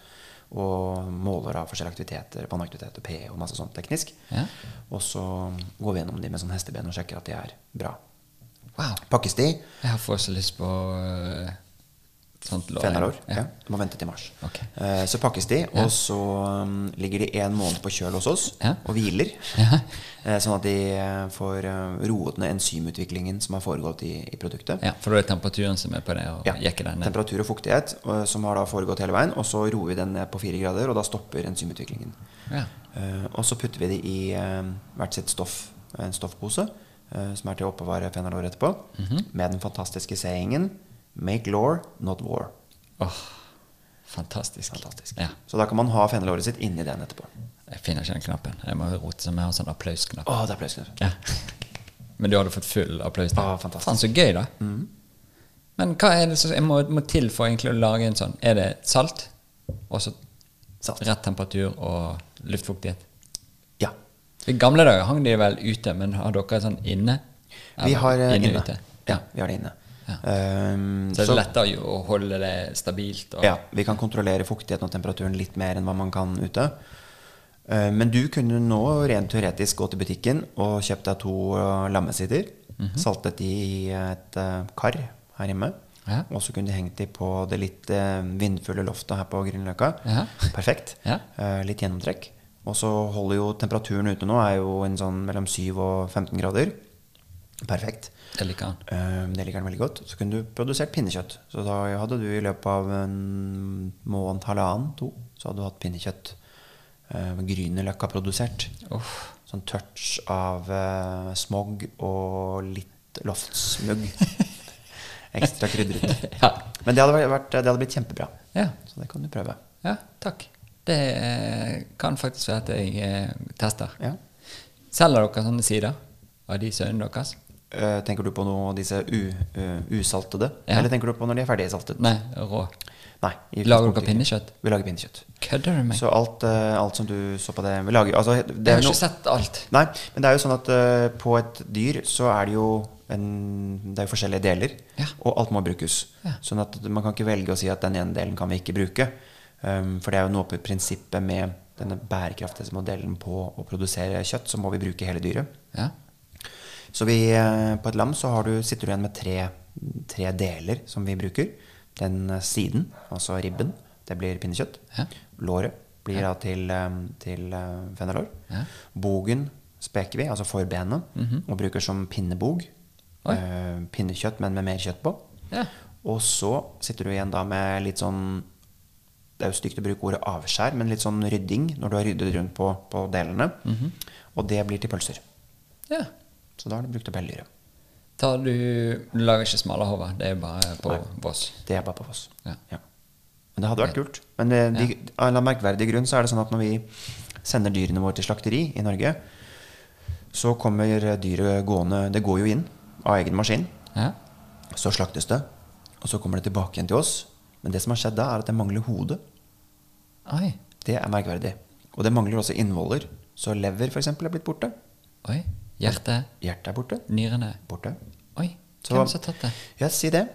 Og 0.56 1.08
måler 1.10 1.58
av 1.58 1.70
forskjellige 1.70 1.96
aktiviteter, 1.96 2.46
vannaktivitet 2.50 3.00
og 3.00 3.04
pH 3.04 3.32
og 3.32 3.38
masse 3.40 3.58
sånt 3.58 3.74
teknisk. 3.74 4.12
Ja. 4.30 4.44
Og 4.94 5.02
så 5.02 5.22
går 5.80 5.96
vi 5.96 6.02
gjennom 6.02 6.20
de 6.22 6.30
med 6.30 6.42
sånn 6.42 6.54
hesteben 6.54 6.86
og 6.86 6.94
sjekker 6.94 7.18
at 7.18 7.26
de 7.26 7.34
er 7.34 7.54
bra. 7.74 7.96
Wow. 8.76 8.94
Pakkes 9.10 9.34
de, 9.38 9.48
Jeg 9.56 10.00
fått 10.04 10.26
så 10.26 10.34
lyst 10.36 10.54
på 10.58 10.68
eh. 11.00 11.50
Fenalår, 12.40 13.14
Ja. 13.28 13.34
ja. 13.36 13.44
du 13.66 13.72
må 13.72 13.78
vente 13.78 13.96
til 13.98 14.06
mars. 14.06 14.30
Okay. 14.44 14.66
Eh, 14.76 15.04
så 15.06 15.18
pakkes 15.18 15.46
de, 15.50 15.66
og 15.74 15.90
så 15.90 16.16
um, 16.62 16.92
ligger 16.96 17.18
de 17.24 17.30
en 17.40 17.54
måned 17.56 17.80
på 17.82 17.90
kjøl 17.90 18.12
hos 18.12 18.26
oss 18.26 18.44
Ja. 18.62 18.74
og 18.84 18.94
hviler. 18.94 19.32
Ja. 19.58 19.80
Eh, 20.26 20.38
sånn 20.42 20.56
at 20.56 20.62
de 20.66 20.74
eh, 20.92 21.28
får 21.30 21.66
roet 22.08 22.38
ned 22.38 22.50
enzymutviklingen 22.56 23.40
som 23.40 23.54
har 23.54 23.62
foregått 23.62 24.02
i, 24.02 24.14
i 24.32 24.36
produktet. 24.36 24.82
ja, 24.82 24.92
for 25.00 25.10
da 25.10 25.18
er 25.18 25.22
det 25.22 25.30
temperaturen 25.30 25.76
som 25.78 25.94
er 25.94 26.00
på 26.06 26.14
det, 26.14 26.26
og 26.28 26.46
Ja. 26.46 26.54
jekker 26.54 26.84
den 26.84 26.98
ned. 26.98 27.04
Temperatur 27.12 27.40
og 27.40 27.46
fuktighet 27.46 27.96
som 28.26 28.44
har 28.44 28.54
da 28.56 28.64
foregått 28.66 28.98
hele 29.00 29.12
veien. 29.12 29.32
Og 29.36 29.44
så 29.44 29.64
roer 29.72 29.86
vi 29.88 29.94
den 29.94 30.12
ned 30.12 30.30
på 30.30 30.40
fire 30.42 30.58
grader, 30.58 30.88
og 30.90 30.96
da 30.96 31.02
stopper 31.02 31.46
enzymutviklingen. 31.46 32.12
Ja. 32.50 32.64
Eh, 32.96 33.26
og 33.34 33.44
så 33.44 33.54
putter 33.58 33.78
vi 33.78 33.88
det 33.94 34.00
i 34.04 34.18
hvert 34.96 35.14
sitt 35.14 35.28
stoff, 35.30 35.70
en 35.98 36.12
stoffpose, 36.12 36.68
som 37.36 37.48
er 37.48 37.54
til 37.54 37.66
å 37.68 37.70
oppbevare 37.70 38.10
fenalår 38.12 38.48
etterpå, 38.50 38.74
Mhm. 38.98 39.26
med 39.32 39.50
den 39.52 39.60
fantastiske 39.60 40.16
sayingen 40.18 40.70
'Make 41.16 41.50
law, 41.50 41.78
not 41.98 42.20
war'. 42.22 42.50
Åh, 42.98 43.12
fantastisk. 44.04 44.72
Fantastisk. 44.72 45.16
Ja. 45.18 45.28
Så 45.46 45.56
da 45.56 45.66
kan 45.66 45.76
man 45.76 45.88
ha 45.88 46.08
fennelåret 46.08 46.44
sitt 46.44 46.58
inni 46.58 46.84
den 46.84 47.02
etterpå. 47.02 47.24
Jeg 47.70 47.80
finner 47.82 48.02
ikke 48.02 48.12
den 48.12 48.22
knappen. 48.22 48.52
Jeg 48.66 48.76
må 48.78 48.90
rote 49.00 49.22
så 49.22 49.32
med 49.34 49.44
har 49.44 49.52
sånn 49.56 49.68
applausknapp. 49.72 50.28
Oh, 50.28 50.44
det 50.46 50.54
er 50.54 50.58
applausknapp. 50.60 51.00
Ja. 51.00 51.10
Men 52.20 52.30
du 52.30 52.36
hadde 52.38 52.52
fått 52.54 52.64
full 52.68 53.00
applaus 53.04 53.32
der. 53.32 53.42
Oh, 53.42 53.56
fantastisk. 53.60 53.88
Faen, 53.90 53.98
så 54.00 54.08
gøy, 54.08 54.32
da. 54.36 54.46
Men 55.76 55.96
hva 56.00 56.12
er 56.16 56.30
det 56.30 56.38
som 56.40 56.52
må, 56.64 56.78
må 56.88 57.02
til 57.04 57.28
for 57.32 57.48
egentlig 57.48 57.72
å 57.74 57.76
lage 57.76 58.06
en 58.08 58.16
sånn? 58.16 58.36
Er 58.40 58.54
det 58.56 58.68
salt? 58.88 59.26
Og 59.90 60.00
så 60.00 60.14
Salt. 60.80 61.02
rett 61.04 61.22
temperatur 61.26 61.74
og 61.74 62.46
luftfuktighet? 62.46 63.02
Ja. 63.82 63.90
I 64.46 64.54
gamle 64.56 64.86
dager 64.86 65.04
hang 65.08 65.24
de 65.26 65.34
vel 65.36 65.58
ute, 65.60 65.92
men 65.98 66.14
har 66.16 66.32
dere 66.36 66.60
sånn 66.62 66.78
inne? 66.86 67.18
Vi 67.82 67.96
har 67.98 68.16
inne. 68.16 68.38
inne. 68.38 68.62
ute? 68.62 68.78
Ja, 69.10 69.18
vi 69.34 69.42
har 69.42 69.50
det 69.50 69.58
inne. 69.58 69.72
Ja. 70.06 70.16
Um, 70.74 71.10
Så 71.14 71.24
det 71.24 71.32
er 71.32 71.40
lettere 71.40 71.80
å 71.82 71.96
holde 72.06 72.38
det 72.38 72.54
stabilt? 72.78 73.34
Ja, 73.42 73.56
vi 73.74 73.84
kan 73.86 73.98
kontrollere 73.98 74.46
fuktigheten 74.46 74.86
og 74.86 74.92
temperaturen 74.94 75.34
litt 75.38 75.56
mer 75.58 75.78
enn 75.78 75.88
hva 75.88 75.96
man 75.98 76.12
kan 76.14 76.36
ute. 76.38 76.68
Uh, 77.66 77.90
Men 77.90 78.12
du 78.14 78.28
kunne 78.32 78.60
nå 78.62 78.82
rent 79.10 79.32
teoretisk 79.32 79.82
gå 79.82 79.90
til 79.90 80.02
butikken 80.04 80.44
og 80.54 80.78
kjøpt 80.86 81.10
deg 81.10 81.18
to 81.24 81.34
lammesider. 81.90 82.52
Mm 82.76 82.86
-hmm. 82.86 82.98
Saltet 82.98 83.38
de 83.38 83.50
i 83.50 83.90
et 83.90 84.36
uh, 84.36 84.66
kar 84.76 84.94
her 85.38 85.46
hjemme. 85.46 85.72
Ja. 86.06 86.22
Og 86.30 86.42
så 86.42 86.52
kunne 86.54 86.70
de 86.70 86.76
hengt 86.76 86.96
de 86.96 87.06
på 87.10 87.28
det 87.50 87.58
litt 87.58 87.90
uh, 87.90 88.22
vindfulle 88.22 88.84
loftet 88.86 89.16
her 89.16 89.24
på 89.24 89.42
Grünerløkka. 89.48 89.92
Ja. 90.06 90.26
Perfekt. 90.58 90.96
Ja. 91.04 91.18
Uh, 91.38 91.62
Litt 91.66 91.82
gjennomtrekk. 91.82 92.30
Og 92.66 92.76
så 92.78 92.88
holder 93.14 93.38
jo 93.38 93.52
temperaturen 93.58 94.10
ute 94.10 94.26
nå 94.26 94.38
er 94.42 94.56
jo 94.58 94.80
en 94.86 94.96
sånn 94.98 95.22
mellom 95.28 95.46
7 95.46 95.76
og 95.78 96.10
15 96.10 96.38
grader. 96.40 96.72
Perfekt. 97.64 98.10
Det 98.36 98.44
liker 98.44 98.68
han. 98.68 98.76
Eh, 98.92 99.28
Det 99.32 99.46
liker 99.46 99.62
han 99.62 99.68
veldig 99.70 99.80
godt. 99.80 100.02
Så 100.04 100.18
kunne 100.20 100.42
du 100.42 100.50
produsert 100.56 100.92
pinnekjøtt. 100.92 101.38
Så 101.48 101.64
da 101.64 101.76
hadde 101.96 102.18
du 102.20 102.26
i 102.28 102.42
løpet 102.44 102.66
av 102.68 102.90
en 102.92 103.14
måned, 104.04 104.44
halvannen, 104.44 104.90
to, 104.98 105.08
så 105.38 105.48
hadde 105.48 105.62
du 105.62 105.64
hatt 105.64 105.80
pinnekjøtt. 105.80 106.34
Uh, 107.06 107.38
Grünerløkka 107.46 108.08
produsert. 108.10 108.66
Uff. 108.90 109.12
Sånn 109.46 109.62
touch 109.62 110.16
av 110.26 110.66
uh, 110.68 111.30
smog 111.38 111.84
og 112.02 112.66
litt 112.66 113.20
loftsmugg. 113.24 114.02
Ekstra 115.40 115.68
krydret. 115.70 116.26
Ja. 116.42 116.50
Men 116.86 116.94
det 116.94 117.02
hadde, 117.02 117.22
vært, 117.30 117.48
det 117.54 117.62
hadde 117.66 117.78
blitt 117.80 117.94
kjempebra. 117.96 118.26
Ja. 118.54 118.68
Så 118.90 119.00
det 119.00 119.08
kan 119.10 119.22
du 119.24 119.30
prøve. 119.32 119.54
ja, 119.86 119.96
takk. 120.22 120.48
Det 120.86 120.96
eh, 121.18 121.72
kan 121.98 122.14
faktisk 122.16 122.48
være 122.52 122.60
at 122.60 122.68
jeg 122.76 122.92
eh, 123.02 123.32
tester. 123.58 123.90
Ja. 123.98 124.12
Selger 124.94 125.24
dere 125.26 125.42
sånne 125.42 125.64
sider 125.66 125.96
av 126.46 126.60
de 126.62 126.70
sønnene 126.70 127.08
deres? 127.10 127.32
Eh, 127.74 128.00
tenker 128.06 128.22
du 128.22 128.30
på 128.30 128.44
noe 128.46 128.68
av 128.70 128.76
disse 128.78 129.00
u, 129.10 129.22
eh, 129.58 129.80
usaltede? 129.98 130.52
Ja. 130.68 130.78
Eller 130.78 130.88
tenker 130.92 131.10
du 131.10 131.16
på 131.18 131.26
når 131.26 131.34
de 131.34 131.42
er 131.42 131.48
ferdig 131.48 131.66
saltet? 131.72 131.98
Nei, 132.00 132.14
rå. 132.36 132.60
Nei 133.24 133.32
Lager 133.64 133.90
dere 133.96 134.04
pinnekjøtt? 134.06 134.52
Vi 134.62 134.70
lager 134.70 134.84
pinnekjøtt. 134.86 135.22
Kødder 135.40 135.78
du 135.80 135.84
meg? 135.88 135.96
Så 135.98 136.10
alt, 136.12 136.44
eh, 136.46 136.76
alt 136.78 136.96
som 137.00 137.06
du 137.08 137.16
så 137.42 137.52
på 137.56 137.62
det 137.64 137.72
Vi 137.86 137.92
lager 137.96 138.14
altså, 138.14 138.36
det 138.46 138.54
Jeg 138.70 138.74
har 138.76 138.82
no- 138.84 138.92
ikke 138.92 139.00
sett 139.00 139.26
alt. 139.32 139.66
Nei, 139.72 139.84
men 140.14 140.22
det 140.22 140.28
er 140.30 140.36
jo 140.36 140.42
sånn 140.44 140.54
at 140.54 140.68
uh, 140.68 141.08
på 141.18 141.38
et 141.40 141.62
dyr 141.72 142.00
så 142.04 142.28
er 142.30 142.46
det 142.46 142.54
jo 142.54 142.68
en, 143.10 143.24
det 143.94 143.98
er 144.02 144.06
jo 144.06 144.12
forskjellige 144.14 144.42
deler, 144.42 144.70
Ja. 144.98 145.06
og 145.24 145.36
alt 145.38 145.50
må 145.50 145.62
brukes. 145.64 146.06
Ja. 146.24 146.36
Sånn 146.42 146.60
at 146.60 146.80
man 146.86 147.02
kan 147.02 147.14
ikke 147.14 147.26
velge 147.26 147.52
å 147.54 147.56
si 147.58 147.68
at 147.72 147.80
den 147.80 147.96
ene 147.96 148.12
delen 148.14 148.36
kan 148.36 148.48
vi 148.48 148.60
ikke 148.60 148.74
bruke. 148.76 149.10
Um, 149.62 149.98
for 150.00 150.10
det 150.12 150.20
er 150.20 150.26
jo 150.28 150.34
noe 150.36 150.44
på 150.44 150.58
prinsippet 150.62 151.22
med 151.22 151.54
denne 151.78 151.96
bærekraftighetsmodellen 151.98 153.16
på 153.18 153.42
å 153.58 153.64
produsere 153.66 154.22
kjøtt, 154.22 154.46
så 154.48 154.58
må 154.60 154.70
vi 154.74 154.78
bruke 154.86 155.06
hele 155.08 155.20
dyret. 155.24 155.46
Ja. 155.76 155.90
Så 156.96 157.04
vi, 157.04 157.16
eh, 157.36 157.74
på 157.76 157.90
et 157.90 157.98
lam 157.98 158.14
så 158.16 158.30
har 158.32 158.46
du, 158.48 158.54
sitter 158.64 158.88
du 158.88 158.92
igjen 158.92 159.04
med 159.04 159.14
tre, 159.16 159.36
tre 160.08 160.30
deler 160.32 160.80
som 160.88 161.04
vi 161.04 161.16
bruker. 161.18 161.50
Den 162.00 162.30
eh, 162.30 162.40
siden, 162.44 162.86
altså 163.12 163.36
ribben, 163.44 163.74
det 164.08 164.16
blir 164.16 164.40
pinnekjøtt. 164.40 164.78
Ja. 164.96 165.04
Låret 165.44 165.76
blir 166.06 166.22
da 166.24 166.32
til, 166.40 166.70
eh, 166.72 166.96
til 167.20 167.52
fenalår. 167.98 168.30
Ja. 168.52 168.64
Bogen 168.94 169.48
speker 169.82 170.22
vi, 170.22 170.28
altså 170.32 170.46
forbenet, 170.48 171.04
og 171.46 171.58
bruker 171.60 171.84
som 171.84 172.06
pinnebog. 172.08 172.64
Eh, 173.28 173.80
pinnekjøtt, 173.92 174.40
men 174.40 174.54
med 174.56 174.64
mer 174.64 174.80
kjøtt 174.80 175.02
på. 175.04 175.12
Ja. 175.52 175.66
Og 176.06 176.20
så 176.24 176.52
sitter 176.80 177.04
du 177.04 177.10
igjen 177.12 177.32
da 177.34 177.42
med 177.44 177.82
litt 177.82 177.98
sånn 177.98 178.44
Det 179.36 179.44
er 179.44 179.50
jo 179.52 179.56
stygt 179.58 179.78
å 179.78 179.82
bruke 179.84 180.06
ordet 180.08 180.22
avskjær, 180.24 180.72
men 180.72 180.88
litt 180.88 181.02
sånn 181.04 181.18
rydding 181.28 181.74
når 181.76 181.90
du 181.92 181.96
har 181.98 182.06
ryddet 182.08 182.30
rundt 182.38 182.54
på, 182.56 182.70
på 182.88 183.02
delene. 183.12 183.50
Og 184.32 184.46
det 184.48 184.62
blir 184.64 184.80
til 184.80 184.88
pølser. 184.88 185.18
ja. 185.92 186.06
Så 186.56 186.70
da 186.70 186.78
har 186.78 186.86
du 186.86 186.92
brukt 186.94 187.08
opp 187.10 187.18
hele 187.20 187.32
dyret. 187.34 187.52
Tar 188.16 188.40
du, 188.40 188.52
du 189.12 189.20
lager 189.20 189.44
ikke 189.44 189.60
smalahove, 189.60 190.08
det 190.16 190.30
er 190.32 190.36
bare 190.40 190.76
på 190.80 190.92
Nei. 190.94 191.00
Voss. 191.24 191.50
Det 191.68 191.76
er 191.76 191.82
bare 191.84 191.98
på 191.98 192.06
Voss. 192.08 192.26
Ja. 192.46 192.56
Men 193.56 193.64
det 193.64 193.70
hadde 193.70 193.84
vært 193.84 193.98
kult. 193.98 194.20
Men 194.40 194.52
det, 194.52 194.60
de, 194.76 194.86
av 195.20 195.32
en 195.32 195.44
merkverdig 195.44 195.88
grunn 195.90 196.08
så 196.08 196.18
er 196.18 196.24
det 196.24 196.32
sånn 196.32 196.40
at 196.40 196.52
når 196.52 196.62
vi 196.62 196.70
sender 197.46 197.74
dyrene 197.74 198.00
våre 198.02 198.16
til 198.16 198.26
slakteri 198.26 198.62
i 198.72 198.84
Norge, 198.84 199.12
så 200.36 200.52
kommer 200.60 201.16
dyret 201.20 201.64
gående 201.64 202.06
Det 202.12 202.20
går 202.24 202.40
jo 202.42 202.48
inn 202.52 202.64
av 203.04 203.18
egen 203.20 203.36
maskin. 203.36 203.64
Ja. 203.94 204.10
Så 204.76 204.92
slaktes 204.92 205.28
det, 205.28 205.38
og 206.00 206.08
så 206.10 206.20
kommer 206.20 206.40
det 206.40 206.48
tilbake 206.48 206.76
igjen 206.76 206.88
til 206.90 207.00
oss. 207.00 207.14
Men 207.64 207.72
det 207.72 207.80
som 207.84 207.92
har 207.92 208.00
skjedd 208.00 208.16
da, 208.18 208.30
er 208.32 208.44
at 208.44 208.48
det 208.48 208.56
mangler 208.56 208.84
hode. 208.88 209.16
Oi. 210.36 210.54
Det 210.86 210.96
er 211.00 211.12
merkverdig. 211.12 211.54
Og 211.96 212.04
det 212.04 212.12
mangler 212.12 212.40
også 212.40 212.56
innvoller. 212.56 213.08
Så 213.36 213.56
lever 213.56 213.92
f.eks. 213.92 214.12
er 214.12 214.32
blitt 214.32 214.44
borte. 214.46 214.70
Oi. 215.32 215.40
Hjerte. 215.80 216.24
Hjertet 216.40 216.68
er 216.68 216.72
borte. 216.76 216.98
Nyrene. 217.08 217.54
Borte. 217.68 217.94
Oi. 218.38 218.56
Så- 218.82 218.94
Hvem 218.94 219.06
har 219.12 219.18
tatt 219.18 219.40
det? 219.42 219.52
Ja, 219.80 219.88
si 219.88 220.10
det. 220.10 220.28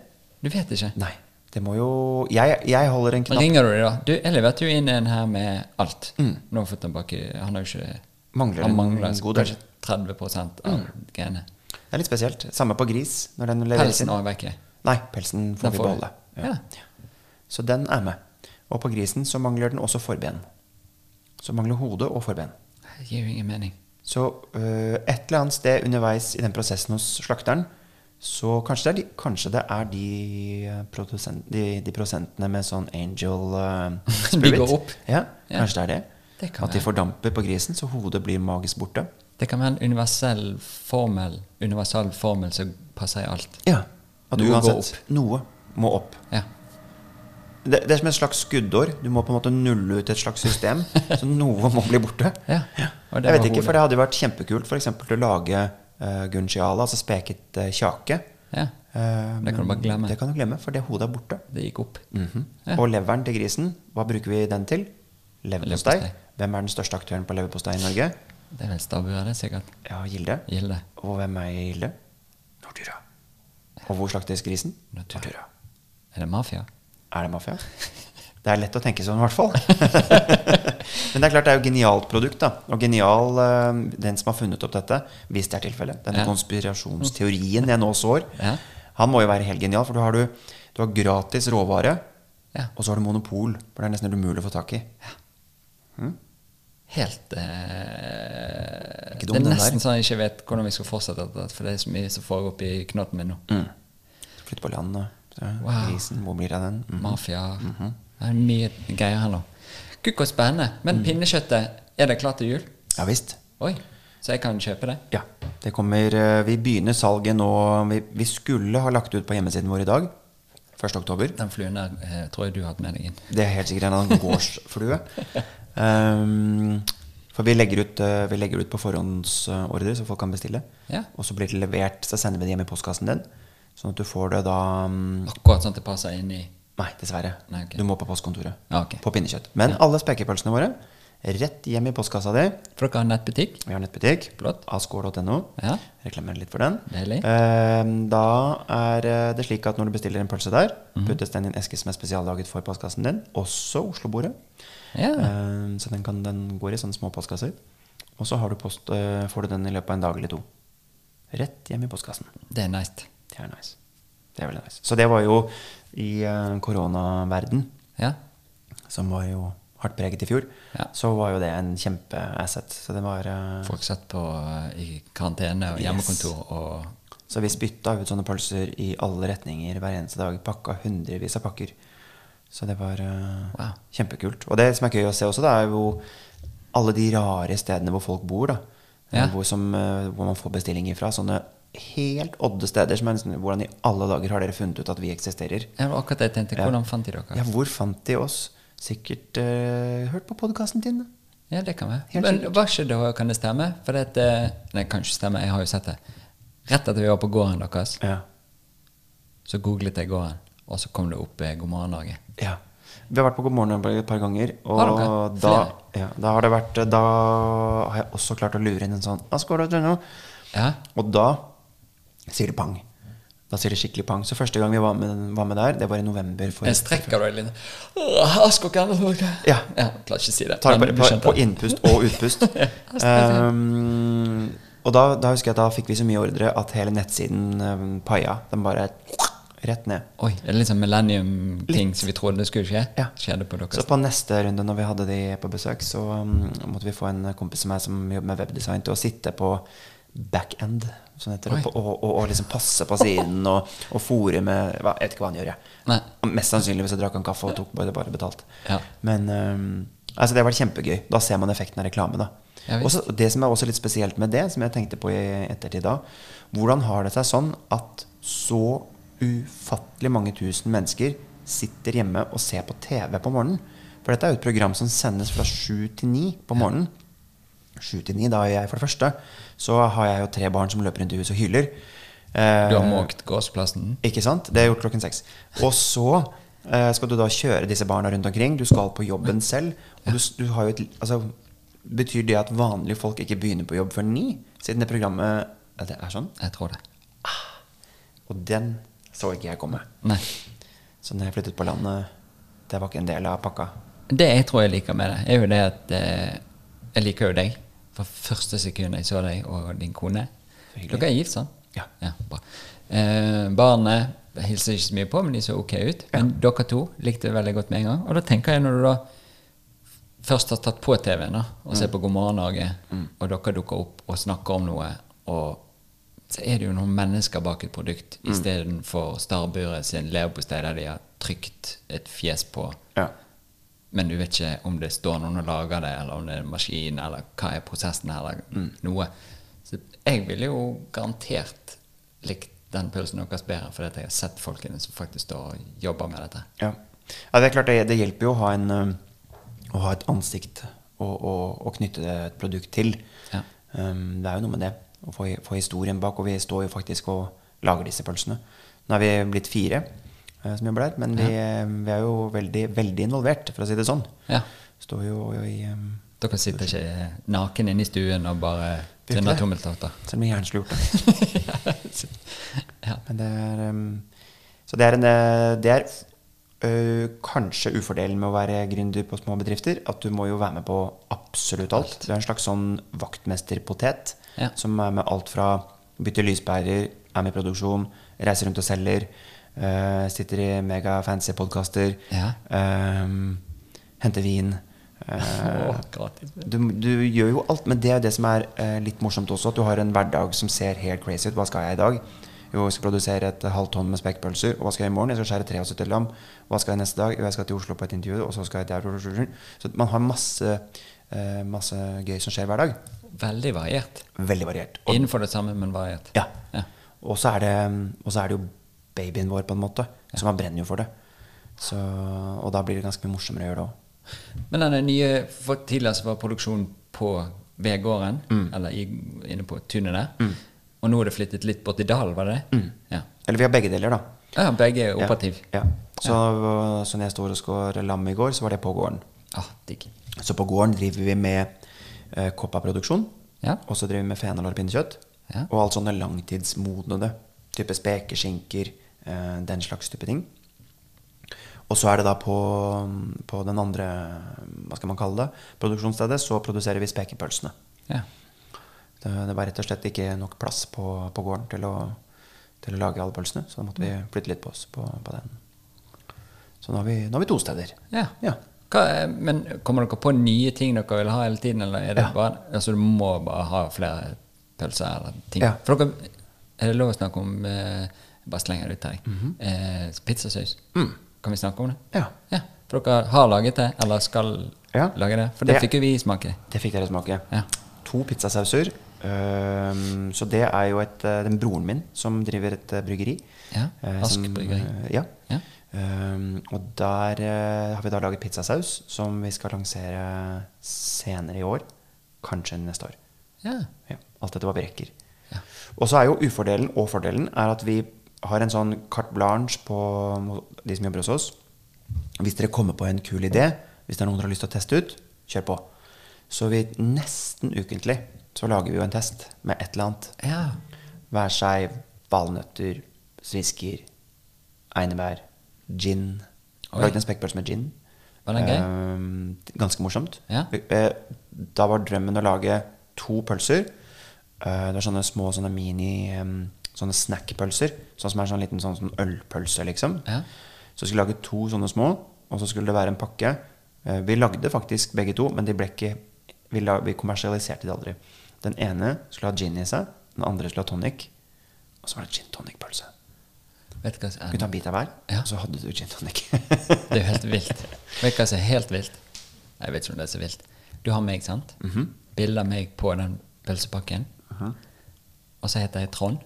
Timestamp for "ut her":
478.77-478.99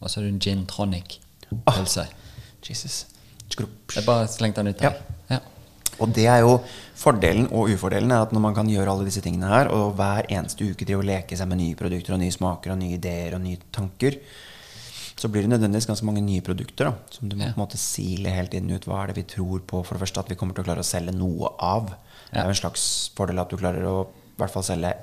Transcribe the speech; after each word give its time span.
Og 0.00 0.10
så 0.10 0.20
er 0.20 0.24
du 0.28 0.28
en 0.34 0.38
gin 0.42 0.66
tonic-pølse. 0.70 2.06
Jesus. 2.68 3.06
Skrupp. 3.50 3.92
Jeg 3.96 4.04
bare 4.06 4.28
slengte 4.30 4.62
den 4.62 4.72
ut 4.74 4.80
her. 4.80 4.94
Ja. 5.30 5.38
Og 6.00 6.12
det 6.14 6.24
er 6.30 6.38
jo 6.40 6.54
fordelen 6.96 7.48
og 7.52 7.68
ufordelen 7.74 8.10
er 8.14 8.22
at 8.24 8.30
når 8.32 8.40
man 8.40 8.54
kan 8.56 8.70
gjøre 8.70 8.88
alle 8.94 9.04
disse 9.08 9.20
tingene 9.20 9.50
her, 9.50 9.68
og 9.74 9.92
hver 9.98 10.24
eneste 10.32 10.64
uke 10.70 10.86
drive 10.88 11.02
og 11.02 11.08
leke 11.10 11.36
seg 11.36 11.50
med 11.50 11.58
nye 11.60 11.76
produkter 11.78 12.14
og 12.16 12.22
nye 12.22 12.32
smaker 12.32 12.72
og 12.72 12.78
nye 12.80 12.96
ideer 12.96 13.34
og 13.36 13.42
nye 13.44 13.58
tanker, 13.74 14.16
så 15.20 15.28
blir 15.30 15.44
det 15.44 15.52
nødvendigvis 15.52 15.86
ganske 15.90 16.06
mange 16.08 16.22
nye 16.24 16.40
produkter 16.42 16.88
da, 16.88 16.94
som 17.12 17.28
du 17.28 17.36
må 17.36 17.44
Ja. 17.44 17.52
på 17.52 17.60
en 17.60 17.66
måte 17.66 17.78
sile 17.78 18.30
helt 18.32 18.54
inn 18.54 18.70
ut. 18.72 18.86
Hva 18.88 19.02
er 19.02 19.12
det 19.12 19.16
vi 19.20 19.26
tror 19.36 19.60
på? 19.60 19.82
For 19.84 19.94
det 19.94 20.00
første 20.06 20.20
at 20.24 20.30
vi 20.32 20.34
kommer 20.40 20.54
til 20.54 20.64
å 20.64 20.66
klare 20.70 20.80
å 20.82 20.88
selge 20.88 21.12
noe 21.14 21.52
av. 21.60 21.92
Det 22.32 22.40
er 22.40 22.44
jo 22.48 22.54
en 22.56 22.62
slags 22.62 23.10
fordel 23.14 23.38
at 23.38 23.50
du 23.50 23.56
klarer 23.60 23.84
å 23.86 24.06
i 24.08 24.38
hvert 24.40 24.50
fall 24.50 24.62
selge 24.66 24.94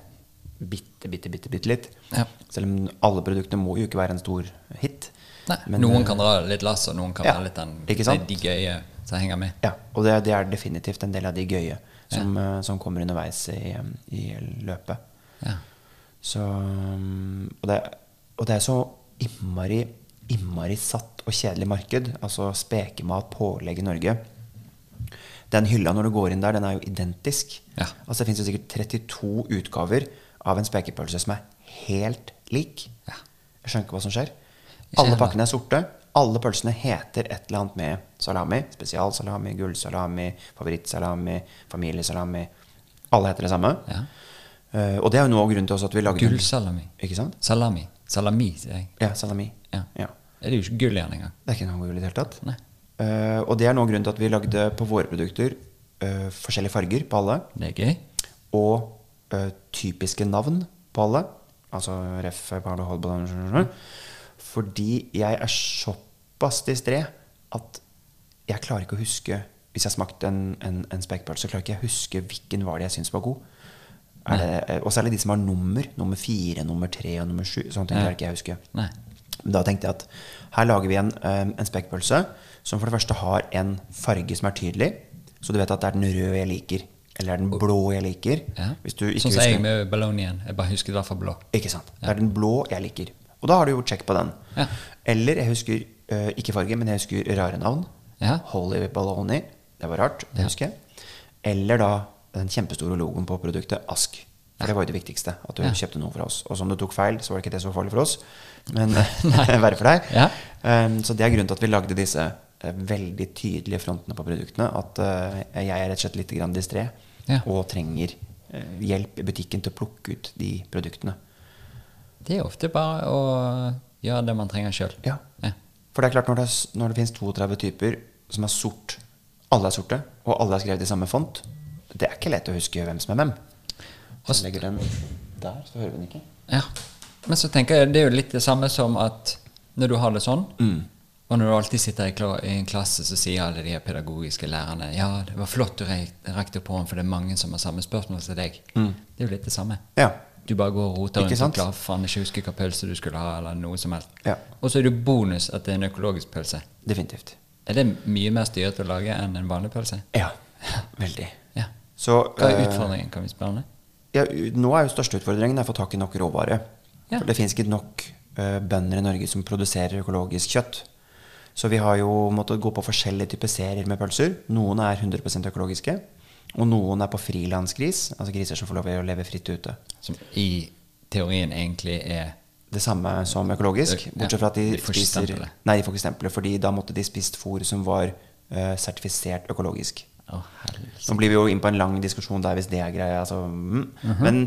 bitte, 0.60 1.08
bitte, 1.08 1.32
bitte, 1.32 1.50
bitte 1.50 1.72
litt. 1.72 1.90
Ja. 2.12 2.26
Selv 2.52 2.68
om 2.68 2.90
alle 3.06 3.24
produktene 3.26 3.62
må 3.62 3.78
jo 3.80 3.88
ikke 3.88 4.00
være 4.02 4.18
en 4.18 4.22
stor 4.22 4.48
hit. 4.82 5.10
Nei, 5.50 5.58
Men, 5.66 5.82
noen 5.86 6.02
eh, 6.04 6.08
kan 6.08 6.20
dra 6.20 6.40
litt 6.46 6.66
lass, 6.66 6.88
og 6.92 6.98
noen 7.00 7.16
kan 7.16 7.28
ja, 7.28 7.38
være 7.38 7.48
litt 7.48 7.58
den, 7.58 8.26
de 8.30 8.38
gøye 8.38 8.76
som 9.08 9.18
henger 9.18 9.40
med. 9.42 9.56
Ja, 9.66 9.74
og 9.96 10.06
det, 10.06 10.20
det 10.28 10.36
er 10.36 10.50
definitivt 10.50 11.06
en 11.06 11.16
del 11.16 11.26
av 11.30 11.38
de 11.38 11.48
gøye 11.50 11.80
som, 12.10 12.36
ja. 12.38 12.50
som 12.66 12.82
kommer 12.82 13.06
underveis 13.06 13.42
i, 13.54 13.74
eh, 13.74 13.94
i 14.14 14.26
løpet. 14.68 15.08
Ja. 15.46 15.56
Så, 16.20 16.44
um, 16.44 17.48
og, 17.62 17.70
det, 17.72 17.80
og 18.36 18.50
det 18.50 18.58
er 18.58 18.66
så 18.66 18.78
innmari, 19.24 19.80
innmari 20.36 20.76
satt 20.80 21.24
og 21.26 21.34
kjedelig 21.34 21.70
marked. 21.70 22.12
Altså 22.20 22.52
spekemat, 22.58 23.32
pålegg 23.34 23.82
i 23.82 23.88
Norge. 23.88 24.18
Den 25.50 25.66
hylla 25.66 25.96
når 25.96 26.10
du 26.10 26.14
går 26.14 26.36
inn 26.36 26.44
der, 26.44 26.58
den 26.58 26.68
er 26.68 26.78
jo 26.78 26.84
identisk. 26.86 27.56
Ja. 27.80 27.88
Altså 28.06 28.22
Det 28.22 28.30
fins 28.30 28.44
sikkert 28.46 28.76
32 28.76 29.48
utgaver 29.58 30.06
av 30.50 30.60
en 30.60 30.68
spekepølse 30.68 31.22
som 31.22 31.36
er 31.36 31.46
helt 31.86 32.34
lik. 32.54 32.88
Ja. 33.10 33.18
Jeg 33.64 33.72
skjønner 33.72 33.88
ikke 33.88 33.98
hva 33.98 34.04
som 34.06 34.14
skjer. 34.14 34.34
Alle 35.00 35.18
pakkene 35.20 35.46
er 35.46 35.52
sorte. 35.52 35.82
Alle 36.18 36.42
pølsene 36.42 36.74
heter 36.74 37.30
et 37.30 37.50
eller 37.50 37.62
annet 37.62 37.78
med 37.78 38.08
salami. 38.22 38.64
Spesialsalami, 38.74 39.54
gullsalami, 39.60 40.32
favorittsalami, 40.58 41.38
familiesalami. 41.70 42.48
Alle 43.16 43.32
heter 43.32 43.46
det 43.46 43.52
samme. 43.54 43.76
Ja. 43.90 44.02
Uh, 44.70 44.98
og 45.02 45.10
det 45.10 45.18
er 45.18 45.26
jo 45.26 45.34
noe 45.34 45.46
av 45.46 45.50
grunnen 45.50 45.70
til 45.70 45.86
at 45.88 45.96
vi 45.98 46.02
lagde 46.04 46.28
Gullsalami. 46.30 46.84
Ikke 47.02 47.18
sant? 47.18 47.38
Salami. 47.42 47.88
Salami, 48.10 48.52
sier 48.58 48.76
jeg. 48.76 48.90
Ja, 49.02 49.14
salami. 49.18 49.48
Ja. 49.74 49.84
Ja. 49.98 50.10
Det 50.40 50.50
er 50.50 50.56
jo 50.56 50.66
ikke 50.66 50.82
gull 50.86 51.00
igjen 51.00 51.16
engang. 51.16 51.34
Det 51.42 51.54
er 51.54 51.58
ikke 51.58 51.70
noe 51.70 51.82
gull 51.82 51.98
i 51.98 52.02
det 52.02 52.10
hele 52.10 52.18
tatt. 52.18 52.38
Eh, 53.00 53.42
og 53.42 53.58
det 53.60 53.68
er 53.70 53.76
noe 53.76 53.86
av 53.86 53.90
grunnen 53.90 54.06
til 54.06 54.14
at 54.14 54.22
vi 54.22 54.30
lagde 54.32 54.66
på 54.78 54.88
våre 54.88 55.10
produkter 55.10 55.56
uh, 56.06 56.30
forskjellige 56.32 56.74
farger 56.74 57.06
på 57.10 57.20
alle. 57.20 57.40
Det 57.56 57.70
er 57.70 57.82
gøy. 57.82 57.98
Og 58.60 58.88
eh, 59.34 59.52
typiske 59.76 60.26
navn 60.26 60.64
på 60.94 61.06
alle. 61.08 61.24
Altså 61.72 61.96
ref. 62.24 62.42
Paolo 62.64 62.84
Holbodan. 62.84 63.68
Fordi 64.40 65.10
jeg 65.14 65.38
er 65.38 65.52
såpass 65.54 66.64
distré 66.66 67.04
at 67.56 67.82
jeg 68.50 68.62
klarer 68.64 68.86
ikke 68.86 68.96
å 68.98 69.02
huske 69.02 69.38
Hvis 69.74 69.86
jeg 69.86 69.94
smakte 69.94 70.26
en, 70.28 70.56
en, 70.66 70.80
en 70.90 71.02
spekepølse, 71.04 71.46
så 71.46 71.52
klarer 71.52 71.62
ikke 71.62 71.76
jeg 71.76 71.82
å 71.82 71.86
huske 71.86 72.22
hvilken 72.26 72.64
var 72.66 72.80
det 72.80 72.88
jeg 72.88 72.96
syntes 72.98 73.14
var 73.14 73.22
god. 73.22 73.44
Eh, 74.34 74.80
og 74.82 74.94
særlig 74.94 75.14
de 75.14 75.20
som 75.22 75.34
har 75.34 75.38
nummer. 75.42 75.86
Nummer 76.00 76.18
fire, 76.20 76.64
nummer 76.66 76.90
tre 76.92 77.20
og 77.22 77.30
nummer 77.30 77.46
sju. 77.48 77.68
Sånne 77.70 77.92
ting 77.92 78.00
klarer 78.00 78.18
ikke 78.18 78.26
jeg 78.26 78.34
å 78.34 78.40
huske. 78.40 78.58
Nei. 78.80 78.88
Da 79.40 79.62
tenkte 79.64 79.88
jeg 79.88 79.96
at 79.96 80.08
her 80.58 80.68
lager 80.68 80.92
vi 80.92 80.98
en, 81.00 81.12
eh, 81.22 81.46
en 81.54 81.70
spekepølse 81.70 82.24
som 82.64 82.80
for 82.80 82.90
det 82.90 82.98
første 82.98 83.20
har 83.22 83.46
en 83.56 83.78
farge 83.96 84.36
som 84.36 84.50
er 84.50 84.58
tydelig. 84.58 84.90
Så 85.40 85.54
du 85.54 85.60
vet 85.62 85.72
at 85.72 85.80
det 85.80 85.88
er 85.88 85.96
den 86.00 86.10
røde 86.10 86.38
jeg 86.42 86.50
liker, 86.50 86.82
eller 87.20 87.34
det 87.34 87.36
er 87.36 87.42
den 87.44 87.52
blå 87.52 87.78
jeg 87.92 88.04
liker. 88.06 88.44
Ja. 88.56 88.70
Hvis 88.84 88.96
du 88.96 89.06
ikke 89.10 89.26
sånn 89.26 89.34
som 89.36 89.44
jeg 89.44 89.62
med 89.64 89.90
ballonien. 89.92 90.38
Jeg 90.48 90.56
bare 90.56 90.72
husker 90.72 90.94
i 90.94 90.96
hvert 90.96 91.08
fall 91.10 91.20
blå. 91.20 91.34
Ikke 91.56 91.72
sant. 91.72 91.92
Det 92.00 92.08
er 92.08 92.20
den 92.22 92.30
blå 92.36 92.54
jeg 92.72 92.84
liker. 92.86 93.12
Og 93.42 93.52
da 93.52 93.58
har 93.60 93.68
du 93.68 93.74
gjort 93.74 93.92
sjekk 93.92 94.06
på 94.08 94.16
den. 94.16 94.32
Ja. 94.56 94.68
Eller 95.14 95.42
jeg 95.42 95.52
husker 95.52 95.82
uh, 95.84 96.30
ikke 96.40 96.56
farge, 96.56 96.78
men 96.80 96.88
jeg 96.92 97.02
husker 97.02 97.28
rare 97.36 97.60
navn. 97.60 97.84
Ja. 98.24 98.38
Holy 98.54 98.86
Balloni. 98.94 99.42
Det 99.80 99.92
var 99.92 100.04
rart, 100.06 100.24
det 100.36 100.48
husker 100.48 100.70
jeg. 100.70 101.04
Eller 101.52 101.80
da 101.80 101.92
den 102.36 102.52
kjempestore 102.52 102.96
logoen 103.00 103.28
på 103.28 103.40
produktet 103.44 103.84
Ask. 103.92 104.16
For 104.60 104.68
det 104.68 104.76
var 104.76 104.84
jo 104.84 104.92
det 104.92 104.98
viktigste. 104.98 105.36
At 105.44 105.56
du 105.56 105.64
Ja. 105.64 105.72
kjøpte 105.72 106.00
noe 106.00 106.12
fra 106.12 106.24
oss. 106.28 106.44
Og 106.48 106.58
som 106.60 106.72
du 106.72 106.76
tok 106.76 106.96
feil, 106.96 107.20
så 107.20 107.32
var 107.32 107.40
det 107.40 107.48
ikke 107.48 107.56
det 107.56 107.62
så 107.64 107.72
farlig 107.76 107.92
for 107.92 108.04
oss. 108.04 108.18
Men 108.76 108.96
verre 109.64 109.76
for 109.76 109.88
deg. 109.88 110.08
Ja. 110.16 110.30
Um, 110.64 111.04
så 111.04 111.16
det 111.16 111.28
er 111.28 111.36
grunnen 111.36 111.48
til 111.48 111.56
at 111.60 111.64
vi 111.64 111.72
lagde 111.72 111.96
disse 111.96 112.26
eh, 112.64 112.74
veldig 112.76 113.28
tydelige 113.36 113.80
frontene 113.80 114.16
på 114.16 114.24
produktene. 114.28 114.68
At 114.68 115.00
uh, 115.00 115.40
jeg 115.64 115.72
er 115.76 115.88
rett 115.88 116.00
og 116.00 116.04
slett 116.08 116.20
litt 116.20 116.36
distré 116.56 116.88
Ja. 117.30 117.40
og 117.46 117.68
trenger 117.70 118.16
eh, 118.50 118.70
hjelp 118.82 119.20
i 119.22 119.26
butikken 119.28 119.62
til 119.62 119.72
å 119.74 119.78
plukke 119.78 120.16
ut 120.18 120.32
de 120.42 120.52
produktene. 120.74 121.14
Det 122.26 122.40
er 122.40 122.46
ofte 122.46 122.70
bare 122.74 123.06
å 123.10 123.20
gjøre 124.04 124.26
det 124.28 124.36
man 124.36 124.50
trenger 124.52 124.74
sjøl. 124.76 124.96
Ja. 125.06 125.18
For 125.94 126.04
det 126.06 126.10
er 126.12 126.14
klart, 126.20 126.28
når 126.30 126.38
det, 126.44 126.48
når 126.80 126.92
det 126.92 126.98
finnes 127.00 127.12
32 127.18 127.56
typer 127.64 127.96
som 128.32 128.46
er 128.46 128.52
sort, 128.54 128.98
alle 129.52 129.68
er 129.72 129.74
sorte, 129.74 129.98
og 130.30 130.36
alle 130.40 130.56
er 130.56 130.62
skrevet 130.64 130.84
i 130.86 130.88
samme 130.90 131.08
font, 131.10 131.42
det 131.94 132.06
er 132.08 132.14
ikke 132.16 132.30
lett 132.32 132.48
å 132.52 132.54
huske 132.56 132.84
hvem 132.86 133.00
som 133.02 133.16
er 133.16 133.20
hvem. 133.24 133.32
Så 134.28 134.36
jeg 134.38 134.46
legger 134.46 134.68
den 134.68 134.78
der, 135.42 135.58
så 135.66 135.80
hører 135.82 135.90
vi 135.96 135.98
den 135.98 136.08
ikke. 136.08 136.22
Ja. 136.54 136.62
Men 137.26 137.40
så 137.42 137.50
tenker 137.52 137.82
jeg 137.82 137.90
det 137.94 138.04
er 138.04 138.08
jo 138.12 138.14
litt 138.16 138.32
det 138.36 138.44
samme 138.46 138.70
som 138.72 138.96
at 139.02 139.34
når 139.82 139.92
du 139.92 139.96
har 140.02 140.14
det 140.16 140.22
sånn, 140.24 140.46
Mm. 140.62 140.80
Og 141.30 141.38
når 141.38 141.46
du 141.46 141.54
alltid 141.54 141.82
sitter 141.82 142.10
i, 142.10 142.54
en 142.56 142.66
klasse, 142.66 143.04
så 143.06 143.18
sier 143.20 143.44
alle 143.46 143.62
de 143.62 143.76
pedagogiske 143.86 144.48
lærerne 144.50 144.90
Ja, 144.96 145.22
det 145.28 145.36
var 145.38 145.46
flott 145.50 145.78
du 145.78 145.86
rekte 145.86 146.60
opp 146.62 146.72
hånden, 146.74 146.88
for 146.90 146.98
det 146.98 147.04
er 147.06 147.12
mange 147.12 147.38
som 147.38 147.54
har 147.54 147.62
samme 147.62 147.84
spørsmål 147.86 148.22
som 148.26 148.38
deg. 148.40 148.58
Det 148.74 149.22
er 149.22 149.28
jo 149.28 149.32
litt 149.36 149.46
det 149.46 149.54
samme. 149.54 149.78
Ja. 150.00 150.10
Du 150.50 150.56
bare 150.58 150.74
går 150.74 150.88
og 150.90 150.98
roter 150.98 151.22
Mm. 151.22 151.30
Rundt 151.30 151.44
og 151.46 151.54
klarer 151.54 151.78
faen 151.78 152.06
ikke 152.08 152.24
huske 152.24 152.42
hva 152.42 152.54
pølse 152.58 152.88
du 152.90 152.96
skulle 152.98 153.22
ha, 153.22 153.38
eller 153.38 153.54
noe 153.54 153.78
som 153.78 153.94
helst. 153.94 154.10
Ja. 154.26 154.36
Og 154.62 154.72
så 154.72 154.80
er 154.80 154.88
det 154.90 154.96
bonus 155.06 155.50
at 155.54 155.66
det 155.66 155.76
er 155.76 155.78
en 155.78 155.90
økologisk 155.92 156.32
pølse. 156.34 156.64
Definitivt. 156.90 157.36
Er 157.70 157.78
det 157.78 157.86
mye 158.10 158.32
mer 158.34 158.48
styrete 158.50 158.82
å 158.82 158.90
lage 158.90 159.14
enn 159.14 159.38
en 159.38 159.50
vanlig 159.50 159.70
pølse? 159.76 160.02
Ja. 160.18 160.32
Veldig. 160.98 161.28
Ja. 161.60 161.66
Så 161.98 162.16
Hva 162.38 162.48
er 162.48 162.60
eh, 162.62 162.68
utfordringen, 162.68 163.10
kan 163.12 163.24
vi 163.26 163.30
spørre 163.30 163.50
om 163.50 163.56
det? 163.60 163.64
ja, 164.16 164.24
nå 164.56 164.72
er 164.78 164.86
jo 164.86 164.92
største 164.94 165.20
utfordringen 165.20 165.60
å 165.60 165.66
få 165.68 165.74
tak 165.78 165.94
i 165.94 166.00
nok 166.00 166.16
råvare. 166.22 166.60
Ja. 167.10 167.20
For 167.20 167.28
det 167.28 167.36
fins 167.38 167.54
ikke 167.54 167.68
nok 167.70 168.06
uh, 168.40 168.60
bønder 168.62 169.02
i 169.02 169.06
Norge 169.06 169.28
som 169.30 169.44
produserer 169.46 170.02
økologisk 170.02 170.56
kjøtt. 170.56 170.84
Så 171.60 171.68
vi 171.68 171.80
har 171.84 171.98
jo 172.00 172.30
måttet 172.32 172.62
gå 172.64 172.72
på 172.72 172.84
forskjellige 172.86 173.34
typer 173.34 173.52
serier 173.52 173.88
med 173.90 174.00
pølser. 174.00 174.38
Noen 174.56 174.80
er 174.80 174.96
100% 174.96 175.50
økologiske, 175.50 175.96
og 176.56 176.68
noen 176.70 177.04
er 177.04 177.10
på 177.12 177.20
frilansgris, 177.20 178.14
altså 178.16 178.32
griser 178.34 178.60
som 178.60 178.70
får 178.70 178.80
lov 178.80 178.88
til 178.88 179.02
å 179.02 179.08
leve 179.10 179.26
fritt 179.28 179.52
ute. 179.52 179.74
Som 180.00 180.16
i 180.40 180.70
teorien 181.12 181.56
egentlig 181.56 182.02
er 182.06 182.36
Det 182.70 182.84
samme 182.84 183.10
som 183.26 183.50
økologisk, 183.50 184.04
bortsett 184.14 184.38
fra 184.38 184.52
at 184.52 184.58
de, 184.60 184.64
de 184.76 184.78
får 184.78 184.94
spiser. 184.94 185.32
Nei, 185.66 185.80
de 185.80 185.86
får 185.88 185.96
ikke 185.96 186.02
stempelet, 186.04 186.34
fordi 186.36 186.52
da 186.62 186.70
måtte 186.70 186.94
de 186.94 187.02
spist 187.02 187.40
fôr 187.42 187.64
som 187.66 187.82
var 187.82 188.12
uh, 188.12 188.76
sertifisert 188.78 189.50
økologisk. 189.50 190.04
Oh. 190.30 190.46
Nå 191.08 191.16
blir 191.18 191.32
vi 191.32 191.38
jo 191.40 191.48
inn 191.50 191.64
på 191.64 191.72
en 191.72 191.80
lang 191.82 191.96
diskusjon 192.04 192.46
der 192.46 192.60
hvis 192.60 192.70
det 192.70 192.84
er 192.86 192.94
greia. 192.94 193.24
Altså, 193.24 193.40
mm. 193.50 193.88
Mhm. 194.04 194.22
Men, 194.22 194.38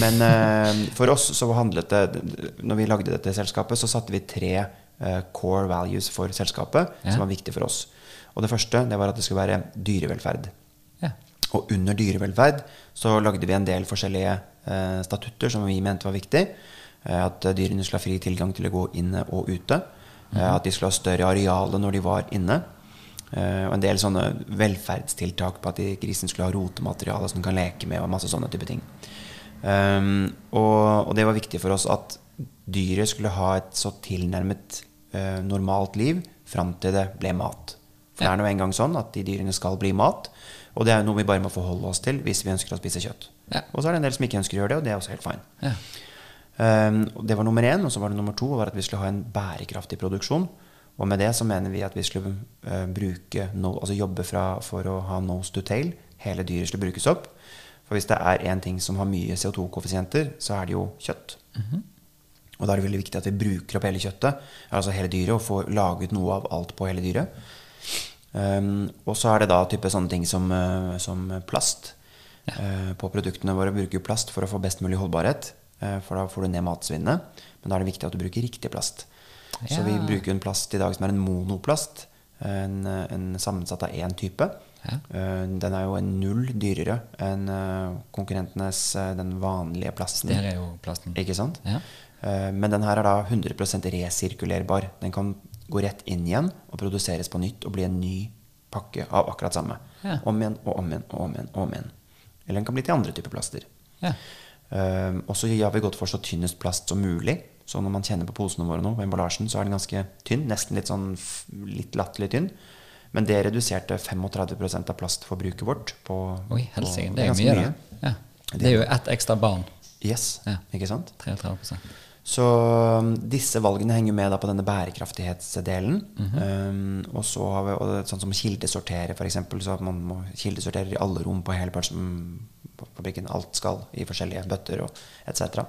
men 0.00 0.24
uh, 0.24 0.80
for 0.96 1.12
oss 1.12 1.28
så 1.36 1.50
handlet 1.52 1.92
det 1.92 2.22
Når 2.64 2.80
vi 2.80 2.88
lagde 2.88 3.12
dette 3.12 3.36
selskapet, 3.36 3.76
så 3.76 3.92
satte 3.92 4.16
vi 4.16 4.24
tre 4.24 4.54
core 5.36 5.66
values 5.68 6.06
for 6.08 6.32
selskapet 6.32 6.88
Ja. 7.04 7.10
som 7.12 7.20
var 7.20 7.28
viktig 7.28 7.52
for 7.52 7.66
oss. 7.66 7.86
Og 8.36 8.42
det 8.44 8.50
første 8.50 8.84
det 8.88 8.98
var 8.98 9.08
at 9.10 9.16
det 9.16 9.24
skulle 9.24 9.42
være 9.42 9.62
dyrevelferd. 9.76 10.48
Ja. 11.02 11.10
Og 11.52 11.70
under 11.72 11.94
dyrevelferd 11.96 12.62
så 12.94 13.18
lagde 13.20 13.46
vi 13.46 13.52
en 13.56 13.64
del 13.68 13.84
forskjellige 13.88 14.32
eh, 14.66 15.02
statutter 15.06 15.52
som 15.52 15.66
vi 15.68 15.80
mente 15.84 16.08
var 16.08 16.16
viktig. 16.16 16.46
Eh, 17.04 17.24
at 17.24 17.48
dyrene 17.56 17.84
skulle 17.84 18.00
ha 18.00 18.06
fri 18.06 18.18
tilgang 18.22 18.54
til 18.56 18.68
å 18.68 18.72
gå 18.74 18.86
inne 19.00 19.24
og 19.32 19.48
ute. 19.52 19.80
Eh, 20.34 20.48
at 20.48 20.64
de 20.64 20.72
skulle 20.74 20.90
ha 20.90 20.96
større 20.96 21.28
arealer 21.28 21.80
når 21.80 21.96
de 21.96 22.02
var 22.04 22.26
inne. 22.36 22.62
Eh, 23.32 23.64
og 23.66 23.76
en 23.76 23.84
del 23.84 23.98
sånne 23.98 24.26
velferdstiltak 24.58 25.60
på 25.62 25.72
at 25.72 25.80
de, 25.80 25.92
grisen 26.02 26.30
skulle 26.30 26.48
ha 26.48 26.54
rotemateriale 26.54 27.28
som 27.28 27.40
den 27.40 27.46
kan 27.48 27.56
leke 27.58 27.88
med. 27.90 28.00
og 28.00 28.10
masse 28.12 28.30
sånne 28.30 28.50
type 28.52 28.68
ting. 28.68 28.82
Um, 29.66 30.28
og, 30.52 31.08
og 31.08 31.14
det 31.16 31.24
var 31.26 31.34
viktig 31.34 31.58
for 31.58 31.72
oss 31.74 31.86
at 31.90 32.18
dyret 32.68 33.08
skulle 33.08 33.32
ha 33.32 33.54
et 33.56 33.72
så 33.74 33.90
tilnærmet 34.04 34.82
eh, 35.16 35.40
normalt 35.44 35.96
liv 35.96 36.22
fram 36.46 36.76
til 36.82 36.94
det 36.94 37.08
ble 37.20 37.32
mat. 37.36 37.76
For 38.16 38.24
det 38.24 38.32
er 38.32 38.40
nå 38.40 38.46
engang 38.48 38.72
sånn 38.76 38.96
at 38.96 39.12
de 39.16 39.24
dyrene 39.26 39.52
skal 39.52 39.76
bli 39.80 39.92
mat. 39.96 40.30
Og 40.76 40.86
det 40.86 40.92
er 40.92 41.02
jo 41.02 41.08
noe 41.10 41.20
vi 41.20 41.28
bare 41.28 41.42
må 41.44 41.52
forholde 41.52 41.88
oss 41.90 42.02
til 42.04 42.20
hvis 42.24 42.44
vi 42.44 42.52
ønsker 42.54 42.76
å 42.76 42.80
spise 42.80 43.02
kjøtt. 43.04 43.28
Ja. 43.52 43.62
Og 43.72 43.82
så 43.82 43.88
er 43.88 43.96
det 43.96 44.00
en 44.00 44.06
del 44.08 44.16
som 44.16 44.26
ikke 44.26 44.40
ønsker 44.40 44.56
å 44.56 44.62
gjøre 44.62 44.74
det, 44.74 44.78
og 44.80 44.86
det 44.86 44.92
er 44.92 45.00
også 45.00 45.12
helt 45.14 45.24
fine. 45.24 45.42
Ja. 45.64 45.74
Um, 46.56 47.02
og 47.12 47.26
det 47.28 47.36
var 47.36 47.44
nummer 47.44 47.66
én. 47.68 47.84
Og 47.84 47.92
så 47.92 48.00
var 48.00 48.12
det 48.12 48.18
nummer 48.18 48.36
to 48.36 48.48
var 48.56 48.72
at 48.72 48.76
vi 48.76 48.84
skulle 48.84 49.04
ha 49.04 49.12
en 49.12 49.22
bærekraftig 49.32 49.98
produksjon. 50.00 50.48
Og 50.96 51.08
med 51.08 51.20
det 51.20 51.34
så 51.36 51.44
mener 51.44 51.72
vi 51.72 51.84
at 51.84 51.96
vi 51.96 52.04
skulle 52.06 52.32
uh, 52.68 52.86
bruke 52.88 53.50
no, 53.54 53.74
altså 53.76 53.96
jobbe 53.96 54.24
fra, 54.24 54.46
for 54.64 54.88
å 54.88 55.00
ha 55.10 55.20
nose 55.24 55.52
to 55.52 55.64
tail. 55.64 55.92
Hele 56.24 56.46
dyret 56.48 56.72
skulle 56.72 56.88
brukes 56.88 57.08
opp. 57.12 57.28
For 57.86 57.96
hvis 57.98 58.08
det 58.10 58.16
er 58.18 58.48
én 58.50 58.62
ting 58.64 58.80
som 58.82 58.96
har 58.98 59.08
mye 59.08 59.36
CO2-koeffisienter, 59.38 60.34
så 60.42 60.56
er 60.58 60.68
det 60.68 60.74
jo 60.74 60.88
kjøtt. 60.98 61.36
Og 62.56 62.66
da 62.66 62.72
er 62.72 62.80
det 62.80 62.86
veldig 62.86 63.02
viktig 63.02 63.18
at 63.20 63.28
vi 63.28 63.36
bruker 63.36 63.78
opp 63.78 63.86
hele 63.88 64.00
kjøttet, 64.00 64.40
altså 64.72 64.94
hele 64.96 65.10
dyret, 65.12 65.34
og 65.36 65.44
får 65.44 65.70
laget 65.76 66.14
noe 66.16 66.38
av 66.38 66.48
alt 66.56 66.72
på 66.78 66.88
hele 66.88 67.04
dyret. 67.04 67.34
Um, 68.36 68.88
og 69.08 69.16
så 69.16 69.32
er 69.32 69.44
det 69.44 69.50
da 69.52 69.62
type 69.68 69.88
sånne 69.92 70.12
ting 70.12 70.26
som, 70.28 70.50
uh, 70.52 70.96
som 71.00 71.28
plast. 71.48 71.94
Eh, 72.46 72.92
på 72.94 73.08
produktene 73.10 73.56
våre 73.58 73.72
bruker 73.74 73.98
vi 73.98 74.06
plast 74.06 74.28
for 74.30 74.46
å 74.46 74.48
få 74.50 74.60
best 74.62 74.78
mulig 74.84 75.00
holdbarhet. 75.00 75.48
Uh, 75.80 75.98
for 76.06 76.14
da 76.14 76.28
får 76.30 76.46
du 76.46 76.52
ned 76.52 76.62
matsvinnet. 76.62 77.42
Men 77.62 77.72
da 77.72 77.76
er 77.76 77.82
det 77.82 77.90
viktig 77.90 78.06
at 78.06 78.14
du 78.14 78.20
bruker 78.20 78.44
riktig 78.44 78.70
plast. 78.70 79.06
Så 79.64 79.80
vi 79.82 79.96
Ja. 79.96 80.04
bruker 80.04 80.30
en 80.30 80.40
plast 80.40 80.74
i 80.74 80.78
dag 80.78 80.94
som 80.94 81.04
er 81.04 81.14
en 81.14 81.18
monoplast. 81.18 82.06
En, 82.44 82.84
en 82.86 83.38
sammensatt 83.40 83.82
av 83.82 83.90
én 83.96 84.12
type. 84.14 84.44
Ja. 84.84 84.98
Den 85.08 85.74
er 85.74 85.86
jo 85.86 85.96
null 86.04 86.50
dyrere 86.52 87.00
enn 87.18 87.48
konkurrentenes 88.12 88.92
den 89.16 89.40
vanlige 89.40 89.94
plasten. 89.96 90.28
Stereoplasten. 90.28 91.16
Ikke 91.16 91.34
sant? 91.34 91.58
Ja. 91.64 91.80
Eh, 92.26 92.50
Men 92.52 92.70
den 92.74 92.82
her 92.86 92.98
er 92.98 93.06
da 93.06 93.14
100 93.28 93.54
resirkulerbar. 93.94 94.88
Den 95.00 95.12
kan 95.14 95.34
gå 95.70 95.82
rett 95.82 96.02
inn 96.06 96.26
igjen 96.26 96.50
og 96.70 96.78
produseres 96.78 97.28
på 97.30 97.40
nytt 97.42 97.64
og 97.66 97.72
bli 97.74 97.84
en 97.86 98.00
ny 98.00 98.30
pakke 98.70 99.06
av 99.10 99.28
akkurat 99.30 99.54
samme. 99.54 99.78
Ja. 100.02 100.18
Om 100.26 100.40
igjen 100.42 100.58
og 100.64 100.78
om 100.78 100.88
igjen 100.90 101.04
og 101.10 101.20
om 101.20 101.34
igjen. 101.34 101.48
og 101.54 101.62
om 101.62 101.72
igjen. 101.74 101.90
Eller 102.46 102.60
den 102.60 102.64
kan 102.68 102.74
bli 102.76 102.82
til 102.86 102.94
andre 102.94 103.12
typer 103.12 103.30
plaster. 103.34 103.64
Ja. 104.02 104.12
Eh, 104.70 105.18
og 105.26 105.36
så 105.38 105.48
har 105.50 105.70
vi 105.74 105.80
gått 105.84 105.96
for 105.98 106.06
så 106.10 106.18
tynnest 106.22 106.58
plast 106.62 106.88
som 106.88 107.00
mulig. 107.02 107.42
Så 107.66 107.80
når 107.82 107.90
man 107.90 108.02
kjenner 108.06 108.26
på 108.28 108.32
posene 108.34 108.66
våre 108.68 108.82
nå, 108.82 108.94
på 108.94 109.02
emballasjen, 109.02 109.48
så 109.50 109.58
er 109.58 109.66
den 109.66 109.74
ganske 109.74 110.04
tynn. 110.24 110.46
Nesten 110.46 110.76
litt 110.78 110.86
sånn 110.86 111.16
litt 111.66 111.96
latterlig 111.98 112.30
tynn. 112.30 112.50
Men 113.12 113.24
det 113.26 113.40
reduserte 113.46 113.98
35 113.98 114.84
av 114.90 114.94
plastforbruket 114.98 115.62
vårt. 115.66 115.94
På, 116.06 116.38
Oi, 116.54 116.68
helsike. 116.76 117.14
Det 117.16 117.24
er 117.24 117.32
ganske 117.32 117.54
mye. 117.58 117.74
Ja. 118.02 118.12
Det 118.52 118.68
er 118.68 118.76
jo 118.76 118.82
ett 118.86 119.08
ekstra 119.10 119.34
barn. 119.40 119.64
Yes, 120.04 120.40
Ja. 120.46 120.58
ikke 120.72 120.86
sant? 120.86 121.12
33 121.18 121.56
Så 122.26 122.42
um, 122.42 123.12
disse 123.30 123.60
valgene 123.62 123.94
henger 123.94 124.14
med 124.16 124.32
da 124.34 124.38
på 124.42 124.48
denne 124.50 124.64
bærekraftighetsdelen. 124.66 126.00
um, 126.18 127.04
og 127.14 127.22
så 127.26 127.46
har 127.54 127.68
vi 127.68 127.76
og 127.76 128.10
sånn 128.10 128.24
som 128.24 128.34
kildesortere, 128.34 129.14
f.eks. 129.14 129.38
Så 129.62 129.76
at 129.76 129.84
man 129.86 130.00
må 130.08 130.18
kildesortere 130.34 130.96
i 130.96 130.98
alle 130.98 131.22
rom 131.22 131.44
på 131.46 131.54
hele 131.54 131.70
fabrikken. 131.70 133.30
Alt 133.30 133.54
skal 133.60 133.84
i 133.94 134.08
forskjellige 134.08 134.42
bøtter 134.50 134.82
og 134.88 134.98
etc. 135.30 135.62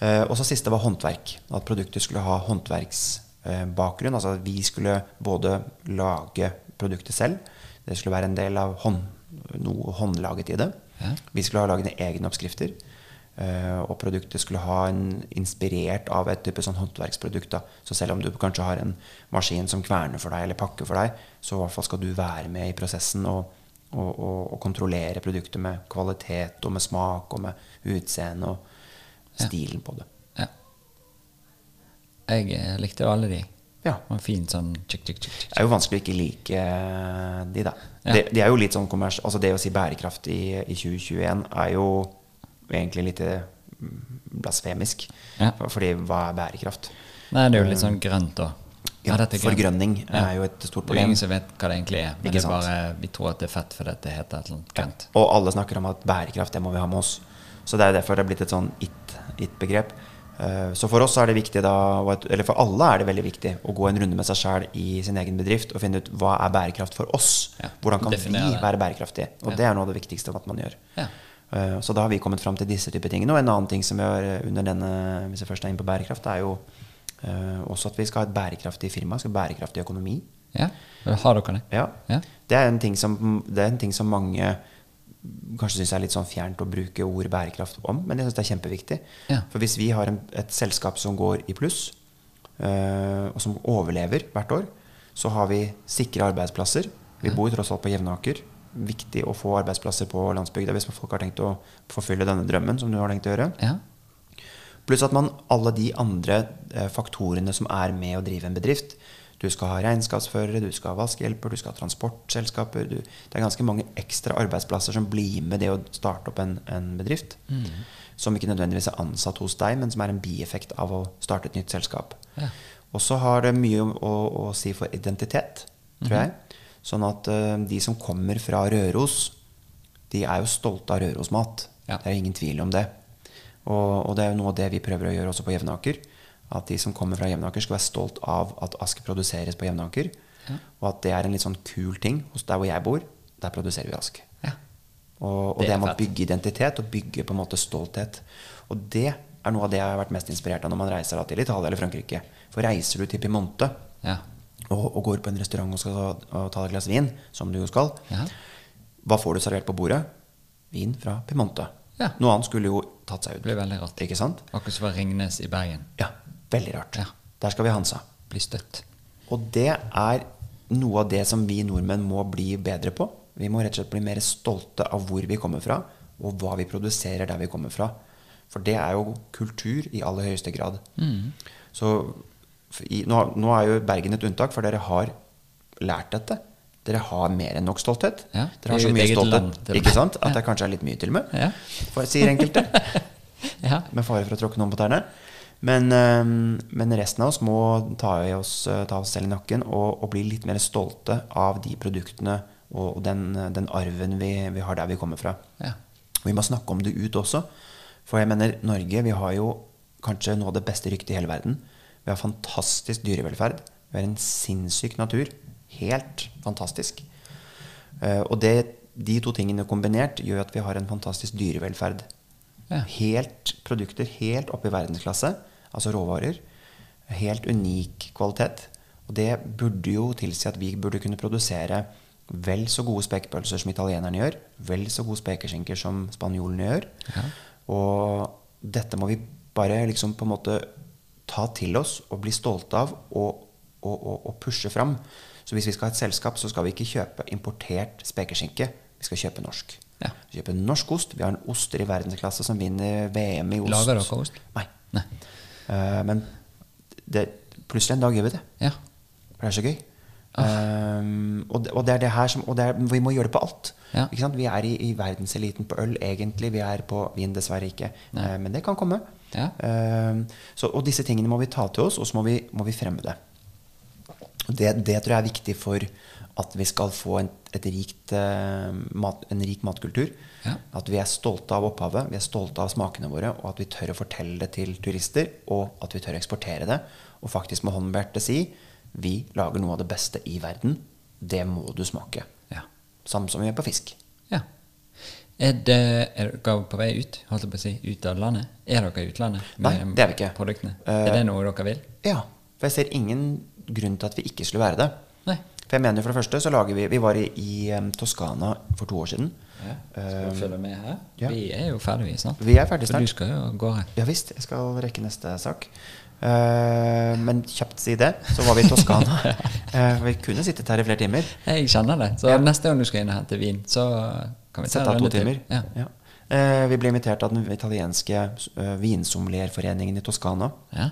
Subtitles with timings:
[0.00, 1.36] Uh, og så siste var håndverk.
[1.52, 4.16] At produktet skulle ha håndverksbakgrunn.
[4.16, 5.58] Uh, Altså at vi skulle både
[5.92, 7.52] lage produktet selv,
[7.86, 9.04] det skulle være en del av hånd,
[9.62, 10.72] noe håndlaget i det.
[10.98, 11.12] Ja.
[11.36, 12.72] Vi skulle ha lagd egne oppskrifter.
[13.42, 17.50] Eh, og produktet skulle ha en inspirert av et type sånn håndverksprodukt.
[17.52, 17.62] Da.
[17.86, 18.96] Så selv om du kanskje har en
[19.34, 22.10] maskin som kverner for deg eller pakker for deg, så i hvert fall skal du
[22.16, 23.52] være med i prosessen og,
[23.92, 28.72] og, og, og kontrollere produktet med kvalitet og med smak og med utseende og
[29.36, 30.08] stilen på det.
[30.40, 30.48] Ja.
[32.32, 33.42] Jeg eh, likte jo alle de.
[33.86, 33.94] Ja.
[34.08, 35.34] Var fint sånn tjik, tjik, tjik.
[35.46, 37.74] Det er jo vanskelig å ikke like eh, de, da.
[38.02, 38.16] Ja.
[38.16, 39.20] Det, de er jo litt sånn kommers...
[39.22, 41.86] Altså det å si bærekraft i, i 2021 er jo
[42.70, 43.40] egentlig litt eh,
[44.30, 45.08] blasfemisk.
[45.40, 45.52] Ja.
[45.58, 46.90] For- Fordi hva er bærekraft?
[47.32, 48.52] Nei, det er jo litt sånn grønt, da.
[49.06, 51.04] Ja, forgrønning er jo et stort Det er problem.
[51.04, 52.14] ingen som vet hva det egentlig er.
[52.22, 54.56] Men det er bare, vi tror at det er fett fordi det heter et eller
[54.56, 55.06] annet grønt.
[55.14, 57.20] Og alle snakker om at bærekraft, det må vi ha med oss.
[57.64, 59.92] Så det er derfor det er blitt et sånn it- it-begrep.
[59.92, 63.58] It Så for oss er det viktig da, eller for alle er det veldig viktig
[63.64, 66.34] å gå en runde med seg sjæl i sin egen bedrift og finne ut hva
[66.44, 67.54] er bærekraft for oss.
[67.62, 69.28] Ja, Hvordan kan definere vi være bærekraftige?
[69.44, 69.56] Og Ja.
[69.56, 70.74] det er noe av det viktigste at man gjør.
[70.98, 71.06] Ja.
[71.52, 73.32] Eh, Så da har vi kommet fram til disse typer tingene.
[73.32, 74.90] Og en annen ting som vi har eh, under denne,
[75.30, 76.56] hvis jeg først er inne på bærekraft, er jo
[77.22, 80.20] eh, også at vi skal ha et bærekraftig firma, skal ha bærekraftig økonomi.
[80.56, 80.70] Ja,
[81.04, 81.62] Har dere det?
[81.72, 81.86] Ja.
[82.08, 82.20] Ja.
[82.48, 84.56] Det, er en ting som, det er en ting som mange
[85.58, 88.42] kanskje syns er litt sånn fjernt å bruke ord bærekraft om, men jeg syns det
[88.44, 88.98] er kjempeviktig.
[89.28, 89.40] Ja.
[89.52, 91.90] For hvis vi har en, et selskap som går i pluss,
[92.56, 94.68] og som overlever hvert år,
[95.12, 96.88] så har vi sikre arbeidsplasser.
[97.20, 98.40] Vi bor tross alt på Jevnaker.
[98.76, 101.56] Viktig å få arbeidsplasser på landsbygda hvis folk har tenkt å
[101.92, 103.50] forfylle denne drømmen som du har tenkt å gjøre.
[103.62, 103.76] Ja.
[104.86, 108.94] Pluss at man alle de andre eh, faktorene som er med å drive en bedrift.
[109.42, 112.86] Du skal ha regnskapsførere, du skal ha vaskehjelper, du skal ha transportselskaper.
[112.88, 116.56] Du, det er ganske mange ekstra arbeidsplasser som blir med det å starte opp en,
[116.72, 117.36] en bedrift.
[118.16, 121.50] Som ikke nødvendigvis er ansatt hos deg, men som er en bieffekt av å starte
[121.50, 122.16] et nytt selskap.
[122.38, 122.48] Ja.
[122.96, 124.14] Og så har det mye å, å,
[124.46, 125.66] å si for identitet,
[126.00, 126.32] tror jeg.
[126.86, 129.32] Sånn at eh, de som kommer fra Røros,
[130.14, 131.66] de er jo stolte av Rørosmat.
[131.88, 131.98] Ja.
[131.98, 132.84] Det er ingen tvil om det.
[133.66, 135.98] Og, og det er jo noe av det vi prøver å gjøre også på Jevnaker.
[136.54, 140.12] At de som kommer fra Jevnaker, skal være stolt av at Aske produseres på Jevnaker.
[140.54, 142.20] Og at det er en litt sånn kul ting.
[142.34, 143.02] Hos der hvor jeg bor,
[143.42, 144.20] der produserer vi Ask.
[144.44, 144.54] Ja.
[145.18, 148.20] Og, og Det det, med å bygge identitet og bygge på en måte stolthet.
[148.70, 151.22] Og det er noe av det jeg har vært mest inspirert av når man reiser
[151.26, 152.22] til Italia eller Frankrike.
[152.54, 153.70] For reiser du til Piemonte
[154.06, 154.20] Ja.
[154.70, 155.96] Og, og går på en restaurant og skal
[156.26, 158.24] ta, ta et glass vin, som du jo skal, Ja.
[159.06, 160.02] hva får du servert på bordet?
[160.74, 161.68] Vin fra Piemonte.
[162.00, 162.10] Ja.
[162.20, 163.42] Noe annet skulle jo tatt seg ut.
[163.42, 164.00] Det blir veldig rart.
[164.04, 164.42] Ikke sant?
[164.52, 165.84] Akkurat som Ringnes i Bergen.
[166.00, 166.10] Ja,
[166.52, 166.98] veldig rart.
[167.00, 167.06] Ja.
[167.40, 168.00] Der skal vi Hansa.
[168.28, 168.82] Bli støtt.
[169.32, 170.24] Og det er
[170.74, 173.06] noe av det som vi nordmenn må bli bedre på.
[173.38, 175.78] Vi må rett og slett bli mer stolte av hvor vi kommer fra,
[176.20, 177.88] og hva vi produserer der vi kommer fra.
[178.50, 180.78] For det er jo kultur i aller høyeste grad.
[181.76, 182.14] Så f-
[182.84, 185.12] i, nå, nå er jo Bergen et unntak, for dere har
[185.84, 186.38] lært dette.
[186.86, 188.26] Dere har mer enn nok stolthet.
[188.34, 190.18] Ja, dere har så mye stolthet, ikke sant?
[190.22, 191.32] At det kanskje er litt mye, til og med.
[191.34, 191.50] Ja.
[191.94, 192.66] For, sier enkelte.
[193.62, 193.82] Ja.
[193.94, 195.02] med fare for å tråkke noen på tærne.
[195.66, 197.56] Men, øhm, men resten av oss må
[198.00, 201.60] ta, oss, øh, ta oss selv i nakken og, og bli litt mer stolte av
[201.64, 202.38] de produktene
[202.72, 205.36] og, og den, den arven vi, vi har der vi kommer fra.
[205.62, 205.74] Ja.
[206.22, 207.44] Og vi må snakke om det ut også.
[208.06, 209.50] For jeg mener, Norge vi har jo
[210.04, 211.60] kanskje noe av det beste ryktet i hele verden.
[212.06, 213.58] Vi har fantastisk dyrevelferd.
[213.90, 215.26] Vi har en sinnssyk natur.
[215.80, 217.02] Helt fantastisk.
[217.98, 222.04] Eh, og det, de to tingene kombinert gjør at vi har en fantastisk dyrevelferd.
[222.70, 222.84] Ja.
[222.94, 225.32] Helt produkter helt oppe i verdensklasse,
[225.74, 226.38] altså råvarer.
[227.18, 228.68] Helt unik kvalitet.
[229.06, 231.84] Og det burde jo tilsi at vi burde kunne produsere
[232.26, 234.38] vel så gode spekepølser som italienerne gjør.
[234.70, 236.88] Vel så gode spekeskinker som spanjolene gjør.
[237.74, 238.30] Og
[238.62, 239.20] dette må vi
[239.56, 240.58] bare liksom på en måte
[241.26, 243.46] ta til oss og bli stolte av og,
[243.82, 244.96] og, og, og pushe fram.
[245.46, 248.70] Så hvis vi skal ha et selskap, så skal vi ikke kjøpe importert spekeskinke.
[248.98, 249.76] Vi skal kjøpe norsk.
[250.02, 250.12] Ja.
[250.30, 251.16] Vi kjøper norsk ost.
[251.16, 253.72] Vi har en oster i verdensklasse som vinner VM i ost.
[253.74, 254.40] Lager dere ost?
[254.56, 254.66] Nei.
[254.96, 255.04] Nei.
[255.66, 256.24] Uh, men
[257.06, 257.28] det,
[257.70, 258.42] plutselig en dag gjør vi det.
[258.66, 258.72] Ja.
[259.36, 259.76] For det er så gøy.
[260.36, 263.30] Um, og, det, og det er det her som Og det er, vi må gjøre
[263.30, 263.72] det på alt.
[263.94, 264.28] Ja.
[264.34, 266.52] Vi er i, i verdenseliten på øl, egentlig.
[266.52, 267.92] Vi er på vin, dessverre ikke.
[268.12, 269.00] Eh, men det kan komme.
[269.36, 269.50] Ja.
[269.60, 270.24] Um,
[270.56, 272.74] så, og disse tingene må vi ta til oss, og så må vi, må vi
[272.76, 273.16] fremme det.
[274.46, 275.86] Det, det tror jeg er viktig for
[276.36, 280.10] at vi skal få en, et rikt, eh, mat, en rik matkultur.
[280.44, 280.58] Ja.
[280.76, 283.68] At vi er stolte av opphavet, vi er stolte av smakene våre, og at vi
[283.72, 286.78] tør å fortelle det til turister, og at vi tør å eksportere det.
[287.24, 288.40] Og faktisk med hjertet si
[288.96, 290.76] vi lager noe av det beste i verden.
[291.18, 292.26] Det må du smake.
[292.52, 292.66] Ja.
[293.08, 293.96] Samme som vi gjør på fisk.
[294.32, 294.44] ja.
[295.38, 295.76] Er, det,
[296.16, 297.18] er dere på vei ut?
[297.28, 298.46] Holdt jeg på å si, ut av landet?
[298.64, 299.42] Er dere i utlandet?
[299.60, 300.30] Nei, det er vi ikke.
[300.38, 300.76] Produktene?
[300.88, 301.82] Eh, er det noe dere vil?
[302.08, 302.22] Ja,
[302.56, 303.26] For jeg ser ingen
[303.68, 304.86] grunn til at vi ikke skulle være det.
[305.28, 305.36] Nei.
[305.66, 308.52] For jeg mener for det første så lager vi Vi var i, i um, Toskana
[308.78, 309.28] for to år siden.
[309.66, 309.74] Ja.
[309.92, 310.96] Skal du følge med her?
[311.20, 311.28] ja.
[311.32, 312.40] Vi er jo ferdige snart.
[312.40, 313.84] Vi er ferdig For du skal jo gå her.
[313.98, 315.66] Ja visst, jeg skal rekke neste sak.
[316.16, 319.18] Uh, men kjapt si det, så var vi i Toskana.
[319.74, 321.28] uh, vi kunne sittet her i flere timer.
[321.44, 322.10] Jeg kjenner det.
[322.22, 322.38] Så Ja.
[322.40, 323.84] neste gang du skal inn og hente vin, så
[324.56, 325.42] kan vi sette av to timer.
[325.52, 325.62] Ja.
[325.76, 325.86] Ja.
[326.26, 328.22] Eh, vi ble invitert av den italienske
[328.56, 330.50] uh, vinsommelierforeningen i Toskana.
[330.74, 330.90] Ja.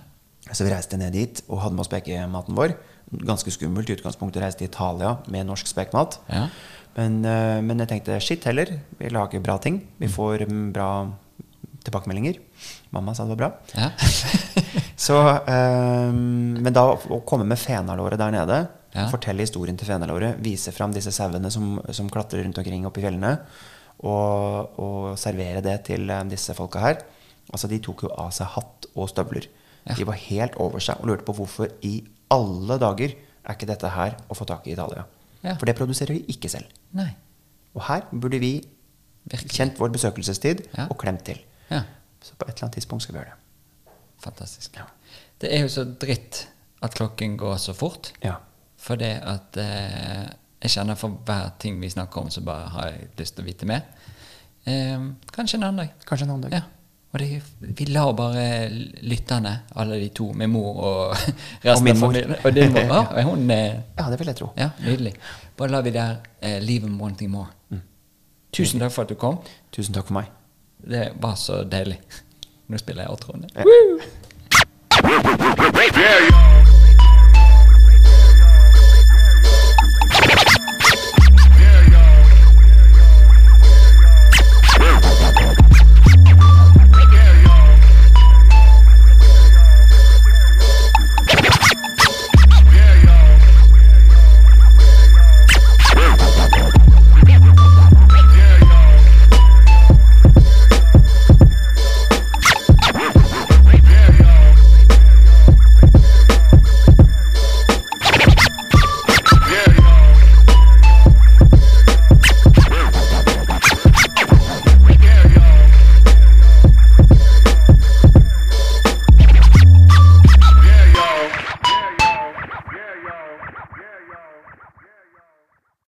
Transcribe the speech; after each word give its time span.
Så 0.53 0.67
vi 0.67 0.71
reiste 0.71 0.99
ned 1.01 1.17
dit 1.17 1.41
og 1.49 1.63
hadde 1.63 1.75
med 1.75 1.87
oss 1.87 1.91
spekematen 1.91 2.55
vår. 2.59 2.77
Ganske 3.25 3.53
skummelt 3.55 3.91
i 3.91 3.97
utgangspunktet 3.97 4.43
å 4.43 4.45
reise 4.45 4.61
til 4.61 4.69
Italia 4.69 5.17
med 5.33 5.49
norsk 5.49 5.71
spekmat. 5.71 6.21
Ja. 6.29 6.47
Men, 6.95 7.19
uh, 7.27 7.59
men 7.65 7.83
jeg 7.83 7.91
tenkte 7.91 8.21
shit 8.23 8.47
heller. 8.47 8.77
Vi 9.01 9.11
lager 9.11 9.43
bra 9.43 9.59
ting. 9.63 9.81
Vi 9.99 10.13
får 10.13 10.47
mm, 10.47 10.69
bra 10.77 10.91
tilbakemeldinger. 11.85 12.39
Mamma 12.95 13.17
sa 13.17 13.27
det 13.27 13.35
var 13.35 13.43
bra. 13.43 13.51
Ja. 13.75 13.91
Så, 15.07 15.19
um, 15.19 16.55
men 16.63 16.73
da 16.77 16.87
å 16.95 17.25
komme 17.27 17.49
med 17.49 17.59
fenalåret 17.59 18.21
der 18.21 18.37
nede, 18.37 18.61
Ja. 18.95 19.09
fortelle 19.11 19.43
historien 19.43 19.77
til 19.77 19.87
fenalåret, 19.89 20.37
vise 20.45 20.71
fram 20.73 20.93
disse 20.95 21.11
sauene 21.13 21.51
som, 21.51 21.81
som 21.91 22.09
klatrer 22.11 22.45
rundt 22.45 22.59
omkring 22.59 22.87
oppe 22.87 23.01
i 23.01 23.05
fjellene, 23.05 23.33
og, 24.05 24.79
og 24.79 25.19
servere 25.19 25.63
det 25.65 25.81
til 25.89 26.09
eh, 26.11 26.25
disse 26.31 26.55
folka 26.55 26.79
her 26.83 27.03
Altså, 27.53 27.69
de 27.69 27.77
tok 27.85 28.07
jo 28.07 28.09
av 28.17 28.31
seg 28.33 28.47
hatt 28.55 28.87
og 28.97 29.09
støvler. 29.11 29.45
Ja. 29.85 29.93
De 29.99 30.07
var 30.09 30.17
helt 30.17 30.55
over 30.57 30.81
seg 30.81 30.97
og 31.03 31.11
lurte 31.11 31.27
på 31.29 31.35
hvorfor 31.37 31.69
i 31.85 31.99
alle 32.33 32.79
dager 32.81 33.13
er 33.13 33.53
ikke 33.53 33.69
dette 33.69 33.91
her 33.93 34.15
å 34.33 34.37
få 34.39 34.47
tak 34.49 34.65
i 34.65 34.71
i 34.71 34.73
Italia. 34.73 35.03
Ja. 35.45 35.53
For 35.61 35.69
det 35.69 35.75
produserer 35.77 36.15
de 36.17 36.23
ikke 36.33 36.49
selv. 36.49 36.71
Nei. 36.97 37.11
Og 37.77 37.85
her 37.91 38.07
burde 38.11 38.41
vi 38.41 38.55
Virkelig. 39.29 39.53
kjent 39.59 39.77
vår 39.79 39.93
besøkelsestid 39.93 40.65
Ja. 40.73 40.87
og 40.89 40.97
klemt 41.05 41.27
til. 41.29 41.43
Ja. 41.69 41.83
Så 42.25 42.33
på 42.41 42.49
et 42.49 42.55
eller 42.57 42.65
annet 42.71 42.79
tidspunkt 42.81 43.05
skal 43.05 43.19
vi 43.19 43.21
gjøre 43.21 43.35
det. 43.35 43.93
Fantastisk. 44.25 44.81
Det 45.45 45.53
er 45.53 45.67
jo 45.67 45.69
så 45.69 45.85
dritt 45.85 46.47
at 46.81 46.97
klokken 46.97 47.37
går 47.37 47.61
så 47.61 47.77
fort. 47.77 48.15
Ja. 48.25 48.39
For 48.85 49.01
det 49.01 49.15
at 49.25 49.57
eh, 49.63 50.25
jeg 50.65 50.71
kjenner 50.77 50.97
for 51.01 51.09
hver 51.25 51.55
ting 51.61 51.81
vi 51.81 51.89
snakker 51.93 52.25
om, 52.25 52.31
så 52.33 52.41
bare 52.45 52.69
har 52.75 52.93
jeg 52.93 53.09
lyst 53.19 53.37
til 53.37 53.45
å 53.45 53.49
vite 53.49 53.69
mer. 53.69 53.83
Eh, 54.69 55.01
kanskje 55.33 55.57
en 55.61 55.69
annen 55.71 55.85
dag. 55.85 55.91
Kanskje 56.09 56.27
en 56.29 56.35
annen 56.35 56.49
dag. 56.49 56.53
Ja. 56.61 56.65
Og 57.15 57.21
det, 57.23 57.43
vi 57.79 57.85
lar 57.95 58.11
bare 58.19 58.69
lytterne, 59.07 59.53
alle 59.79 60.01
de 60.03 60.09
to, 60.11 60.33
med 60.35 60.51
mor 60.51 60.81
og 60.83 61.13
resten 61.65 61.89
av 61.93 62.01
familien 62.01 62.35
Og 62.41 62.55
din 62.57 62.73
mor. 62.75 62.81
Ja, 62.91 63.03
og 63.07 63.23
hun 63.31 63.51
eh, 63.55 63.75
Ja, 63.99 64.09
det 64.11 64.19
vil 64.19 64.33
jeg 64.33 64.37
tro. 64.41 64.49
Ja, 64.59 64.69
nydelig. 64.83 65.15
Bare 65.57 65.71
lar 65.71 65.83
vi 65.87 65.91
der 65.95 66.17
eh, 66.41 66.59
leave 66.63 66.81
them 66.89 66.99
wanting 67.01 67.31
more. 67.31 67.47
Mm. 67.71 67.81
Tusen 68.53 68.83
takk 68.83 68.93
for 68.97 69.03
at 69.07 69.15
du 69.15 69.15
kom. 69.15 69.39
Tusen 69.73 69.95
takk 69.95 70.07
for 70.11 70.15
meg. 70.19 70.33
Det 70.85 71.13
var 71.23 71.35
så 71.41 71.63
deilig. 71.65 72.01
Nå 72.69 72.79
spiller 72.83 73.03
jeg 73.07 73.11
outroen. 73.15 73.47
Ja. 73.55 73.63